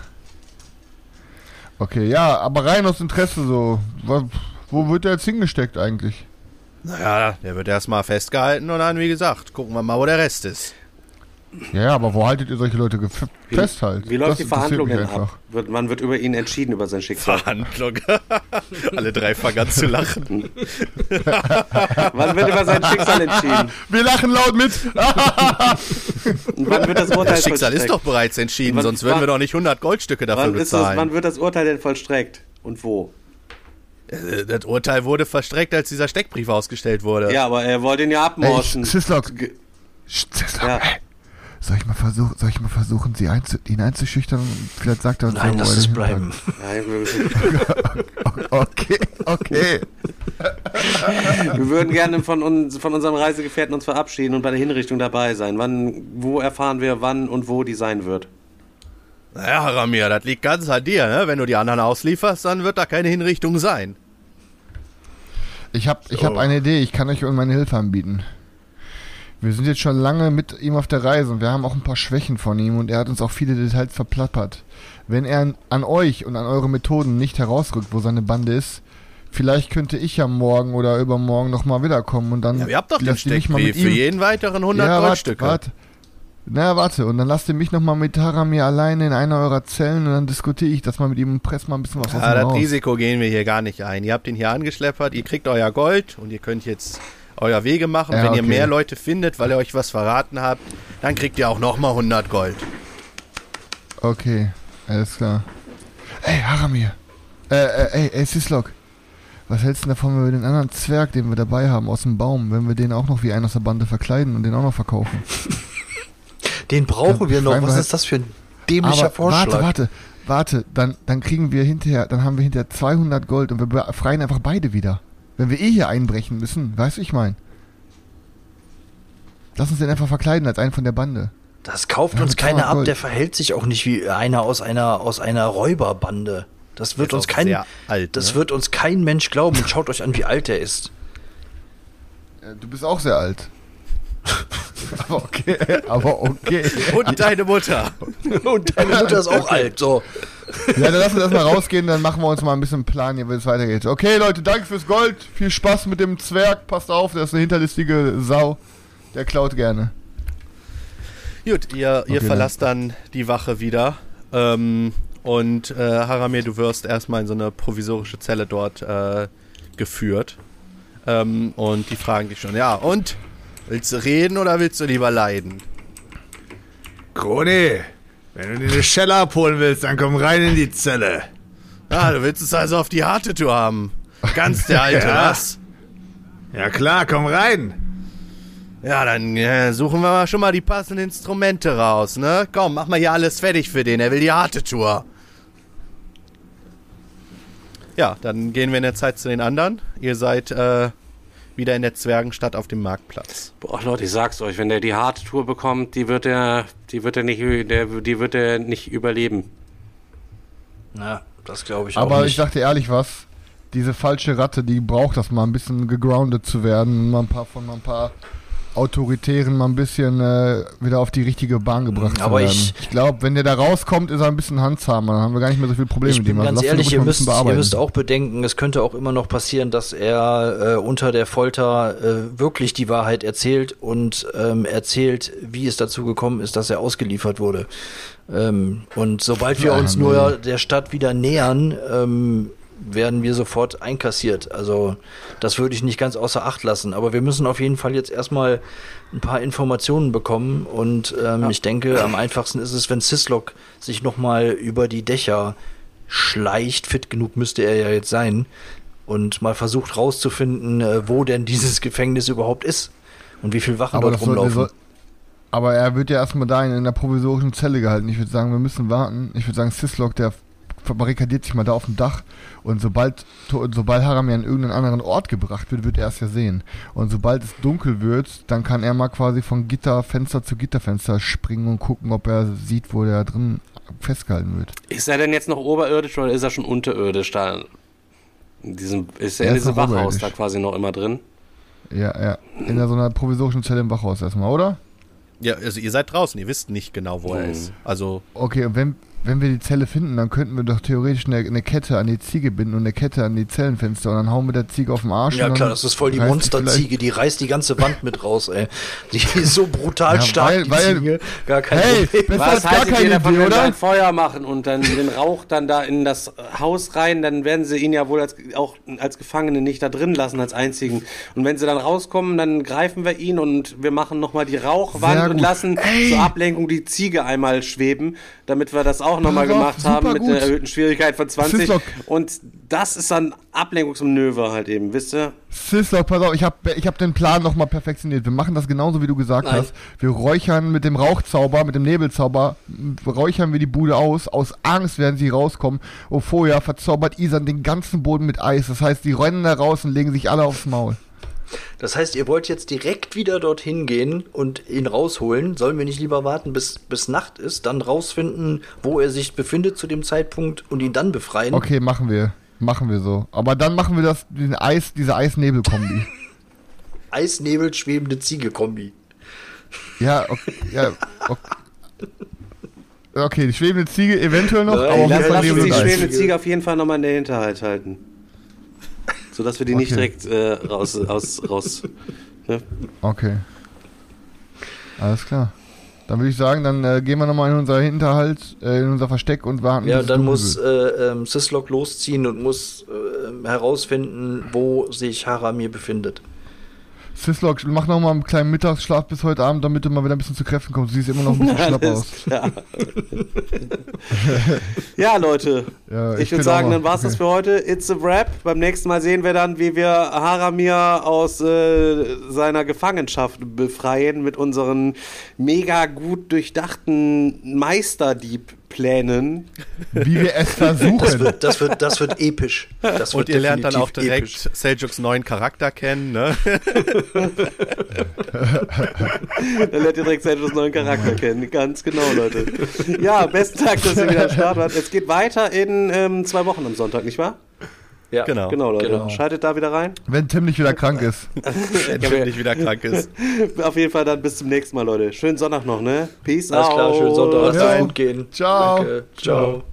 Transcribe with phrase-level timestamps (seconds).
[1.80, 3.80] Okay, ja, aber rein aus Interesse so.
[4.04, 4.30] Wo,
[4.70, 6.26] wo wird der jetzt hingesteckt eigentlich?
[6.84, 10.46] Naja, der wird erstmal festgehalten und dann, wie gesagt, gucken wir mal, wo der Rest
[10.46, 10.74] ist.
[11.74, 13.00] Ja, aber wo haltet ihr solche Leute
[13.50, 14.08] Wie- fest halt?
[14.08, 15.36] Wie läuft Das die Verhandlung denn ab?
[15.50, 17.40] Wird, wann wird über ihn entschieden, über sein Schicksal?
[17.40, 17.94] Verhandlung.
[18.96, 20.24] Alle drei fangen an zu lachen.
[22.14, 23.72] wann wird über sein Schicksal entschieden?
[23.90, 24.72] Wir lachen laut mit!
[26.56, 29.38] Wann wird das Urteil Das Schicksal ist doch bereits entschieden, Wann- sonst würden wir doch
[29.40, 30.98] nicht 100 Goldstücke dafür Wann, ist das, bezahlen.
[30.98, 32.42] wann wird das Urteil denn vollstreckt?
[32.62, 33.12] Und wo?
[34.12, 37.32] Äh, Das Urteil wurde verstreckt, als dieser Steckbrief ausgestellt wurde.
[37.34, 38.84] Ja, aber er wollte ihn ja abmorschen.
[38.84, 39.52] Sislok, Ge-
[40.08, 40.78] Sislok, Ja.
[40.78, 40.98] ey.
[41.62, 44.40] Soll ich mal versuchen, soll ich mal versuchen, sie einzu ihn einzuschüchtern?
[44.80, 46.32] Vielleicht sagt er uns Nein, lass es bleiben.
[46.64, 48.06] Nein, wir,
[48.50, 49.82] Okay, okay.
[51.54, 55.36] wir würden gerne von, uns, von unserem Reisegefährten uns verabschieden und bei der Hinrichtung dabei
[55.36, 55.58] sein.
[55.58, 58.28] Wann, wo erfahren wir, wann und wo die sein wird?
[59.34, 61.28] Naja, Haramir, das liegt ganz an dir, ne?
[61.28, 63.96] Wenn du die anderen auslieferst, dann wird da keine Hinrichtung sein.
[65.72, 68.24] Ich habe ich hab eine Idee, ich kann euch meine Hilfe anbieten.
[69.42, 71.84] Wir sind jetzt schon lange mit ihm auf der Reise und wir haben auch ein
[71.84, 74.64] paar Schwächen von ihm und er hat uns auch viele Details verplappert.
[75.08, 78.82] Wenn er an euch und an eure Methoden nicht herausrückt, wo seine Bande ist,
[79.32, 82.98] vielleicht könnte ich ja morgen oder übermorgen nochmal wiederkommen und dann Ja, ihr habt doch
[82.98, 85.46] den Steckbrief für jeden weiteren 100 ja, Goldstücke.
[85.46, 85.72] warte.
[86.52, 87.06] Na, warte.
[87.06, 90.26] Und dann lasst ihr mich nochmal mit Haramir alleine in einer eurer Zellen und dann
[90.26, 92.44] diskutiere ich das mal mit ihm und press mal ein bisschen was aus Ja, das
[92.46, 92.56] raus.
[92.56, 94.04] Risiko gehen wir hier gar nicht ein.
[94.04, 97.00] Ihr habt ihn hier angeschleppert, ihr kriegt euer Gold und ihr könnt jetzt
[97.38, 98.16] euer Wege machen.
[98.16, 98.50] Ja, Wenn ihr okay.
[98.50, 100.62] mehr Leute findet, weil ihr euch was verraten habt,
[101.04, 102.56] dann kriegt ihr auch nochmal 100 Gold.
[104.02, 104.50] Okay,
[104.88, 105.44] alles klar.
[106.24, 106.94] Ey, Haramir.
[107.52, 108.72] Äh, äh, ey, ey, Sislok.
[109.50, 112.04] Was hältst du denn davon, wenn wir den anderen Zwerg, den wir dabei haben, aus
[112.04, 114.54] dem Baum, wenn wir den auch noch wie einen aus der Bande verkleiden und den
[114.56, 115.24] auch noch verkaufen?
[116.72, 117.54] Den brauchen Ja, wir noch.
[117.54, 118.26] wir Was halt- ist das für ein
[118.70, 119.48] dämlicher Aber Vorschlag?
[119.48, 119.90] warte, warte,
[120.28, 120.66] warte.
[120.74, 124.40] Dann, dann kriegen wir hinterher, dann haben wir hinterher 200 Gold und wir befreien einfach
[124.40, 125.02] beide wieder.
[125.38, 127.36] Wenn wir eh hier einbrechen müssen, weißt du, ich mein.
[129.56, 131.32] Lass uns den einfach verkleiden als einen von der Bande.
[131.64, 132.74] Das kauft Ja, uns keiner 200 ab.
[132.76, 132.88] Gold.
[132.88, 136.46] Der verhält sich auch nicht wie einer aus einer aus einer Räuberbande.
[136.76, 137.54] Das wird uns kein
[137.88, 138.36] alt, das ne?
[138.36, 139.58] wird uns kein Mensch glauben.
[139.58, 140.92] Und schaut euch an, wie alt er ist.
[142.62, 143.50] Du bist auch sehr alt.
[144.98, 146.64] aber okay, aber okay.
[146.96, 147.92] Und deine Mutter.
[148.44, 149.80] Und deine Mutter ist auch alt.
[149.80, 150.02] So.
[150.68, 153.16] Ja, dann lassen wir erstmal rausgehen, dann machen wir uns mal ein bisschen einen Plan
[153.16, 153.86] hier, wie es weitergeht.
[153.86, 155.16] Okay, Leute, danke fürs Gold.
[155.36, 156.68] Viel Spaß mit dem Zwerg.
[156.68, 158.58] Passt auf, der ist eine hinterlistige Sau.
[159.14, 159.92] Der klaut gerne.
[161.46, 163.98] Gut, ihr, ihr Okay, verlasst dann die Wache wieder.
[164.32, 169.28] Ähm, und äh, Haramir, du wirst erstmal in so eine provisorische Zelle dort äh,
[169.78, 170.38] geführt.
[171.08, 173.16] Ähm, und die fragen dich schon, ja, und?
[173.70, 175.58] Willst du reden oder willst du lieber leiden?
[177.14, 177.82] Krone,
[178.34, 181.24] wenn du dir eine Schelle abholen willst, dann komm rein in die Zelle.
[181.90, 183.92] Ah, du willst es also auf die harte Tour haben.
[184.36, 185.30] Ganz der Alte, Ja.
[185.30, 185.60] was?
[186.54, 187.74] Ja klar, komm rein.
[188.82, 192.48] Ja, dann äh, suchen wir mal schon mal die passenden Instrumente raus, ne?
[192.52, 194.00] Komm, mach mal hier alles fertig für den.
[194.00, 195.06] Er will die harte Tour.
[197.98, 199.82] Ja, dann gehen wir in der Zeit zu den anderen.
[200.00, 200.90] Ihr seid äh,
[201.60, 203.54] wieder in der Zwergenstadt auf dem Marktplatz.
[203.60, 207.04] Boah, Leute, ich sag's euch, wenn der die harte Tour bekommt, die wird er, die
[207.04, 207.40] wird er nicht,
[207.70, 209.52] der, die wird er nicht überleben.
[210.96, 213.28] Na, das glaube ich auch Aber ich dir ehrlich was,
[213.74, 217.46] diese falsche Ratte, die braucht das mal ein bisschen gegroundet zu werden, mal ein paar
[217.46, 218.12] von mal ein paar
[218.76, 222.52] Autoritären mal ein bisschen äh, wieder auf die richtige Bahn gebracht Aber zu werden.
[222.52, 225.40] ich- ich glaube, wenn der da rauskommt, ist er ein bisschen handzamer, dann haben wir
[225.42, 226.42] gar nicht mehr so viel Probleme Ich mit bin ihm.
[226.42, 229.28] Also ganz ihn ehrlich, ihr müsst, ihr müsst auch bedenken, es könnte auch immer noch
[229.28, 235.32] passieren, dass er äh, unter der Folter äh, wirklich die Wahrheit erzählt und ähm, erzählt,
[235.42, 237.66] wie es dazu gekommen ist, dass er ausgeliefert wurde.
[238.32, 240.04] Ähm, und sobald wir Ja, uns nee.
[240.04, 242.50] nur der Stadt wieder nähern, ähm,
[242.80, 244.52] werden wir sofort einkassiert.
[244.52, 244.96] Also
[245.40, 246.94] das würde ich nicht ganz außer Acht lassen.
[246.94, 248.62] Aber wir müssen auf jeden Fall jetzt erstmal
[249.14, 250.66] ein paar Informationen bekommen.
[250.66, 255.56] Und ähm, ich denke, am einfachsten ist es, wenn Syslok sich nochmal über die Dächer
[256.08, 256.88] schleicht.
[256.88, 258.46] Fit genug müsste er ja jetzt sein.
[259.06, 262.92] Und mal versucht rauszufinden, äh, wo denn dieses Gefängnis überhaupt ist.
[263.42, 264.68] Und wie viel Wachen aber, dort rumlaufen.
[265.52, 268.10] aber er wird ja erstmal da in, in der provisorischen Zelle gehalten.
[268.10, 269.32] Ich würde sagen, wir müssen warten.
[269.34, 270.34] Ich würde sagen, Sislok, der
[270.84, 272.24] verbarrikadiert sich mal da auf dem Dach
[272.64, 276.28] und sobald, sobald Haram ja an irgendeinen anderen Ort gebracht wird, wird er es ja
[276.28, 276.64] sehen.
[276.94, 281.68] Und sobald es dunkel wird, dann kann er mal quasi von Gitterfenster zu Gitterfenster springen
[281.68, 283.60] und gucken, ob er sieht, wo der drin
[284.00, 284.74] festgehalten wird.
[284.90, 287.64] Ist er denn jetzt noch oberirdisch oder ist er schon unterirdisch da?
[288.62, 291.20] In diesem, ist er Er in diesem Wachhaus da quasi noch immer drin.
[291.92, 292.38] Ja, ja.
[292.68, 294.78] In so einer provisorischen Zelle im Wachhaus erstmal, oder?
[295.40, 297.52] Ja, also ihr seid draußen, ihr wisst nicht genau, wo er Mhm.
[297.52, 297.72] ist.
[297.86, 301.38] Also, Okay, und wenn, wenn wir die Zelle finden, dann könnten wir doch theoretisch eine,
[301.38, 304.46] eine Kette an die Ziege binden und eine Kette an die Zellenfenster und dann hauen
[304.48, 305.36] wir der Ziege auf den Arsch.
[305.36, 308.48] Ja und klar, das ist voll die Monsterziege, die reißt die ganze Wand mit raus,
[308.48, 308.68] ey.
[309.12, 311.20] Die ist so brutal Ja, stark, weil- die weil- Ziege.
[311.46, 312.40] Gar kein Hey, Problem.
[312.40, 313.62] Was als gar keine davon, Idee, wenn wir oder?
[313.64, 317.66] ein Feuer machen und dann den Rauch dann da in das Haus rein, dann werden
[317.66, 321.04] sie ihn ja wohl als, auch als Gefangenen nicht da drin lassen als einzigen.
[321.36, 325.30] Und wenn sie dann rauskommen, dann greifen wir ihn und wir machen nochmal die Rauchwand
[325.30, 326.10] und lassen Ey.
[326.12, 328.16] zur Ablenkung die Ziege einmal schweben,
[328.46, 330.30] damit wir das auch nochmal Pass auf, gemacht haben mit gut.
[330.30, 331.60] einer erhöhten Schwierigkeit von 20.
[331.60, 331.82] Sislock.
[332.06, 332.40] Und
[332.70, 335.34] das ist dann Ablenkungsmanöver halt eben, wisst ihr?
[335.50, 338.26] Sislok, pass auf, ich habe ich hab den Plan nochmal perfektioniert.
[338.26, 339.56] Wir machen das genauso, wie du gesagt Nein.
[339.56, 339.74] hast.
[339.98, 342.56] Wir räuchern mit dem Rauchzauber, mit dem Nebelzauber,
[343.06, 344.28] räuchern wir die Bude aus.
[344.28, 345.80] Aus Angst werden sie rauskommen.
[346.10, 348.68] Und vorher verzaubert Isan den ganzen Boden mit Eis.
[348.68, 350.96] Das heißt, die rennen da raus und legen sich alle aufs Maul.
[351.78, 355.58] Das heißt, ihr wollt jetzt direkt wieder dorthin gehen und ihn rausholen.
[355.58, 359.78] Sollen wir nicht lieber warten, bis, bis Nacht ist, dann rausfinden, wo er sich befindet
[359.78, 361.54] zu dem Zeitpunkt und ihn dann befreien?
[361.54, 362.34] Okay, machen wir.
[362.60, 363.28] Machen wir so.
[363.32, 366.06] Aber dann machen wir das, den Eis, diese Eis-Nebel-Kombi.
[367.12, 368.94] Eisnebel schwebende Ziege-Kombi.
[370.00, 370.92] ja, okay, ja,
[371.28, 371.56] okay.
[373.16, 376.10] Okay, die schwebende Ziege eventuell noch, Nein, aber auf lass- jeden Fall Lass die schwebende
[376.16, 377.98] Ziege auf jeden Fall nochmal in der Hinterhalt halten.
[379.40, 380.10] Sodass wir die nicht Okay.
[380.18, 381.84] direkt äh, raus, raus, raus.
[382.46, 382.62] Ne?
[383.02, 383.38] Okay.
[385.00, 385.54] Alles klar.
[386.10, 389.08] Dann würde ich sagen, dann äh, gehen wir nochmal in unser Hinterhalt, äh, in unser
[389.08, 389.88] Versteck und warten.
[389.88, 396.22] Ja, dann muss äh, ähm, Syslok losziehen und muss äh, herausfinden, wo sich Haramir befindet.
[397.22, 400.36] Sislok, mach nochmal einen kleinen Mittagsschlaf bis heute Abend, damit du mal wieder ein bisschen
[400.38, 400.92] zu Kräften kommst.
[400.94, 402.06] Du siehst immer noch ein bisschen schlapp aus.
[404.96, 405.66] Ja, Leute.
[405.90, 407.24] Ja, ich bin würde sagen, mal- dann war's das okay.
[407.24, 407.52] für heute.
[407.68, 408.30] It's a Wrap.
[408.44, 414.38] Beim nächsten Mal sehen wir dann, wie wir Haramir aus äh, seiner Gefangenschaft befreien mit
[414.38, 414.94] unseren
[415.38, 417.40] mega gut durchdachten
[418.70, 419.50] Meisterdieb-Plänen.
[419.92, 421.20] Wie wir es Das versuchen.
[421.20, 422.70] wird, das wird, das wird episch.
[422.82, 424.50] Das und wird ihr lernt dann auch direkt episch.
[424.54, 426.36] Seljuks neuen Charakter kennen, ne?
[429.72, 431.50] Dann lernt ihr direkt seinen neuen Charakter kennen.
[431.50, 432.46] Ganz genau, Leute.
[433.02, 434.76] Ja, besten Dank, dass ihr wieder am Start wart.
[434.76, 437.38] Es geht weiter in ähm, zwei Wochen am Sonntag, nicht wahr?
[438.12, 438.50] Ja, Genau.
[438.50, 438.90] Genau, Leute.
[438.90, 439.08] Genau.
[439.10, 439.94] Schaltet da wieder rein.
[440.08, 441.30] Wenn Tim nicht wieder krank ist.
[441.88, 443.10] Wenn Tim nicht wieder krank ist.
[443.64, 445.14] Auf jeden Fall dann bis zum nächsten Mal, Leute.
[445.14, 446.10] Schönen Sonntag noch, ne?
[446.24, 446.74] Peace Alles out.
[446.74, 447.42] klar, schönen Sonntag.
[447.44, 447.74] Lasst Ja.
[447.76, 448.28] es gut gehen.
[448.32, 448.78] Ciao.
[448.78, 449.04] Danke.
[449.16, 449.64] Ciao.